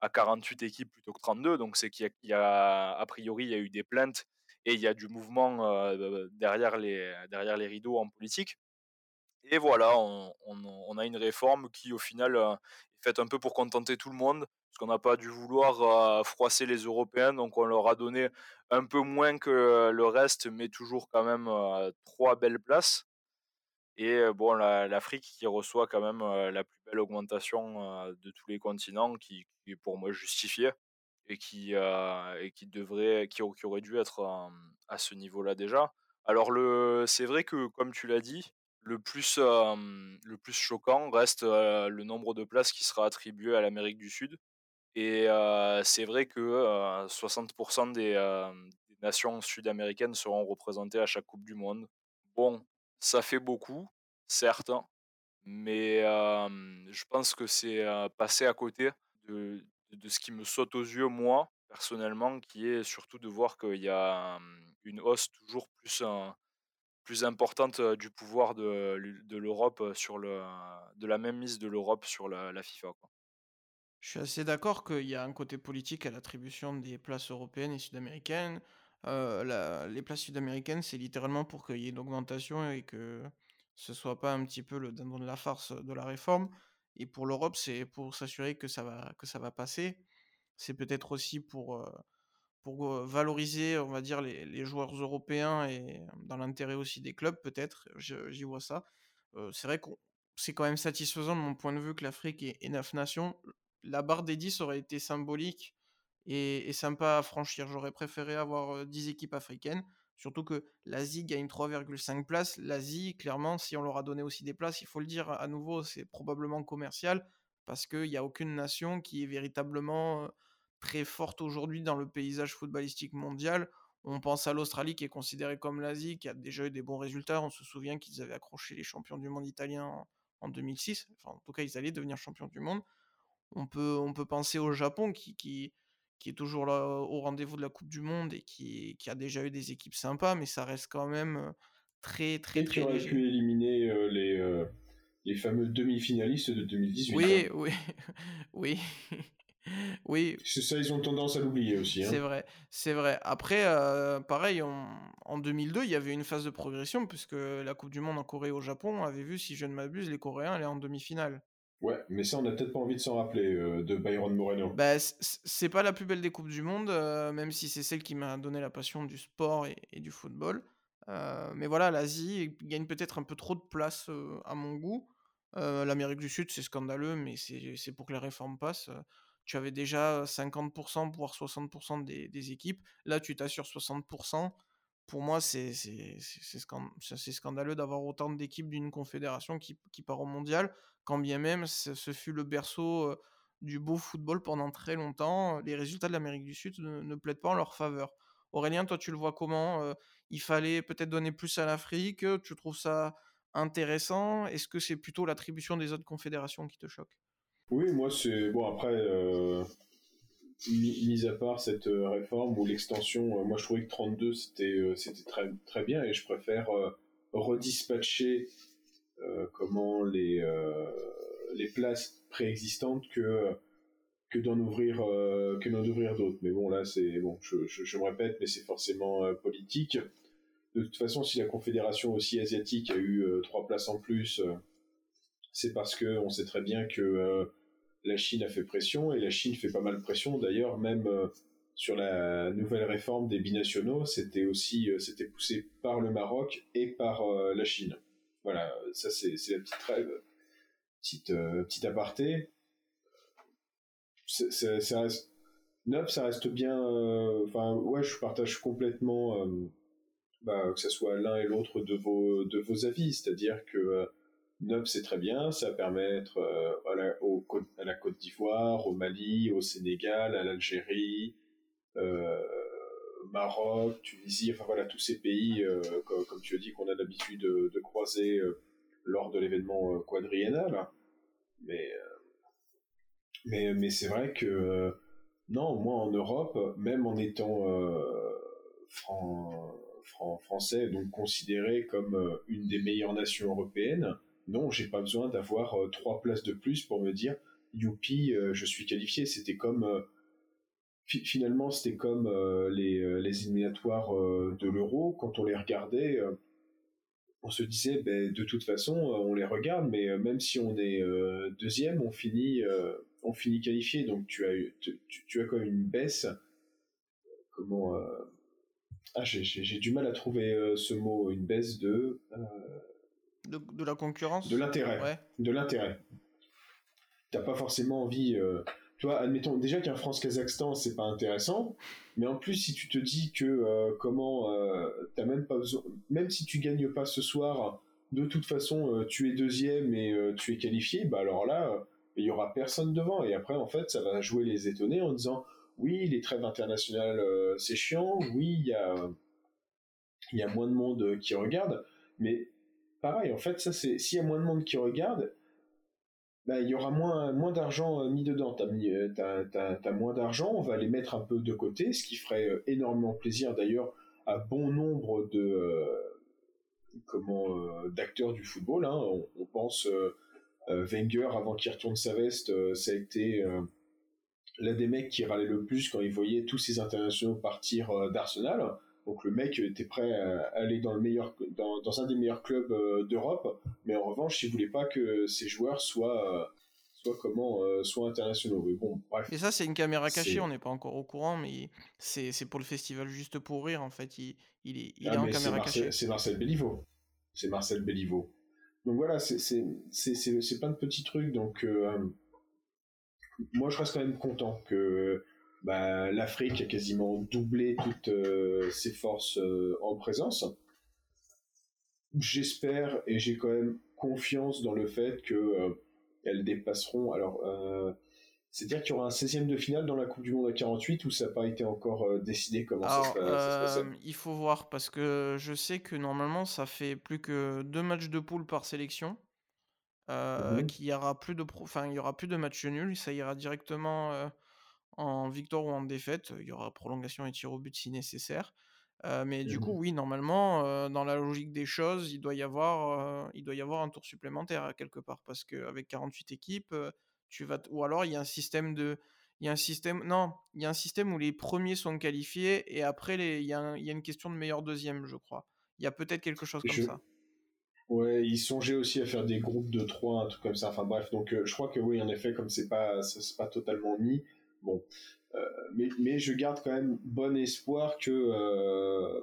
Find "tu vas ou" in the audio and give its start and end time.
447.28-447.84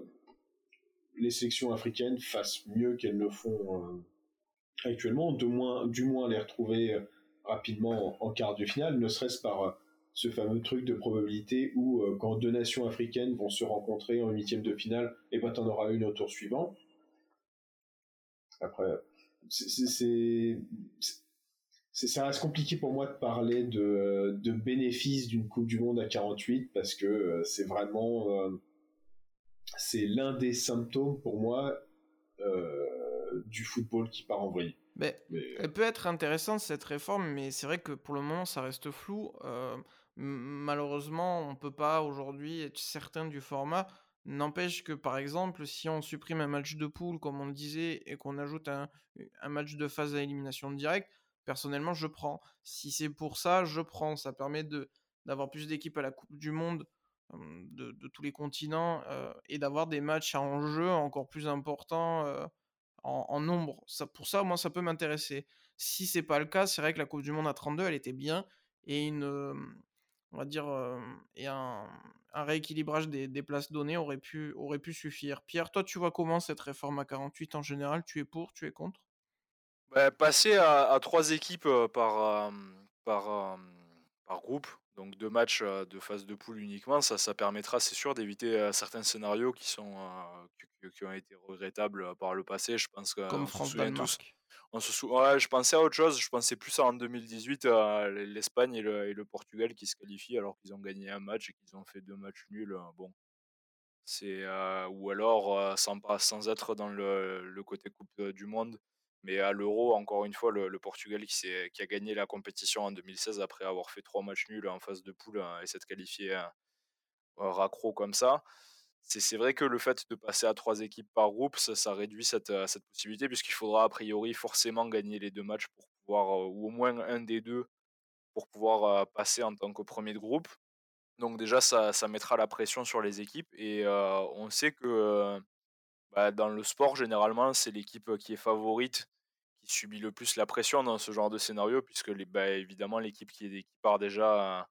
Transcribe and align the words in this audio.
les 1.18 1.32
sélections 1.32 1.74
africaines 1.74 2.20
fassent 2.20 2.66
mieux 2.68 2.96
qu'elles 2.96 3.18
le 3.18 3.30
font 3.30 3.84
euh, 4.86 4.89
actuellement, 4.89 5.32
du 5.32 5.46
moins, 5.46 6.30
les 6.30 6.39
retrouver 6.39 6.98
rapidement 7.44 8.24
en, 8.24 8.32
quart 8.32 8.56
de 8.56 8.66
finale, 8.66 9.00
ne 9.00 9.08
serait-ce 9.08 9.42
par 9.42 9.80
ce 10.14 10.30
fameux 10.30 10.62
truc 10.62 10.86
de 10.86 10.94
probabilité 10.94 11.72
où 11.76 12.04
quand 12.20 12.36
deux 12.36 12.52
nations 12.52 12.88
africaines 12.88 13.36
vont 13.36 13.50
se 13.50 13.64
rencontrer 13.64 14.22
en 14.22 14.30
huitième 14.30 14.62
de 14.62 14.76
finale, 14.76 15.16
et 15.32 15.39
ben 15.39 15.52
t'en 15.52 15.68
auras 15.68 15.92
une 15.92 16.04
au 16.04 16.12
tour 16.12 16.30
suivant. 16.30 16.76
Après, 18.60 18.92
c'est 19.50 20.60
ça 21.94 22.26
reste 22.26 22.39
compliqué 22.39 22.78
pour 22.78 22.94
moi 22.94 23.06
de 23.08 23.14
parler 23.14 23.64
de, 23.64 24.38
de 24.42 24.52
bénéfices 24.52 25.28
d'une 25.28 25.48
Coupe 25.48 25.68
du 25.68 25.80
Monde 25.80 26.00
à 26.00 26.08
48 26.08 26.72
parce 26.74 26.96
que 26.96 27.06
euh, 27.06 27.44
c'est 27.44 27.68
vraiment 27.68 28.32
euh, 28.32 28.62
c'est 29.78 30.06
l'un 30.06 30.34
des 30.34 30.54
symptômes 30.54 31.20
pour 31.22 31.39
moi 31.39 31.78
euh, 32.39 33.44
du 33.46 33.66
football 33.66 34.10
qui 34.10 34.24
part 34.24 34.42
en 34.42 34.52
vrille. 34.52 34.76
Mais, 34.96 35.22
elle 35.58 35.72
peut 35.72 35.82
être 35.84 36.08
intéressante 36.08 36.60
cette 36.60 36.84
réforme, 36.84 37.28
mais 37.32 37.52
c'est 37.52 37.66
vrai 37.66 37.80
que 37.80 37.94
pour 37.94 38.14
le 38.14 38.22
moment 38.22 38.46
ça 38.46 38.62
reste 38.62 38.92
flou. 38.92 39.34
malheureusement, 40.16 41.50
on 41.50 41.56
peut 41.56 41.72
pas 41.72 42.02
aujourd'hui 42.02 42.62
être 42.62 42.78
certain 42.78 43.26
du 43.26 43.42
format. 43.42 43.88
N'empêche 44.26 44.84
que 44.84 44.94
par 44.94 45.18
exemple, 45.18 45.66
si 45.66 45.89
on 45.89 46.02
supprime 46.02 46.42
un 46.42 46.48
match 46.48 46.76
de 46.76 46.88
poule, 46.88 47.20
comme 47.20 47.42
on 47.42 47.48
le 47.48 47.54
disait, 47.54 48.04
et 48.06 48.18
qu'on 48.18 48.38
ajoute 48.38 48.68
un, 48.68 48.89
un 49.42 49.50
match 49.50 49.76
de 49.76 49.88
phase 49.88 50.14
à 50.14 50.22
élimination 50.22 50.72
directe, 50.72 51.10
personnellement, 51.46 51.94
je 51.94 52.08
prends. 52.08 52.42
Si 52.64 52.92
c'est 52.92 53.10
pour 53.10 53.38
ça, 53.38 53.66
je 53.66 53.82
prends. 53.82 54.16
Ça 54.16 54.34
permet 54.34 54.64
de 54.64 54.89
d'avoir 55.26 55.52
plus 55.52 55.68
d'équipes 55.68 55.98
à 55.98 56.02
la 56.02 56.12
Coupe 56.12 56.36
du 56.36 56.52
Monde 56.52 56.88
de, 57.34 58.08
tous 58.08 58.22
les 58.24 58.32
continents 58.32 59.04
et 59.48 59.58
d'avoir 59.60 59.88
des 59.88 60.02
matchs 60.02 60.36
à 60.36 60.42
enjeu 60.42 60.89
encore 60.89 61.30
plus 61.30 61.48
importants 61.48 62.26
en, 63.04 63.39
nombre. 63.39 63.84
Ça, 63.88 64.08
pour 64.08 64.28
ça, 64.28 64.44
moi, 64.44 64.58
ça 64.58 64.70
peut 64.70 64.82
m'intéresser. 64.82 65.46
Si 65.78 66.08
c'est 66.08 66.24
pas 66.24 66.39
le 66.39 66.46
cas, 66.46 66.68
c'est 66.68 66.82
vrai 66.82 66.94
que 66.94 67.00
la 67.00 67.06
Coupe 67.06 67.22
du 67.22 67.32
Monde 67.32 67.48
à 67.48 67.54
32, 67.54 67.84
elle 67.84 67.94
était 67.94 68.14
bien 68.14 68.46
et 68.86 69.08
une, 69.08 69.24
on 70.32 70.38
va 70.38 70.46
dire, 70.46 70.68
et 71.36 71.48
un, 71.48 71.88
rééquilibrage 72.34 73.10
des, 73.10 73.28
des, 73.28 73.44
places 73.44 73.72
données 73.72 73.98
aurait 73.98 74.18
pu, 74.18 74.54
aurait 74.54 74.80
pu 74.80 74.94
suffire. 74.94 75.42
Pierre, 75.44 75.72
toi, 75.72 75.84
tu 75.84 76.00
vois 76.00 76.12
comment 76.12 76.39
cette 76.39 76.62
réforme 76.62 77.00
à 77.00 77.06
48 77.06 77.56
en 77.56 77.62
général? 77.62 78.04
Tu 78.06 78.20
es 78.20 78.26
pour, 78.26 78.54
tu 78.54 78.66
es 78.68 78.72
contre? 78.72 79.02
Bah, 79.92 80.12
passer 80.12 80.56
à, 80.56 80.98
trois 81.02 81.32
équipes 81.32 81.68
par, 81.94 82.52
par, 83.04 83.60
par 84.26 84.42
groupe, 84.42 84.68
donc 84.96 85.18
deux 85.18 85.30
matchs 85.30 85.64
de 85.64 86.00
phase 86.00 86.26
de 86.26 86.36
poule 86.36 86.60
uniquement, 86.60 87.02
ça, 87.02 87.18
ça 87.18 87.34
permettra, 87.34 87.80
c'est 87.80 87.96
sûr, 87.96 88.14
d'éviter 88.14 88.72
certains 88.74 89.04
scénarios 89.04 89.52
qui, 89.52 89.68
sont, 89.68 89.96
qui, 90.94 91.06
ont 91.06 91.12
été 91.12 91.36
regrettables 91.48 92.16
par 92.16 92.34
le 92.34 92.44
passé. 92.44 92.78
Je 92.78 92.88
pense 92.92 93.14
que 93.14 93.30
Comme 93.30 93.48
France 93.48 93.76
Danemark. 93.76 94.36
On 94.74 94.80
se 94.80 95.06
ouais, 95.06 95.38
je 95.38 95.50
pensais 95.50 95.76
à 95.76 95.82
autre 95.82 95.96
chose, 95.96 96.18
je 96.18 96.30
pensais 96.30 96.56
plus 96.56 96.80
à 96.80 96.86
en 96.86 96.94
2018 96.94 97.66
l'Espagne 98.28 98.76
et 98.76 98.82
le, 98.82 99.10
et 99.10 99.14
le 99.14 99.26
Portugal 99.26 99.76
qui 99.76 99.86
se 99.86 99.98
qualifient 99.98 100.38
alors 100.38 100.58
qu'ils 100.60 100.74
ont 100.74 100.80
gagné 100.80 101.10
un 101.10 101.20
match 101.20 101.50
et 101.50 101.54
qu'ils 101.54 101.76
ont 101.76 101.84
fait 101.84 102.00
deux 102.00 102.16
matchs 102.16 102.46
nuls. 102.50 102.78
Bon, 102.98 103.12
C'est 104.06 104.46
ou 104.89 105.10
alors 105.10 105.78
sans 105.78 106.00
sans 106.20 106.48
être 106.48 106.74
dans 106.76 106.88
le, 106.88 107.50
le 107.50 107.64
côté 107.64 107.89
Coupe 107.89 108.22
du 108.22 108.46
Monde, 108.46 108.80
mais 109.24 109.40
à 109.40 109.52
l'Euro, 109.52 109.96
encore 109.96 110.26
une 110.26 110.34
fois, 110.34 110.52
le, 110.52 110.80
Portugal 110.80 111.24
qui, 111.26 111.48
a 111.82 111.86
gagné 111.86 112.16
la 112.16 112.26
compétition 112.26 112.84
en 112.84 112.92
2016 112.92 113.40
après 113.40 113.66
avoir 113.66 113.92
fait 113.92 114.02
trois 114.02 114.24
matchs 114.24 114.50
nuls 114.50 114.68
en 114.68 114.80
phase 114.80 115.04
de 115.04 115.12
poule 115.12 115.40
hein, 115.42 115.60
et 115.62 115.68
s'être 115.68 115.86
qualifié 115.86 116.34
à, 116.34 116.54
raccro 117.38 117.94
comme 117.94 118.14
ça. 118.14 118.44
C'est 119.04 119.38
vrai 119.38 119.54
que 119.54 119.66
le 119.66 119.80
fait 119.80 120.06
de 120.10 120.16
passer 120.16 120.46
à 120.46 120.54
trois 120.54 120.82
équipes 120.82 121.10
par 121.14 121.32
groupe, 121.32 121.58
ça, 121.58 121.94
réduit 121.94 122.24
cette, 122.24 122.52
cette 122.68 122.86
possibilité 122.88 123.28
puisqu'il 123.28 123.54
faudra 123.54 123.84
a 123.84 123.90
priori 123.90 124.34
forcément 124.34 124.88
gagner 124.88 125.20
les 125.20 125.32
deux 125.32 125.44
matchs 125.44 125.68
pour 125.76 125.88
pouvoir, 126.06 126.50
ou 126.50 126.68
au 126.68 126.70
moins 126.70 127.00
un 127.00 127.20
des 127.22 127.42
deux, 127.42 127.66
pour 128.34 128.48
pouvoir 128.48 129.08
passer 129.12 129.44
en 129.44 129.56
tant 129.56 129.74
que 129.74 129.82
premier 129.82 130.14
de 130.14 130.20
groupe. 130.20 130.48
Donc 131.20 131.38
déjà, 131.38 131.62
ça 131.62 132.08
mettra 132.08 132.38
la 132.38 132.48
pression 132.48 132.84
sur 132.84 133.02
les 133.02 133.22
équipes 133.22 133.50
et 133.54 133.86
on 133.88 134.50
sait 134.50 134.72
que 134.72 135.42
bah, 136.14 136.32
dans 136.32 136.49
le 136.49 136.64
sport, 136.64 136.95
généralement, 136.95 137.53
c'est 137.53 137.72
l'équipe 137.72 138.18
qui 138.18 138.34
est 138.34 138.38
favorite 138.38 139.07
qui 139.64 139.72
subit 139.72 139.99
le 139.99 140.12
plus 140.12 140.38
la 140.38 140.47
pression 140.47 140.84
dans 140.84 140.97
ce 140.97 141.12
genre 141.12 141.30
de 141.30 141.38
scénario, 141.38 141.82
puisque 141.82 142.12
bah, 142.26 142.47
évidemment 142.49 142.99
l'équipe 142.99 143.32
qui, 143.32 143.66
part 143.84 143.99
déjà 143.99 144.68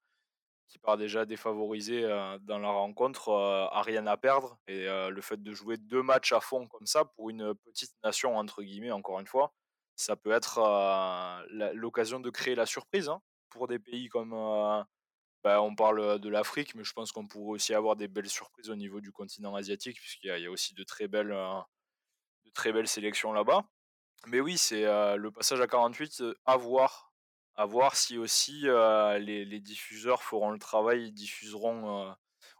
défavorisée 1.25 2.01
dans 2.41 2.59
la 2.59 2.69
rencontre 2.69 3.31
a 3.31 3.81
rien 3.83 4.05
à 4.07 4.17
perdre. 4.17 4.57
Et 4.67 4.85
le 4.85 5.21
fait 5.21 5.41
de 5.41 5.53
jouer 5.53 5.77
deux 5.77 6.03
matchs 6.03 6.33
à 6.33 6.41
fond 6.41 6.67
comme 6.67 6.87
ça 6.87 7.05
pour 7.05 7.29
une 7.29 7.55
petite 7.55 7.93
nation 8.03 8.37
entre 8.37 8.63
guillemets 8.63 8.91
encore 8.91 9.19
une 9.19 9.27
fois 9.27 9.53
ça 10.01 10.15
peut 10.15 10.31
être 10.31 10.59
l'occasion 11.73 12.19
de 12.19 12.29
créer 12.29 12.55
la 12.55 12.65
surprise 12.65 13.09
hein, 13.09 13.21
pour 13.49 13.67
des 13.67 13.79
pays 13.79 14.09
comme 14.09 14.33
bah, 15.43 15.61
on 15.61 15.75
parle 15.75 16.19
de 16.19 16.29
l'Afrique, 16.29 16.75
mais 16.75 16.83
je 16.83 16.93
pense 16.93 17.11
qu'on 17.11 17.27
pourrait 17.27 17.53
aussi 17.55 17.73
avoir 17.73 17.95
des 17.95 18.07
belles 18.07 18.29
surprises 18.29 18.69
au 18.69 18.75
niveau 18.75 19.01
du 19.01 19.11
continent 19.11 19.55
asiatique, 19.55 19.97
puisqu'il 19.99 20.27
y, 20.27 20.45
a 20.45 20.51
aussi 20.51 20.75
de 20.75 20.83
très 20.83 21.07
belles, 21.07 22.87
sélections 22.87 23.33
là-bas. 23.33 23.65
Mais 24.27 24.39
oui, 24.39 24.57
c'est 24.57 24.83
le 24.83 25.31
passage 25.31 25.59
à 25.61 25.67
48, 25.67 26.23
à 26.45 26.57
voir. 26.57 27.11
À 27.55 27.67
si 27.93 28.17
aussi 28.17 28.61
les, 29.19 29.59
diffuseurs 29.59 30.21
feront 30.23 30.51
le 30.51 30.59
travail, 30.59 31.07
ils 31.07 31.11
diffuseront 31.11 32.15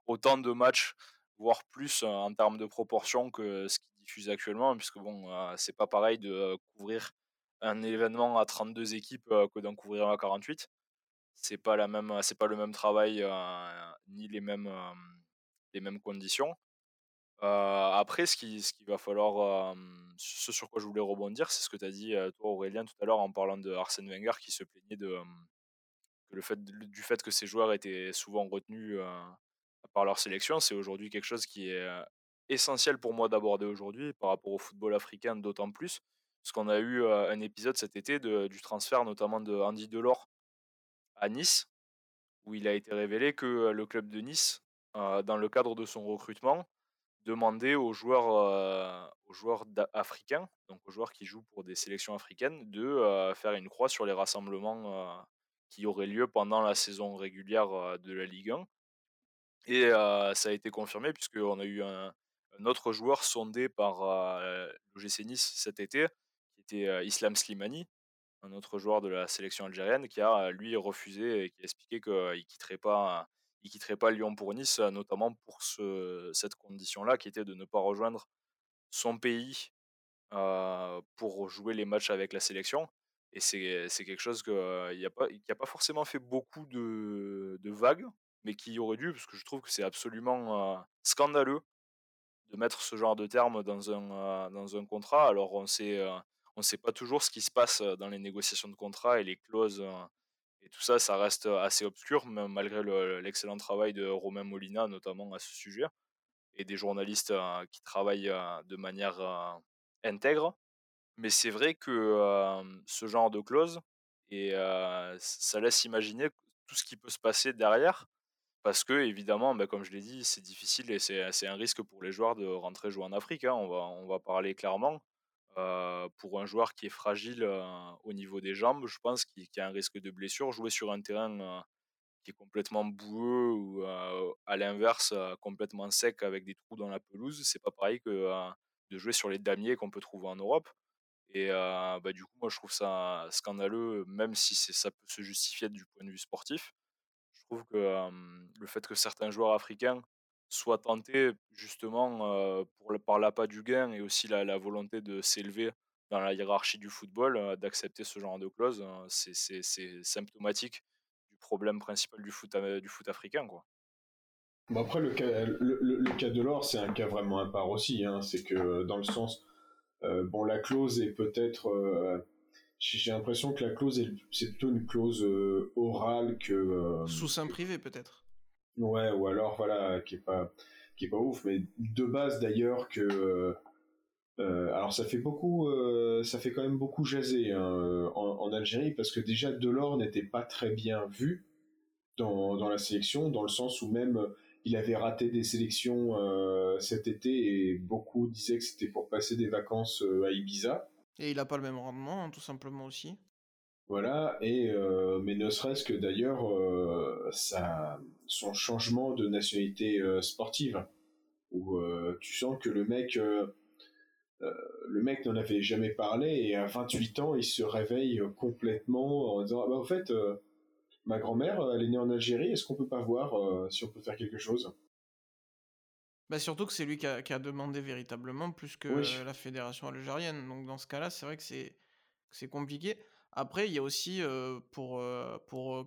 autant 0.07 0.37
de 0.37 0.51
matchs, 0.51 0.95
voire 1.37 1.63
plus 1.65 2.03
en 2.03 2.33
termes 2.33 2.57
de 2.57 2.65
proportion 2.65 3.29
que 3.29 3.67
ce 3.67 3.77
qu'ils 3.79 4.05
diffusent 4.05 4.29
actuellement, 4.29 4.75
puisque 4.75 4.97
bon, 4.97 5.29
c'est 5.55 5.75
pas 5.77 5.87
pareil 5.87 6.17
de 6.17 6.57
couvrir 6.75 7.11
un 7.61 7.83
événement 7.83 8.39
à 8.39 8.45
32 8.45 8.95
équipes 8.95 9.29
que 9.53 9.59
d'en 9.59 9.75
couvrir 9.75 10.09
à 10.09 10.17
48 10.17 10.67
c'est 11.41 11.57
pas 11.57 11.75
la 11.75 11.87
même 11.87 12.19
c'est 12.21 12.37
pas 12.37 12.47
le 12.47 12.55
même 12.55 12.71
travail 12.71 13.25
ni 14.07 14.27
les 14.27 14.41
mêmes 14.41 14.69
les 15.73 15.81
mêmes 15.81 15.99
conditions. 15.99 16.55
Après 17.39 18.25
ce 18.25 18.37
qui 18.37 18.61
ce 18.61 18.73
qu'il 18.73 18.85
va 18.87 18.97
falloir 18.97 19.75
ce 20.17 20.51
sur 20.51 20.69
quoi 20.69 20.81
je 20.81 20.87
voulais 20.87 21.01
rebondir 21.01 21.51
c'est 21.51 21.63
ce 21.63 21.69
que 21.69 21.77
tu 21.77 21.85
as 21.85 21.91
dit 21.91 22.13
toi 22.37 22.51
Aurélien 22.51 22.85
tout 22.85 22.95
à 23.01 23.05
l'heure 23.05 23.19
en 23.19 23.31
parlant 23.31 23.57
de 23.57 23.73
Arsène 23.73 24.07
Wenger 24.09 24.33
qui 24.39 24.51
se 24.51 24.63
plaignait 24.63 24.97
de 24.97 25.17
le 26.29 26.41
fait 26.41 26.63
du 26.63 27.01
fait 27.01 27.21
que 27.21 27.31
ces 27.31 27.47
joueurs 27.47 27.73
étaient 27.73 28.13
souvent 28.13 28.47
retenus 28.47 28.99
par 29.93 30.05
leur 30.05 30.19
sélection 30.19 30.59
c'est 30.59 30.75
aujourd'hui 30.75 31.09
quelque 31.09 31.25
chose 31.25 31.45
qui 31.47 31.69
est 31.69 31.89
essentiel 32.51 32.97
pour 32.97 33.13
moi 33.13 33.29
d'aborder 33.29 33.65
aujourd'hui 33.65 34.13
par 34.13 34.29
rapport 34.29 34.53
au 34.53 34.57
football 34.59 34.93
africain 34.93 35.35
d'autant 35.35 35.71
plus. 35.71 36.01
Parce 36.43 36.51
qu'on 36.51 36.69
a 36.69 36.79
eu 36.79 37.05
un 37.05 37.39
épisode 37.39 37.77
cet 37.77 37.95
été 37.95 38.19
de, 38.19 38.47
du 38.47 38.61
transfert 38.61 39.05
notamment 39.05 39.41
de 39.41 39.53
Andy 39.53 39.87
Delors 39.87 40.27
à 41.21 41.29
Nice, 41.29 41.67
où 42.45 42.55
il 42.55 42.67
a 42.67 42.73
été 42.73 42.93
révélé 42.93 43.33
que 43.33 43.69
le 43.69 43.85
club 43.85 44.09
de 44.09 44.19
Nice, 44.19 44.61
dans 44.93 45.37
le 45.37 45.49
cadre 45.49 45.75
de 45.75 45.85
son 45.85 46.05
recrutement, 46.05 46.67
demandait 47.23 47.75
aux 47.75 47.93
joueurs, 47.93 49.13
aux 49.27 49.33
joueurs 49.33 49.65
africains, 49.93 50.49
donc 50.67 50.81
aux 50.85 50.91
joueurs 50.91 51.13
qui 51.13 51.25
jouent 51.25 51.45
pour 51.51 51.63
des 51.63 51.75
sélections 51.75 52.15
africaines, 52.15 52.69
de 52.71 53.31
faire 53.35 53.53
une 53.53 53.69
croix 53.69 53.89
sur 53.89 54.05
les 54.05 54.13
rassemblements 54.13 55.25
qui 55.69 55.85
auraient 55.85 56.07
lieu 56.07 56.27
pendant 56.27 56.61
la 56.61 56.75
saison 56.75 57.15
régulière 57.15 57.99
de 57.99 58.13
la 58.13 58.25
Ligue 58.25 58.51
1. 58.51 58.67
Et 59.67 59.89
ça 59.91 60.49
a 60.49 60.51
été 60.51 60.71
confirmé 60.71 61.13
puisqu'on 61.13 61.59
a 61.59 61.65
eu 61.65 61.83
un, 61.83 62.13
autre 62.65 62.91
joueur 62.91 63.23
sondé 63.23 63.69
par 63.69 64.01
l'OGC 64.95 65.25
Nice 65.25 65.53
cet 65.55 65.79
été, 65.79 66.07
qui 66.53 66.61
était 66.61 67.05
Islam 67.05 67.35
Slimani, 67.35 67.87
un 68.43 68.51
autre 68.53 68.79
joueur 68.79 69.01
de 69.01 69.07
la 69.07 69.27
sélection 69.27 69.65
algérienne 69.65 70.07
qui 70.07 70.21
a 70.21 70.51
lui 70.51 70.75
refusé 70.75 71.45
et 71.45 71.49
qui 71.49 71.61
a 71.61 71.63
expliqué 71.63 72.01
qu'il 72.01 72.45
quitterait 72.45 72.77
pas 72.77 73.29
il 73.63 73.69
quitterait 73.69 73.97
pas 73.97 74.09
Lyon 74.11 74.35
pour 74.35 74.53
Nice 74.53 74.79
notamment 74.79 75.33
pour 75.45 75.61
ce, 75.61 76.31
cette 76.33 76.55
condition 76.55 77.03
là 77.03 77.17
qui 77.17 77.27
était 77.27 77.45
de 77.45 77.53
ne 77.53 77.65
pas 77.65 77.79
rejoindre 77.79 78.27
son 78.89 79.17
pays 79.17 79.71
pour 81.15 81.49
jouer 81.49 81.73
les 81.73 81.85
matchs 81.85 82.09
avec 82.09 82.33
la 82.33 82.39
sélection. 82.39 82.87
Et 83.33 83.39
c'est 83.39 84.05
quelque 84.05 84.19
chose 84.19 84.43
qui 84.43 84.51
n'a 84.51 85.09
pas 85.09 85.27
a 85.49 85.55
pas 85.55 85.65
forcément 85.65 86.03
fait 86.03 86.19
beaucoup 86.19 86.65
de, 86.65 87.57
de, 87.61 87.71
vagues 87.71 88.05
mais 88.43 88.55
qui 88.55 88.77
aurait 88.79 88.97
dû 88.97 89.13
parce 89.13 89.25
que 89.25 89.37
je 89.37 89.45
trouve 89.45 89.61
que 89.61 89.71
c'est 89.71 89.83
absolument 89.83 90.85
scandaleux 91.03 91.61
de 92.49 92.57
mettre 92.57 92.81
ce 92.81 92.97
genre 92.97 93.15
de 93.15 93.27
terme 93.27 93.63
dans 93.63 93.91
un, 93.91 94.49
dans 94.49 94.75
un 94.75 94.85
contrat. 94.85 95.27
Alors 95.27 95.53
on 95.53 95.65
sait 95.65 96.05
on 96.61 96.63
ne 96.63 96.67
sait 96.67 96.77
pas 96.77 96.91
toujours 96.91 97.23
ce 97.23 97.31
qui 97.31 97.41
se 97.41 97.49
passe 97.49 97.81
dans 97.81 98.07
les 98.07 98.19
négociations 98.19 98.67
de 98.69 98.75
contrat 98.75 99.19
et 99.19 99.23
les 99.23 99.37
clauses 99.37 99.83
et 100.61 100.69
tout 100.69 100.81
ça, 100.81 100.99
ça 100.99 101.17
reste 101.17 101.47
assez 101.47 101.85
obscur, 101.85 102.27
malgré 102.27 102.83
l'excellent 103.23 103.57
travail 103.57 103.93
de 103.93 104.05
Romain 104.05 104.43
Molina, 104.43 104.87
notamment 104.87 105.33
à 105.33 105.39
ce 105.39 105.51
sujet, 105.51 105.87
et 106.53 106.65
des 106.65 106.77
journalistes 106.77 107.33
qui 107.71 107.81
travaillent 107.81 108.31
de 108.65 108.75
manière 108.75 109.59
intègre. 110.03 110.55
Mais 111.17 111.31
c'est 111.31 111.49
vrai 111.49 111.73
que 111.73 112.61
ce 112.85 113.07
genre 113.07 113.31
de 113.31 113.41
clause, 113.41 113.79
et 114.29 114.51
ça 115.17 115.59
laisse 115.59 115.83
imaginer 115.83 116.29
tout 116.67 116.75
ce 116.75 116.83
qui 116.83 116.95
peut 116.95 117.09
se 117.09 117.17
passer 117.17 117.53
derrière, 117.53 118.05
parce 118.61 118.83
que 118.83 118.93
évidemment, 118.93 119.55
ben, 119.55 119.65
comme 119.65 119.83
je 119.83 119.91
l'ai 119.91 120.01
dit, 120.01 120.23
c'est 120.23 120.41
difficile 120.41 120.91
et 120.91 120.99
c'est 120.99 121.47
un 121.47 121.55
risque 121.55 121.81
pour 121.81 122.03
les 122.03 122.11
joueurs 122.11 122.35
de 122.35 122.45
rentrer 122.45 122.91
jouer 122.91 123.05
en 123.05 123.13
Afrique. 123.13 123.45
Hein, 123.45 123.53
on 123.53 124.05
va 124.05 124.19
parler 124.19 124.53
clairement 124.53 125.01
pour 126.17 126.41
un 126.41 126.45
joueur 126.45 126.73
qui 126.75 126.87
est 126.87 126.89
fragile 126.89 127.43
au 128.03 128.13
niveau 128.13 128.41
des 128.41 128.55
jambes, 128.55 128.87
je 128.87 128.99
pense 128.99 129.25
qu'il 129.25 129.47
y 129.55 129.59
a 129.59 129.67
un 129.67 129.71
risque 129.71 129.99
de 129.99 130.11
blessure. 130.11 130.51
Jouer 130.51 130.69
sur 130.69 130.91
un 130.91 131.01
terrain 131.01 131.63
qui 132.23 132.31
est 132.31 132.35
complètement 132.35 132.85
boueux 132.85 133.51
ou 133.51 133.83
à 134.45 134.57
l'inverse 134.57 135.13
complètement 135.39 135.89
sec 135.91 136.23
avec 136.23 136.45
des 136.45 136.55
trous 136.55 136.75
dans 136.75 136.89
la 136.89 136.99
pelouse, 136.99 137.41
c'est 137.43 137.61
pas 137.61 137.71
pareil 137.71 137.99
que 137.99 138.49
de 138.89 138.97
jouer 138.97 139.13
sur 139.13 139.29
les 139.29 139.39
damiers 139.39 139.75
qu'on 139.75 139.89
peut 139.89 140.01
trouver 140.01 140.27
en 140.27 140.35
Europe. 140.35 140.69
Et 141.33 141.47
bah, 141.49 142.11
du 142.13 142.23
coup, 142.25 142.37
moi 142.41 142.49
je 142.49 142.57
trouve 142.57 142.71
ça 142.71 143.27
scandaleux, 143.31 144.05
même 144.07 144.35
si 144.35 144.55
ça 144.55 144.91
peut 144.91 145.07
se 145.07 145.21
justifier 145.21 145.69
du 145.69 145.85
point 145.85 146.05
de 146.05 146.11
vue 146.11 146.17
sportif. 146.17 146.73
Je 147.33 147.43
trouve 147.45 147.63
que 147.71 148.09
le 148.59 148.67
fait 148.67 148.85
que 148.85 148.95
certains 148.95 149.31
joueurs 149.31 149.53
africains 149.53 150.01
soit 150.51 150.79
tenté 150.79 151.31
justement 151.55 152.65
pour 152.77 152.91
le, 152.91 152.99
par 152.99 153.19
l'appât 153.19 153.47
du 153.47 153.63
gain 153.63 153.91
et 153.93 154.01
aussi 154.01 154.27
la, 154.27 154.57
volonté 154.57 155.01
de 155.01 155.21
s'élever 155.21 155.71
dans 156.09 156.19
la 156.19 156.33
hiérarchie 156.33 156.77
du 156.77 156.89
football, 156.89 157.55
d'accepter 157.57 158.03
ce 158.03 158.19
genre 158.19 158.37
de 158.37 158.49
clause, 158.49 158.81
hein, 158.81 159.05
c'est, 159.07 159.63
symptomatique 160.03 160.83
du 161.29 161.37
problème 161.37 161.79
principal 161.79 162.21
du 162.21 162.31
foot, 162.31 162.55
du 162.57 162.89
foot 162.89 163.07
africain. 163.07 163.47
Quoi. 163.47 163.63
après, 164.75 164.99
le 164.99 165.11
cas, 165.11 165.45
le, 165.45 166.17
cas 166.17 166.29
de 166.29 166.41
l'or, 166.41 166.65
c'est 166.65 166.79
un 166.79 166.91
cas 166.91 167.07
vraiment 167.07 167.39
à 167.39 167.49
part 167.49 167.69
aussi. 167.69 168.03
Hein. 168.05 168.21
c'est 168.21 168.43
que 168.43 168.83
dans 168.83 168.97
le 168.97 169.03
sens, 169.03 169.45
bon, 170.01 170.43
la 170.43 170.59
clause 170.59 170.99
est 170.99 171.13
peut-être. 171.13 171.71
j'ai 172.77 173.11
l'impression 173.11 173.53
que 173.53 173.63
la 173.63 173.71
clause, 173.71 174.05
c'est 174.31 174.49
plutôt 174.49 174.69
une 174.69 174.85
clause 174.85 175.25
orale 175.77 176.37
que. 176.39 177.05
Sous 177.07 177.29
sein 177.29 177.47
privé, 177.47 177.77
peut-être 177.77 178.21
Ouais, 178.77 179.11
ou 179.11 179.27
alors 179.27 179.55
voilà, 179.57 180.01
qui 180.01 180.15
est 180.15 180.25
pas 180.25 180.53
qui 180.95 181.05
est 181.05 181.09
pas 181.09 181.17
ouf, 181.17 181.45
mais 181.45 181.63
de 181.77 182.05
base 182.05 182.39
d'ailleurs 182.39 182.87
que 182.89 183.55
euh, 184.41 184.73
alors 184.73 184.93
ça 184.93 185.05
fait 185.05 185.17
beaucoup, 185.17 185.67
euh, 185.69 186.23
ça 186.23 186.39
fait 186.39 186.51
quand 186.51 186.63
même 186.63 186.77
beaucoup 186.77 187.03
jaser 187.03 187.51
hein, 187.51 188.11
en, 188.15 188.51
Algérie 188.53 188.91
parce 188.91 189.11
que 189.11 189.19
déjà 189.19 189.51
Delors 189.51 189.97
n'était 189.97 190.23
pas 190.23 190.41
très 190.41 190.71
bien 190.71 191.05
vu 191.07 191.45
dans, 192.17 192.55
dans 192.55 192.69
la 192.69 192.77
sélection, 192.77 193.29
dans 193.29 193.43
le 193.43 193.49
sens 193.49 193.81
où 193.81 193.91
même 193.91 194.19
il 194.65 194.75
avait 194.75 194.95
raté 194.95 195.29
des 195.29 195.43
sélections 195.43 196.17
euh, 196.17 196.79
cet 196.79 197.07
été 197.07 197.29
et 197.69 197.77
beaucoup 197.77 198.27
disaient 198.27 198.57
que 198.57 198.63
c'était 198.63 198.87
pour 198.87 199.09
passer 199.09 199.35
des 199.35 199.47
vacances 199.47 200.03
à 200.25 200.31
Ibiza. 200.31 200.89
Et 201.19 201.31
il 201.31 201.35
n'a 201.35 201.45
pas 201.45 201.57
le 201.57 201.63
même 201.63 201.77
rendement, 201.77 202.23
hein, 202.23 202.29
tout 202.31 202.41
simplement 202.41 202.85
aussi. 202.85 203.17
Voilà, 203.91 204.37
et 204.39 204.69
euh, 204.69 205.19
mais 205.21 205.35
ne 205.35 205.49
serait-ce 205.49 205.83
que 205.83 205.91
d'ailleurs 205.91 206.49
euh, 206.49 207.29
son 208.25 208.53
changement 208.53 209.11
de 209.11 209.27
nationalité 209.27 209.99
euh, 209.99 210.21
sportive, 210.21 210.87
où 211.51 211.77
tu 212.21 212.33
sens 212.33 212.57
que 212.57 212.69
le 212.69 212.85
mec, 212.85 213.19
le 214.39 215.01
mec 215.03 215.25
n'en 215.25 215.35
avait 215.35 215.61
jamais 215.61 215.89
parlé 215.89 216.29
et 216.29 216.55
à 216.55 216.67
28 216.67 217.19
ans 217.19 217.35
il 217.35 217.43
se 217.43 217.63
réveille 217.63 218.21
complètement 218.37 219.35
en 219.35 219.41
disant 219.43 219.63
ah 219.65 219.67
bah 219.67 219.75
en 219.75 219.83
fait 219.83 220.09
ma 221.05 221.19
grand-mère 221.19 221.59
elle 221.75 221.83
est 221.83 221.89
née 221.89 221.97
en 221.97 222.09
Algérie, 222.09 222.53
est-ce 222.53 222.65
qu'on 222.65 222.75
peut 222.75 222.87
pas 222.87 223.01
voir 223.01 223.69
si 223.69 223.83
on 223.83 223.89
peut 223.89 223.99
faire 224.01 224.15
quelque 224.15 224.37
chose? 224.37 224.73
Bah, 226.29 226.39
surtout 226.39 226.65
que 226.65 226.71
c'est 226.71 226.85
lui 226.85 226.97
qui 226.97 227.07
a 227.07 227.21
qui 227.21 227.33
a 227.33 227.39
demandé 227.39 227.81
véritablement 227.81 228.53
plus 228.53 228.77
que 228.77 228.87
Oui. 228.87 229.25
la 229.25 229.33
fédération 229.33 229.89
algérienne. 229.89 230.47
Donc 230.47 230.65
dans 230.65 230.77
ce 230.77 230.87
cas-là, 230.87 231.09
c'est 231.09 231.25
vrai 231.25 231.35
que 231.35 231.43
c'est 231.43 231.75
que 232.29 232.37
c'est 232.37 232.47
compliqué. 232.47 232.97
Après, 233.33 233.67
il 233.67 233.73
y 233.73 233.77
a 233.77 233.83
aussi, 233.83 234.21
pour, 234.71 235.01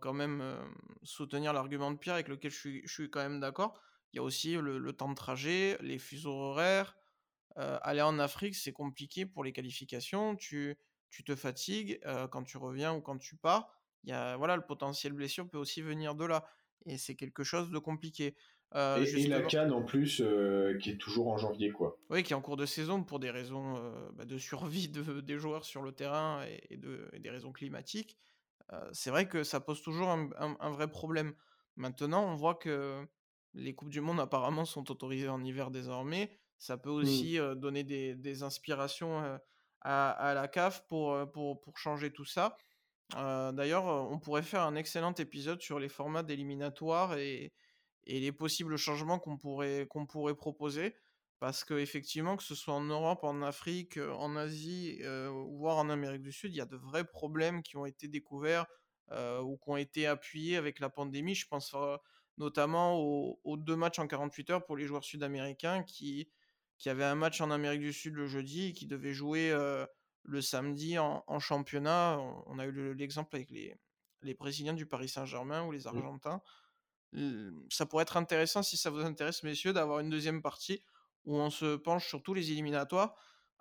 quand 0.00 0.12
même, 0.12 0.58
soutenir 1.02 1.52
l'argument 1.52 1.90
de 1.90 1.98
Pierre 1.98 2.14
avec 2.14 2.28
lequel 2.28 2.50
je 2.50 2.58
suis 2.58 2.82
je 2.86 3.02
quand 3.04 3.20
même 3.20 3.40
d'accord, 3.40 3.78
il 4.12 4.16
y 4.16 4.20
a 4.20 4.22
aussi 4.22 4.54
le 4.54 4.92
temps 4.92 5.08
de 5.10 5.14
trajet, 5.14 5.76
les 5.80 5.98
fuseaux 5.98 6.32
horaires. 6.32 6.96
Aller 7.56 8.02
en 8.02 8.18
Afrique, 8.18 8.54
c'est 8.54 8.72
compliqué 8.72 9.26
pour 9.26 9.44
les 9.44 9.52
qualifications. 9.52 10.36
Tu 10.36 10.76
tu 11.10 11.22
te 11.22 11.36
fatigues, 11.36 12.00
quand 12.32 12.42
tu 12.42 12.56
reviens 12.56 12.92
ou 12.94 13.00
quand 13.00 13.18
tu 13.18 13.36
pars. 13.36 13.70
Il 14.02 14.10
y 14.10 14.12
a 14.12 14.36
voilà, 14.36 14.56
le 14.56 14.66
potentiel 14.66 15.12
blessure 15.12 15.48
peut 15.48 15.58
aussi 15.58 15.80
venir 15.80 16.14
de 16.14 16.24
là 16.24 16.44
et 16.86 16.98
c'est 16.98 17.14
quelque 17.14 17.44
chose 17.44 17.70
de 17.70 17.78
compliqué. 17.78 18.36
Heu, 18.72 19.02
Et, 19.02 19.22
et 19.24 19.26
la 19.28 19.42
justement 19.42 19.50
CAN 19.50 19.70
en 19.72 19.82
plus, 19.82 20.20
euh, 20.22 20.78
qui 20.78 20.90
est 20.90 20.96
toujours 20.96 21.28
en 21.28 21.36
janvier, 21.36 21.70
quoi. 21.70 21.98
oui, 22.10 22.22
qui 22.22 22.32
est 22.32 22.36
en 22.36 22.42
cours 22.42 22.56
de 22.58 22.66
saison 22.66 23.02
pour 23.02 23.18
des 23.18 23.30
raisons, 23.30 23.76
heu, 23.78 24.10
bah, 24.14 24.24
de 24.26 24.36
survie 24.38 24.88
de 24.88 25.02
des 25.20 25.38
joueurs 25.38 25.64
sur 25.64 25.82
le 25.82 25.92
terrain 25.92 26.44
et 26.46 26.60
et 26.70 26.76
de 26.76 27.08
et 27.12 27.20
des 27.20 27.30
raisons 27.30 27.52
climatiques. 27.52 28.18
C'est 28.92 29.10
vrai 29.10 29.28
que 29.28 29.44
ça 29.44 29.60
pose 29.60 29.82
toujours 29.82 30.10
un 30.10 30.30
un 30.38 30.56
un 30.60 30.70
vrai 30.70 30.88
problème. 30.90 31.34
Maintenant, 31.76 32.24
on 32.26 32.36
voit 32.36 32.56
que 32.56 33.06
les 33.54 33.74
coupes 33.74 33.90
du 33.90 34.00
monde 34.02 34.20
apparemment 34.20 34.64
sont 34.66 34.90
autorisées 34.90 35.28
en 35.28 35.44
hiver 35.44 35.70
désormais. 35.70 36.32
Ça 36.58 36.78
peut 36.78 36.90
Hmm. 37.00 37.26
aussi, 37.30 37.38
donner 37.56 37.84
des 37.84 38.16
des 38.16 38.42
inspirations, 38.44 39.38
à 39.82 40.10
à 40.10 40.34
la 40.34 40.48
CAF 40.48 40.86
pour, 40.88 41.30
pour 41.32 41.60
pour 41.60 41.78
changer 41.78 42.12
tout 42.12 42.24
ça. 42.26 42.56
D'ailleurs, 43.14 43.84
on 43.86 44.18
pourrait 44.18 44.42
faire 44.42 44.62
un 44.62 44.74
excellent 44.76 45.14
épisode 45.14 45.60
sur 45.62 45.78
les 45.78 45.88
formats 45.88 46.22
d'éliminatoires 46.22 47.16
et 47.18 47.52
et 48.06 48.20
les 48.20 48.32
possibles 48.32 48.76
changements 48.76 49.18
qu'on 49.18 49.36
pourrait 49.38 49.86
qu'on 49.88 50.06
pourrait 50.06 50.34
proposer. 50.36 50.96
Parce 51.40 51.64
qu'effectivement, 51.64 52.36
que 52.36 52.42
ce 52.42 52.54
soit 52.54 52.74
en 52.74 52.82
Europe, 52.84 53.24
en 53.24 53.42
Afrique, 53.42 53.98
heu, 53.98 54.12
en 54.12 54.36
Asie, 54.36 54.98
heu, 55.02 55.28
voire 55.28 55.76
en 55.78 55.90
Amérique 55.90 56.22
du 56.22 56.32
Sud, 56.32 56.52
il 56.52 56.56
y 56.56 56.60
a 56.60 56.66
de 56.66 56.76
vrais 56.76 57.04
problèmes 57.04 57.62
qui 57.62 57.76
ont 57.76 57.86
été 57.86 58.08
découverts, 58.08 58.66
heu, 59.12 59.40
ou 59.42 59.56
qui 59.58 59.68
ont 59.70 59.76
été 59.76 60.06
appuyés 60.06 60.56
avec 60.56 60.80
la 60.80 60.88
pandémie. 60.90 61.34
Je 61.34 61.46
pense, 61.48 61.74
notamment 62.38 62.98
aux 63.00 63.40
aux 63.44 63.56
2 63.56 63.76
matchs 63.76 63.98
en 63.98 64.06
48 64.06 64.50
heures 64.50 64.64
pour 64.64 64.76
les 64.76 64.86
joueurs 64.86 65.04
sud-américains 65.04 65.82
qui 65.82 66.30
qui 66.78 66.88
avaient 66.90 67.04
un 67.04 67.14
match 67.14 67.40
en 67.40 67.50
Amérique 67.50 67.80
du 67.80 67.92
Sud 67.92 68.14
le 68.14 68.26
jeudi 68.26 68.66
et 68.68 68.72
qui 68.72 68.86
devaient 68.86 69.12
jouer, 69.14 69.52
le 70.22 70.40
samedi 70.42 70.98
en 70.98 71.24
en 71.26 71.38
championnat. 71.40 72.18
On 72.20 72.42
on 72.46 72.58
a 72.58 72.66
eu 72.66 72.72
le 72.72 72.92
l'exemple 72.94 73.34
avec 73.36 73.50
les 73.50 73.74
les 74.22 74.34
brésiliens 74.34 74.72
du 74.74 74.86
Paris 74.86 75.08
Saint-Germain 75.08 75.64
ou 75.66 75.72
les 75.72 75.86
Hmm. 75.90 76.06
argentins. 76.06 76.40
Ça 77.70 77.86
pourrait 77.86 78.02
être 78.02 78.16
intéressant, 78.16 78.62
si 78.62 78.76
ça 78.76 78.90
vous 78.90 79.00
intéresse, 79.00 79.42
messieurs, 79.42 79.72
d'avoir 79.72 80.00
une 80.00 80.10
deuxième 80.10 80.42
partie 80.42 80.82
où 81.24 81.36
on 81.36 81.50
se 81.50 81.76
penche 81.76 82.06
sur 82.06 82.22
tous 82.22 82.34
les 82.34 82.50
éliminatoires 82.50 83.14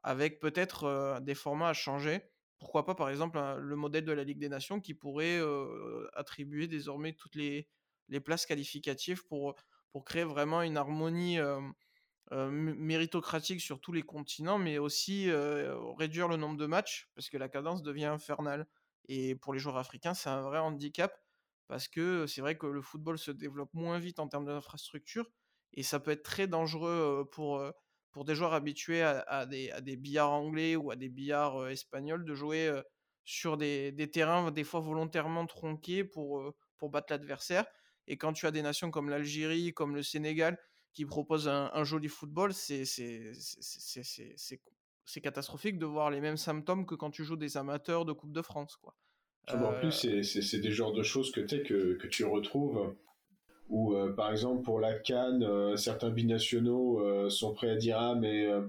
avec 0.03 0.39
peut-être, 0.39 1.19
des 1.21 1.35
formats 1.35 1.69
à 1.69 1.73
changer. 1.73 2.21
Pourquoi 2.59 2.85
pas, 2.85 2.95
par 2.95 3.09
exemple, 3.09 3.39
le 3.57 3.75
modèle 3.75 4.05
de 4.05 4.11
la 4.11 4.23
Ligue 4.23 4.39
des 4.39 4.49
Nations 4.49 4.81
qui 4.81 4.93
pourrait, 4.93 5.39
attribuer 6.13 6.67
désormais 6.67 7.13
toutes 7.13 7.35
les 7.35 7.67
places 8.23 8.45
qualificatives 8.45 9.25
pour, 9.27 9.55
créer 10.05 10.23
vraiment 10.23 10.61
une 10.61 10.75
harmonie, 10.75 11.37
méritocratique 12.31 13.61
sur 13.61 13.79
tous 13.79 13.91
les 13.91 14.01
continents, 14.01 14.57
mais 14.57 14.77
aussi, 14.77 15.29
réduire 15.97 16.27
le 16.27 16.35
nombre 16.37 16.57
de 16.57 16.65
matchs 16.65 17.09
parce 17.15 17.29
que 17.29 17.37
la 17.37 17.47
cadence 17.47 17.83
devient 17.83 18.05
infernale 18.05 18.67
et 19.07 19.35
pour 19.35 19.53
les 19.53 19.59
joueurs 19.59 19.77
africains, 19.77 20.13
c'est 20.13 20.29
un 20.29 20.41
vrai 20.41 20.59
handicap 20.59 21.17
parce 21.67 21.87
que, 21.87 22.27
c'est 22.27 22.41
vrai 22.41 22.57
que 22.57 22.67
le 22.67 22.81
football 22.81 23.17
se 23.17 23.31
développe 23.31 23.73
moins 23.73 23.99
vite 23.99 24.19
en 24.19 24.27
termes 24.27 24.45
d'infrastructures 24.45 25.29
et 25.73 25.83
ça 25.83 25.99
peut 25.99 26.11
être 26.11 26.23
très 26.23 26.47
dangereux, 26.47 27.27
pour, 27.31 27.63
pour 28.11 28.25
des 28.25 28.35
joueurs 28.35 28.53
habitués 28.53 29.01
à 29.01 29.45
des 29.47 29.71
à 29.71 29.81
des 29.81 29.97
billards 29.97 30.31
anglais 30.31 30.75
ou 30.75 30.91
à 30.91 30.95
des 30.95 31.09
billards, 31.09 31.67
espagnols 31.69 32.25
de 32.25 32.35
jouer, 32.35 32.81
sur 33.23 33.57
des 33.57 33.91
des 33.91 34.11
terrains 34.11 34.51
des 34.51 34.63
fois 34.63 34.81
volontairement 34.81 35.45
tronqués 35.47 36.03
pour, 36.03 36.53
pour 36.77 36.89
battre 36.89 37.11
l'adversaire 37.13 37.65
et 38.07 38.17
quand 38.17 38.33
tu 38.33 38.45
as 38.45 38.51
des 38.51 38.61
nations 38.61 38.91
comme 38.91 39.09
l'Algérie, 39.09 39.73
comme 39.73 39.95
le 39.95 40.03
Sénégal 40.03 40.57
qui 40.93 41.05
proposent 41.05 41.47
un 41.47 41.83
joli 41.83 42.07
football, 42.07 42.53
c'est 42.53 42.83
catastrophique 45.23 45.79
de 45.79 45.85
voir 45.85 46.11
les 46.11 46.21
mêmes 46.21 46.37
symptômes 46.37 46.85
que 46.85 46.95
quand 46.95 47.11
tu 47.11 47.23
joues 47.23 47.37
des 47.37 47.57
amateurs 47.57 48.05
de 48.05 48.13
coupe 48.13 48.31
de 48.33 48.41
France, 48.41 48.75
quoi. 48.77 48.95
Ah 49.47 49.57
bah, 49.57 49.69
en 49.69 49.79
plus, 49.79 50.05
Heu, 50.05 50.23
c'est 50.23 50.59
des 50.59 50.71
genres 50.71 50.93
de 50.93 51.03
choses 51.03 51.31
que, 51.31 51.41
que, 51.41 51.93
que 51.93 52.07
tu 52.07 52.25
retrouves 52.25 52.93
où, 53.69 53.95
euh, 53.95 54.13
par 54.13 54.31
exemple, 54.31 54.61
pour 54.63 54.79
la 54.79 54.93
CAN, 54.93 55.41
euh, 55.41 55.75
certains 55.77 56.09
binationaux 56.09 56.99
euh, 57.01 57.29
sont 57.29 57.53
prêts 57.53 57.69
à 57.69 57.75
dire 57.75 57.97
Ah, 57.99 58.15
mais 58.15 58.45
euh, 58.45 58.61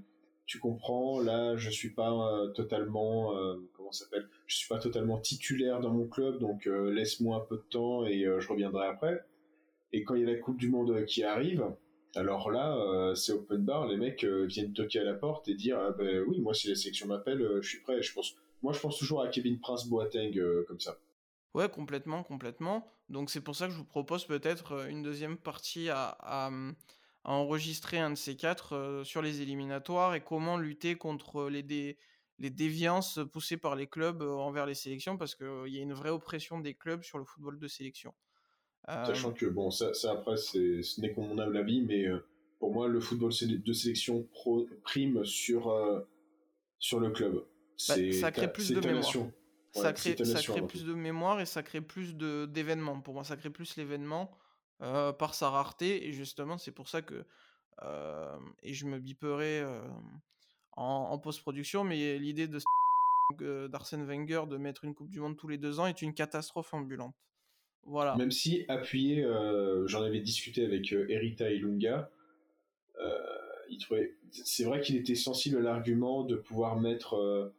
tu 0.46 0.58
comprends, 0.58 1.20
là, 1.20 1.56
je 1.56 1.70
suis 1.70 1.90
pas 1.90 2.10
euh, 2.12 2.48
totalement, 2.48 3.36
euh, 3.36 3.56
comment 3.76 3.92
s'appelle? 3.92 4.28
Je 4.46 4.56
suis 4.56 4.68
pas 4.68 4.78
totalement 4.78 5.18
titulaire 5.18 5.80
dans 5.80 5.90
mon 5.90 6.06
club, 6.06 6.38
donc 6.38 6.66
euh, 6.66 6.90
laisse-moi 6.92 7.36
un 7.36 7.40
peu 7.40 7.56
de 7.56 7.64
temps 7.70 8.06
et 8.06 8.24
euh, 8.24 8.40
je 8.40 8.48
reviendrai 8.48 8.86
après. 8.86 9.24
Et 9.92 10.04
quand 10.04 10.14
il 10.14 10.22
y 10.22 10.24
a 10.24 10.32
la 10.32 10.38
Coupe 10.38 10.58
du 10.58 10.68
Monde 10.68 11.04
qui 11.06 11.22
arrive, 11.22 11.64
alors 12.16 12.50
là, 12.50 12.76
euh, 12.76 13.14
c'est 13.14 13.32
open 13.32 13.62
bar, 13.64 13.86
les 13.88 13.96
mecs 13.96 14.24
euh, 14.24 14.44
viennent 14.46 14.72
toquer 14.72 15.00
à 15.00 15.04
la 15.04 15.14
porte 15.14 15.48
et 15.48 15.54
dire 15.54 15.78
ah 15.80 15.92
ben 15.92 16.24
oui, 16.28 16.40
moi 16.40 16.54
si 16.54 16.68
la 16.68 16.74
sélection 16.76 17.06
m'appelle, 17.08 17.42
euh, 17.42 17.62
je 17.62 17.68
suis 17.68 17.80
prêt. 17.80 18.00
Je 18.02 18.12
pense, 18.12 18.36
moi 18.64 18.72
je 18.72 18.80
pense 18.80 18.98
toujours 18.98 19.22
à 19.22 19.28
Kevin 19.28 19.60
Prince 19.60 19.86
Boateng 19.86 20.36
euh, 20.38 20.64
comme 20.66 20.80
ça. 20.80 20.98
ouais, 21.54 21.68
complètement, 21.68 22.22
complètement. 22.22 22.86
Donc 23.08 23.30
c'est 23.30 23.40
pour 23.40 23.56
ça 23.56 23.66
que 23.66 23.72
je 23.72 23.78
vous 23.78 23.84
propose 23.84 24.24
peut-être, 24.26 24.72
heu, 24.74 24.88
une 24.90 25.02
deuxième 25.02 25.36
partie 25.36 25.88
à 25.90 26.16
à, 26.20 26.50
à 27.24 27.32
enregistrer 27.32 27.98
un 27.98 28.10
de 28.10 28.14
ces 28.16 28.36
4, 28.36 28.74
heu, 28.74 29.04
sur 29.04 29.22
les 29.22 29.42
éliminatoires 29.42 30.14
et 30.14 30.22
comment 30.22 30.56
lutter 30.58 30.96
contre 30.96 31.48
les 31.48 31.62
dé 31.62 31.98
les 32.40 32.50
déviances 32.50 33.20
poussées 33.32 33.56
par 33.56 33.76
les 33.76 33.86
clubs, 33.86 34.20
envers 34.22 34.66
les 34.66 34.74
sélections 34.74 35.16
parce 35.16 35.36
qu'il 35.36 35.68
y 35.68 35.78
a 35.78 35.82
une 35.82 35.92
vraie 35.92 36.10
oppression 36.10 36.58
des 36.58 36.74
clubs 36.74 37.02
sur 37.04 37.18
le 37.18 37.24
football 37.24 37.58
de 37.60 37.68
sélection. 37.68 38.12
Sachant 39.04 39.32
que 39.32 39.46
bon, 39.46 39.70
ça, 39.70 39.94
ça 39.94 40.12
après, 40.12 40.36
ce 40.36 41.00
n'est 41.00 41.12
qu'on 41.12 41.26
mon 41.26 41.38
humble 41.38 41.56
avis, 41.58 41.82
mais 41.82 42.06
euh, 42.06 42.26
pour 42.58 42.72
moi, 42.72 42.88
le 42.88 43.00
football 43.00 43.30
de 43.30 43.72
sélection 43.72 44.22
pro, 44.32 44.66
prime 44.82 45.24
sur 45.24 45.68
euh, 45.70 46.00
sur 46.78 47.00
le 47.00 47.10
club. 47.10 47.44
Bah, 47.88 47.96
ça 48.12 48.30
crée 48.30 48.52
plus 48.52 48.72
de 48.72 48.80
mémoire. 48.80 49.16
Ouais, 49.16 49.32
Ça 49.72 49.92
crée 49.92 50.24
ça 50.24 50.40
plus 50.62 50.84
de 50.84 50.94
mémoire 50.94 51.40
et 51.40 51.46
ça 51.46 51.62
crée 51.62 51.80
plus 51.80 52.14
de 52.16 52.46
d'événements. 52.46 53.00
Pour 53.00 53.14
moi, 53.14 53.24
ça 53.24 53.36
crée 53.36 53.50
plus 53.50 53.76
l'événement, 53.76 54.30
heu, 54.82 55.12
par 55.18 55.34
sa 55.34 55.50
rareté 55.50 56.06
et 56.06 56.12
justement, 56.12 56.58
c'est 56.58 56.72
pour 56.72 56.88
ça 56.88 57.02
que, 57.02 57.24
hem 57.82 58.52
et 58.62 58.74
je 58.74 58.86
me 58.86 58.98
biperai, 58.98 59.58
hem, 59.58 60.20
en 60.72 61.08
en 61.10 61.18
post-production, 61.18 61.84
mais 61.84 62.18
l'idée 62.18 62.48
de 62.48 62.58
d'Arsène 63.68 64.04
Wenger 64.04 64.42
de 64.48 64.56
mettre 64.56 64.84
une 64.84 64.94
coupe 64.94 65.10
du 65.10 65.20
monde 65.20 65.36
tous 65.36 65.48
les 65.48 65.58
2 65.58 65.80
ans 65.80 65.86
est 65.86 66.02
une 66.02 66.14
catastrophe 66.14 66.72
ambulante. 66.74 67.16
Voilà. 67.84 68.16
Même 68.16 68.30
si 68.30 68.64
appuyé, 68.68 69.24
euh, 69.24 69.86
j'en 69.86 70.02
avais 70.02 70.20
discuté 70.20 70.64
avec 70.64 70.92
euh, 70.92 71.06
Erita 71.08 71.50
Ilunga, 71.50 72.10
euh, 73.00 73.18
il 73.68 73.78
trouvait, 73.78 74.14
c'est 74.30 74.64
vrai 74.64 74.80
qu'il 74.80 74.96
était 74.96 75.14
sensible 75.14 75.58
à 75.58 75.60
l'argument 75.60 76.24
de 76.24 76.36
pouvoir 76.36 76.76
mettre 76.80 77.14
euh, 77.14 77.54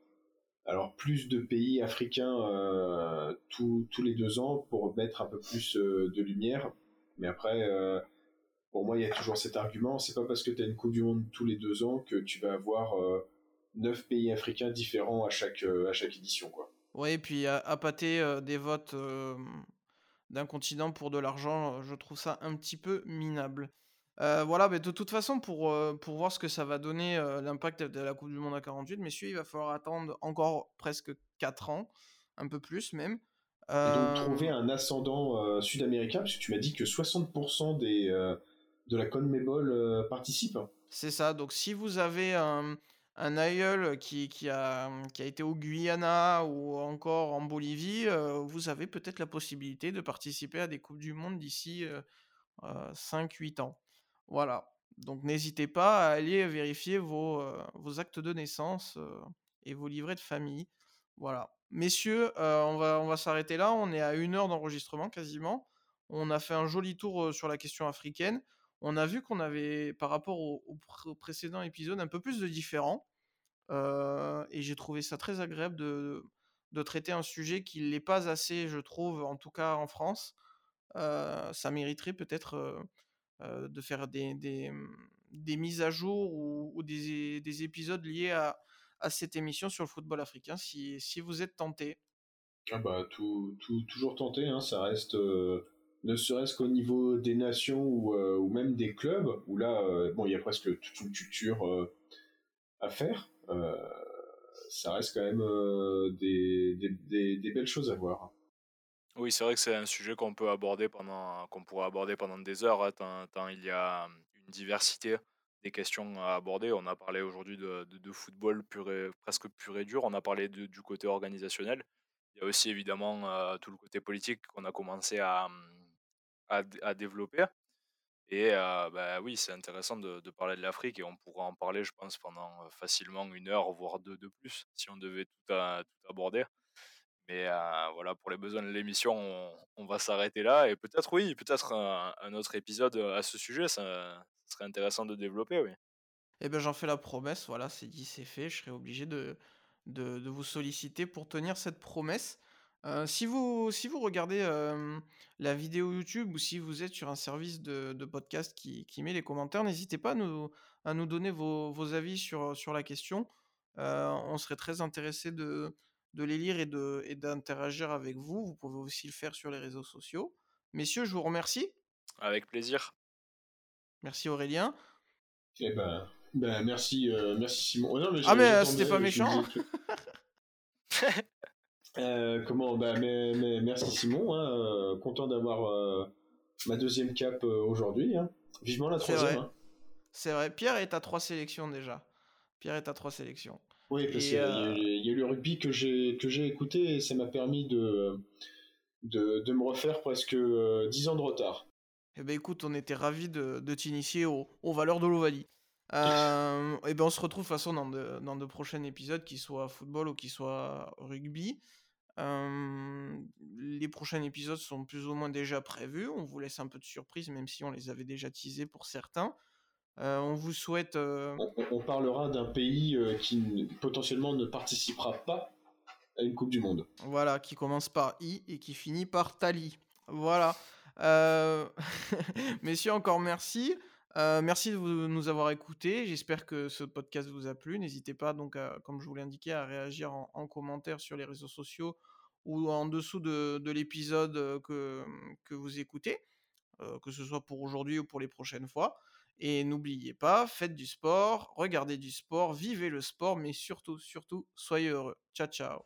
alors 0.66 0.96
plus 0.96 1.28
de 1.28 1.40
pays 1.40 1.82
africains 1.82 2.50
euh, 2.50 3.34
tous, 3.50 3.88
tous 3.92 4.02
les 4.02 4.16
deux 4.16 4.40
ans 4.40 4.66
pour 4.70 4.96
mettre 4.98 5.22
un 5.22 5.26
peu 5.26 5.40
plus 5.40 5.78
euh, 5.78 6.12
de 6.16 6.22
lumière. 6.22 6.72
Mais 7.18 7.28
après, 7.28 7.70
euh, 7.70 8.00
pour 8.72 8.84
moi, 8.84 8.98
il 8.98 9.04
y 9.04 9.06
a 9.06 9.14
toujours 9.14 9.38
cet 9.38 9.58
argument. 9.58 10.00
C'est 10.00 10.16
pas 10.16 10.26
parce 10.26 10.44
que 10.44 10.52
tu 10.52 10.62
as 10.62 10.66
une 10.66 10.76
Coupe 10.76 10.92
du 10.92 11.04
Monde 11.04 11.24
tous 11.32 11.46
les 11.46 11.56
deux 11.56 11.84
ans 11.84 12.00
que 12.00 12.16
tu 12.16 12.40
vas 12.40 12.54
avoir 12.54 12.96
neuf 13.76 14.08
pays 14.08 14.32
africains 14.32 14.72
différents 14.72 15.26
à 15.26 15.30
chaque, 15.30 15.64
édition, 15.64 16.50
quoi. 16.50 16.72
Ouais 16.94 17.16
et 17.16 17.18
puis 17.18 17.46
appâter, 17.46 18.40
des 18.42 18.58
votes, 18.58 18.96
d'un 20.30 20.46
continent 20.46 20.92
pour 20.92 21.12
de 21.12 21.20
l'argent, 21.20 21.82
je 21.82 21.96
trouve 21.96 22.18
ça 22.18 22.38
un 22.42 22.56
petit 22.56 22.78
peu 22.78 23.02
minable. 23.06 23.70
Heu, 24.22 24.44
voilà, 24.44 24.70
beh, 24.70 24.80
de 24.80 24.92
toute 24.92 25.10
façon 25.12 25.40
pour, 25.40 25.72
heu, 25.72 25.98
pour 26.02 26.16
voir 26.16 26.32
ce 26.32 26.40
que 26.40 26.48
ça 26.48 26.64
va 26.66 26.78
donner, 26.78 27.18
heu, 27.18 27.42
l'impact 27.42 27.84
de 27.84 28.00
la 28.00 28.14
coupe 28.14 28.30
du 28.30 28.38
monde 28.38 28.56
à 28.56 28.62
48, 28.62 28.98
messieurs, 28.98 29.30
il 29.30 29.36
va 29.36 29.44
falloir 29.44 29.72
attendre 29.72 30.18
encore 30.22 30.72
presque 30.78 31.12
4 31.38 31.70
ans, 31.70 31.90
un 32.38 32.48
peu 32.48 32.60
plus 32.60 32.94
même. 32.94 33.20
Donc 33.70 34.16
trouver 34.16 34.50
un 34.50 34.70
ascendant 34.70 35.44
euh, 35.44 35.62
sud-américain, 35.62 36.20
parce 36.20 36.36
que 36.36 36.40
tu 36.40 36.52
m'as 36.52 36.60
dit 36.60 36.74
que 36.74 36.86
60% 36.86 37.74
des, 37.74 38.10
euh, 38.10 38.36
de 38.88 38.98
la 38.98 39.06
CONMEBOL 39.06 39.70
euh, 39.72 40.04
participent. 40.10 40.60
c'est 40.90 41.12
ça, 41.12 41.34
donc 41.34 41.52
si 41.54 41.74
vous 41.74 41.98
avez 41.98 42.34
un 42.36 42.78
un 43.18 43.38
aïeul 43.38 43.98
qui 43.98 44.28
qui 44.28 44.50
a, 44.50 44.92
qui 45.14 45.22
a 45.22 45.26
été 45.26 45.42
au 45.42 45.56
Guyana 45.56 46.44
ou 46.44 46.76
encore 46.78 47.34
en 47.34 47.42
Bolivie, 47.42 48.08
vous 48.44 48.68
avez 48.70 48.88
peut-être 48.88 49.20
la 49.20 49.26
possibilité 49.26 49.92
de 49.94 50.02
participer 50.02 50.60
à 50.60 50.68
des 50.68 50.80
coupes 50.80 51.00
du 51.00 51.14
monde 51.14 51.38
d'ici, 51.38 51.84
heu 51.86 52.04
heu, 52.64 52.92
5-8 52.94 53.60
ans. 53.62 53.78
Voilà, 54.28 54.72
donc 54.98 55.24
n'hésitez 55.24 55.68
pas 55.68 56.08
à 56.08 56.12
aller 56.14 56.48
vérifier 56.48 56.98
vos, 56.98 57.44
actes 57.98 58.20
de 58.20 58.34
naissance, 58.34 58.98
et 59.64 59.74
vos 59.74 59.88
livrets 59.88 60.16
de 60.16 60.20
famille. 60.20 60.68
Voilà. 61.18 61.52
Messieurs, 61.72 62.32
on 62.38 62.78
va 62.78 63.18
s'arrêter 63.18 63.58
là, 63.58 63.74
on 63.74 63.92
est 63.92 64.02
à 64.02 64.16
une 64.16 64.36
heure 64.36 64.48
d'enregistrement 64.48 65.10
quasiment. 65.10 65.68
On 66.10 66.30
a 66.30 66.40
fait 66.40 66.54
un 66.54 66.68
joli 66.68 66.96
tour, 66.96 67.34
sur 67.34 67.48
la 67.48 67.58
question 67.58 67.88
africaine. 67.88 68.42
on 68.82 68.98
a 68.98 69.06
vu 69.06 69.22
qu'on 69.22 69.40
avait, 69.40 69.94
par 69.94 70.10
rapport 70.10 70.40
au, 70.40 70.80
précédent 71.20 71.62
épisode, 71.62 72.00
un 72.00 72.08
peu 72.08 72.20
plus 72.20 72.40
de 72.40 72.48
différents. 72.48 73.08
et 73.70 74.62
j'ai 74.62 74.76
trouvé 74.76 75.02
ça 75.02 75.18
très 75.18 75.42
agréable 75.42 75.76
de, 75.76 76.24
de 76.72 76.84
traiter 76.84 77.12
un 77.12 77.24
sujet 77.24 77.64
qui 77.64 77.82
n'est 77.82 78.00
pas 78.00 78.30
assez, 78.30 78.68
je 78.68 78.80
trouve, 78.80 79.24
en 79.24 79.36
tout 79.36 79.52
cas 79.52 79.76
en 79.76 79.88
France. 79.88 80.36
ça 80.96 81.72
mériterait 81.72 82.14
peut-être 82.14 82.86
de 83.42 83.82
faire 83.82 84.08
des, 84.08 84.34
des, 84.34 84.72
des, 85.32 85.58
mises 85.58 85.82
à 85.82 85.92
jour 85.92 86.34
ou, 86.34 86.84
des, 86.84 87.42
des, 87.42 87.64
épisodes 87.64 88.04
liés 88.06 88.32
à, 88.32 88.58
à, 89.00 89.10
cette 89.10 89.36
émission 89.36 89.70
sur 89.70 89.84
le 89.84 89.90
football 89.90 90.22
africain 90.22 90.58
si, 90.58 91.00
si 91.00 91.20
vous 91.20 91.42
êtes 91.42 91.56
tenté. 91.56 91.98
Ah 92.72 92.80
bah, 92.80 93.06
tout, 93.12 93.58
tout, 93.60 93.82
toujours 93.84 94.16
tenté, 94.16 94.48
hein, 94.48 94.62
ça 94.62 94.82
reste 94.84 95.16
ne 95.16 96.16
serait-ce 96.16 96.56
qu'au 96.56 96.68
niveau 96.68 97.18
des 97.18 97.36
nations 97.36 97.84
ou, 97.84 98.16
ou, 98.16 98.50
même 98.50 98.76
des 98.76 98.96
clubs, 98.96 99.28
où 99.48 99.58
là, 99.58 99.82
bon, 100.14 100.26
il 100.26 100.32
y 100.32 100.36
a 100.36 100.40
presque 100.40 100.80
toute 100.80 101.02
une 101.02 101.12
culture 101.12 101.90
à 102.80 102.90
faire 102.90 103.30
ça 104.70 104.94
reste 104.94 105.14
quand 105.14 105.24
même 105.24 105.42
euh, 105.42 106.12
des, 106.20 106.76
des, 106.76 107.38
des, 107.38 107.52
belles 107.52 107.68
choses 107.68 107.92
à 107.92 107.96
voir. 107.96 108.32
Oui, 109.16 109.32
c'est 109.32 109.44
vrai 109.46 109.54
que 109.54 109.60
c'est 109.62 109.76
un 109.76 109.86
sujet 109.86 110.16
qu'on 110.16 110.34
peut 110.34 110.50
aborder 110.50 110.90
pendant, 110.90 111.48
qu'on 111.48 111.64
pourrait 111.64 111.86
aborder 111.86 112.18
pendant 112.18 112.38
des 112.38 112.64
heures, 112.66 112.84
hein, 112.84 113.28
tant, 113.32 113.48
il 113.48 113.64
y 113.64 113.70
a 113.70 114.08
une 114.36 114.52
diversité 114.52 115.18
des 115.64 115.72
questions 115.72 116.22
à 116.22 116.36
aborder. 116.36 116.74
On 116.74 116.86
a 116.86 116.96
parlé 116.98 117.22
aujourd'hui 117.22 117.58
de, 117.58 118.12
football 118.12 118.64
presque 119.22 119.48
pur 119.58 119.78
et 119.80 119.86
dur, 119.86 120.04
on 120.04 120.14
a 120.14 120.22
parlé 120.22 120.50
du 120.50 120.82
côté 120.82 121.08
organisationnel. 121.08 121.84
Il 122.36 122.40
y 122.42 122.42
a 122.44 122.46
aussi 122.48 122.70
évidemment 122.70 123.30
euh, 123.30 123.58
tout 123.58 123.72
le 123.72 123.78
côté 123.78 124.02
politique 124.02 124.46
qu'on 124.48 124.66
a 124.66 124.72
commencé 124.74 125.20
à, 125.20 125.48
à 126.50 126.94
développer. 126.94 127.46
Et 128.30 128.52
bah, 128.52 129.22
oui, 129.22 129.38
c'est 129.38 129.52
intéressant 129.52 129.98
de, 129.98 130.20
parler 130.32 130.56
de 130.56 130.62
l'Afrique 130.62 131.00
et 131.00 131.04
on 131.04 131.16
pourra 131.18 131.46
en 131.46 131.54
parler, 131.54 131.84
je 131.84 131.92
pense, 131.96 132.18
pendant 132.18 132.70
facilement 132.72 133.26
une 133.34 133.48
heure, 133.50 133.72
voire 133.74 134.00
deux 134.00 134.18
de 134.18 134.28
plus, 134.40 134.68
si 134.76 134.90
on 134.90 134.98
devait 134.98 135.26
tout 135.26 135.54
aborder. 136.10 136.44
Mais 137.28 137.48
voilà, 137.94 138.16
pour 138.16 138.32
les 138.32 138.38
besoins 138.38 138.62
de 138.62 138.70
l'émission, 138.70 139.16
on, 139.78 139.86
va 139.86 140.00
s'arrêter 140.00 140.44
là. 140.44 140.70
Et 140.70 140.76
peut-être, 140.76 141.12
oui, 141.14 141.36
peut-être 141.36 141.74
un, 141.74 142.34
autre 142.34 142.56
épisode 142.56 142.96
à 142.98 143.24
ce 143.24 143.38
sujet, 143.38 143.68
ça, 143.68 144.26
serait 144.48 144.66
intéressant 144.66 145.06
de 145.06 145.16
développer, 145.16 145.60
oui. 145.60 145.72
Eh 146.42 146.50
bien, 146.50 146.60
j'en 146.60 146.74
fais 146.74 146.88
la 146.88 146.98
promesse, 146.98 147.48
voilà, 147.48 147.70
c'est 147.70 147.88
dit, 147.88 148.06
c'est 148.06 148.26
fait. 148.26 148.50
Je 148.50 148.58
serai 148.58 148.72
obligé 148.72 149.06
de, 149.06 149.38
vous 149.88 150.44
solliciter 150.44 151.06
pour 151.06 151.28
tenir 151.28 151.58
cette 151.58 151.80
promesse 151.80 152.40
si 153.08 153.26
vous 153.26 153.72
si 153.72 153.88
vous 153.88 154.00
regardez, 154.00 154.44
la 155.40 155.56
vidéo 155.56 155.92
YouTube 155.92 156.34
ou 156.34 156.38
si 156.38 156.60
vous 156.60 156.84
êtes 156.84 156.94
sur 156.94 157.10
un 157.10 157.16
service 157.16 157.62
de 157.62 158.06
podcast 158.06 158.56
qui 158.56 159.04
met 159.04 159.14
les 159.14 159.24
commentaires, 159.24 159.64
n'hésitez 159.64 159.98
pas 159.98 160.16
à 160.86 160.94
nous 160.94 161.06
donner 161.06 161.32
vos 161.32 161.72
vos 161.72 161.94
avis 161.94 162.18
sur, 162.18 162.56
sur 162.56 162.74
la 162.74 162.84
question. 162.84 163.28
on 163.78 164.38
serait 164.38 164.56
très 164.56 164.82
intéressé 164.82 165.32
de 165.32 165.76
de 166.16 166.24
les 166.24 166.38
lire 166.38 166.60
et 166.60 166.66
de 166.66 167.04
et 167.06 167.16
d'interagir 167.16 167.92
avec 167.92 168.18
vous. 168.18 168.46
Vous 168.46 168.56
pouvez 168.56 168.80
aussi 168.80 169.08
le 169.08 169.14
faire 169.14 169.36
sur 169.36 169.52
les 169.52 169.60
réseaux 169.60 169.84
sociaux. 169.84 170.36
Messieurs, 170.74 171.06
je 171.06 171.12
vous 171.12 171.22
remercie. 171.22 171.72
Avec 172.20 172.48
plaisir. 172.48 172.96
Merci 174.02 174.30
Aurélien. 174.30 174.76
Eh 175.60 175.72
ben, 175.72 176.08
ben 176.34 176.64
merci, 176.64 177.10
merci 177.40 177.64
Simon. 177.64 177.92
Oh 177.94 178.20
ah 178.26 178.36
mais, 178.36 178.66
c'était 178.66 178.90
pas 178.90 179.00
méchant. 179.00 179.44
Euh, 181.98 182.44
comment 182.46 182.78
bah, 182.78 182.94
mais, 183.00 183.62
merci 183.62 183.90
Simon, 183.92 184.34
hein, 184.34 184.52
euh, 184.52 184.98
content 184.98 185.28
d'avoir 185.28 185.66
euh, 185.70 186.06
ma 186.68 186.76
deuxième 186.76 187.14
cape 187.14 187.44
aujourd'hui. 187.44 188.18
Hein. 188.18 188.30
Vivement 188.62 188.90
la 188.90 189.00
troisième. 189.00 189.40
Hein. 189.40 189.52
C'est 190.12 190.32
vrai. 190.32 190.50
Pierre 190.54 190.78
est 190.78 190.94
à 190.94 191.00
trois 191.00 191.20
sélections 191.20 191.70
déjà. 191.70 192.06
Pierre 192.60 192.76
est 192.76 192.88
à 192.88 192.94
trois 192.94 193.12
sélections. 193.12 193.60
Oui, 193.90 194.08
parce 194.12 194.26
qu'il 194.26 194.34
y, 194.34 194.40
a 194.40 195.12
eu 195.12 195.16
le 195.16 195.26
rugby 195.26 195.60
que 195.60 195.72
j'ai 195.72 196.18
que 196.18 196.28
j'ai 196.28 196.48
écouté 196.48 196.96
et 196.96 197.00
ça 197.00 197.14
m'a 197.14 197.28
permis 197.28 197.68
de, 197.68 198.20
de, 199.04 199.52
me 199.52 199.64
refaire 199.64 200.02
presque 200.02 200.36
dix 200.90 201.08
ans 201.08 201.16
de 201.16 201.22
retard. 201.22 201.68
Eh 202.18 202.24
ben 202.24 202.34
écoute, 202.34 202.64
on 202.64 202.74
était 202.74 202.96
ravis 202.96 203.30
de, 203.30 203.60
de 203.60 203.76
t'initier 203.76 204.26
aux, 204.26 204.48
valeurs 204.64 205.00
de 205.00 205.08
l'Ovalie. 205.08 205.48
Euh, 205.94 206.78
et 206.88 206.94
ben 206.96 207.06
on 207.06 207.10
se 207.10 207.22
retrouve 207.22 207.44
de 207.44 207.48
toute 207.48 207.58
façon 207.58 207.74
dans 207.74 207.90
de, 207.90 208.20
dans 208.22 208.36
de 208.36 208.46
prochains 208.46 208.84
épisodes, 208.84 209.24
qui 209.24 209.38
soient 209.38 209.68
football 209.68 210.08
ou 210.08 210.16
qui 210.16 210.30
soient 210.30 210.94
rugby 210.98 211.60
les 212.18 213.88
prochains 213.90 214.22
épisodes 214.24 214.58
sont 214.58 214.86
plus 214.86 215.08
ou 215.08 215.14
moins 215.14 215.30
déjà 215.30 215.62
prévus. 215.62 216.08
On 216.10 216.24
vous 216.24 216.40
laisse 216.40 216.60
un 216.60 216.68
peu 216.68 216.80
de 216.80 216.86
surprise, 216.86 217.30
même 217.30 217.48
si 217.48 217.64
on 217.64 217.72
les 217.72 217.90
avait 217.90 218.04
déjà 218.04 218.30
teasés 218.30 218.66
pour 218.66 218.86
certains. 218.86 219.36
On 219.98 220.34
vous 220.34 220.54
souhaite. 220.54 220.96
On, 220.96 221.80
parlera 221.80 222.30
d'un 222.30 222.46
pays 222.46 222.98
qui 223.20 223.68
potentiellement 223.82 224.34
ne 224.34 224.46
participera 224.46 225.14
pas 225.14 225.52
à 226.18 226.24
une 226.24 226.36
Coupe 226.36 226.50
du 226.50 226.60
Monde. 226.60 226.86
Voilà, 227.06 227.40
qui 227.40 227.56
commence 227.56 227.90
par 227.90 228.16
I 228.20 228.44
et 228.48 228.60
qui 228.60 228.74
finit 228.74 229.06
par 229.06 229.38
Tali. 229.38 229.78
Voilà. 230.08 230.56
Euh... 231.00 231.68
Messieurs, 232.62 232.94
encore 232.94 233.20
merci. 233.20 233.76
Euh, 234.18 234.42
merci 234.42 234.72
de 234.72 234.78
nous 234.78 235.28
avoir 235.28 235.52
écoutés. 235.52 236.06
J'espère 236.06 236.46
que 236.46 236.70
ce 236.70 236.86
podcast 236.86 237.28
vous 237.30 237.48
a 237.48 237.56
plu. 237.56 237.78
N'hésitez 237.80 238.14
pas, 238.14 238.32
donc, 238.32 238.58
comme 238.84 239.02
je 239.02 239.08
vous 239.08 239.16
l'ai 239.16 239.22
indiqué, 239.22 239.52
à 239.52 239.66
réagir 239.66 240.14
en, 240.14 240.48
commentaire 240.48 241.02
sur 241.02 241.18
les 241.18 241.26
réseaux 241.26 241.50
sociaux 241.50 241.98
ou 242.46 242.72
en 242.72 242.86
dessous 242.86 243.20
de, 243.20 243.72
l'épisode 243.72 244.38
euh, 244.38 244.60
que, 244.60 245.04
que 245.44 245.56
vous 245.56 245.80
écoutez, 245.80 246.20
euh, 246.80 246.98
que 247.00 247.12
ce 247.12 247.26
soit 247.26 247.42
pour 247.42 247.62
aujourd'hui 247.62 248.00
ou 248.00 248.06
pour 248.06 248.20
les 248.20 248.28
prochaines 248.28 248.70
fois. 248.70 248.98
Et 249.40 249.64
n'oubliez 249.64 250.14
pas, 250.14 250.48
faites 250.48 250.76
du 250.76 250.86
sport, 250.86 251.54
regardez 251.58 251.98
du 251.98 252.12
sport, 252.12 252.54
vivez 252.54 252.90
le 252.90 253.02
sport, 253.02 253.36
mais 253.36 253.52
surtout, 253.52 254.00
surtout, 254.00 254.48
soyez 254.56 254.90
heureux. 254.90 255.16
Ciao, 255.34 255.48
ciao. 255.48 255.84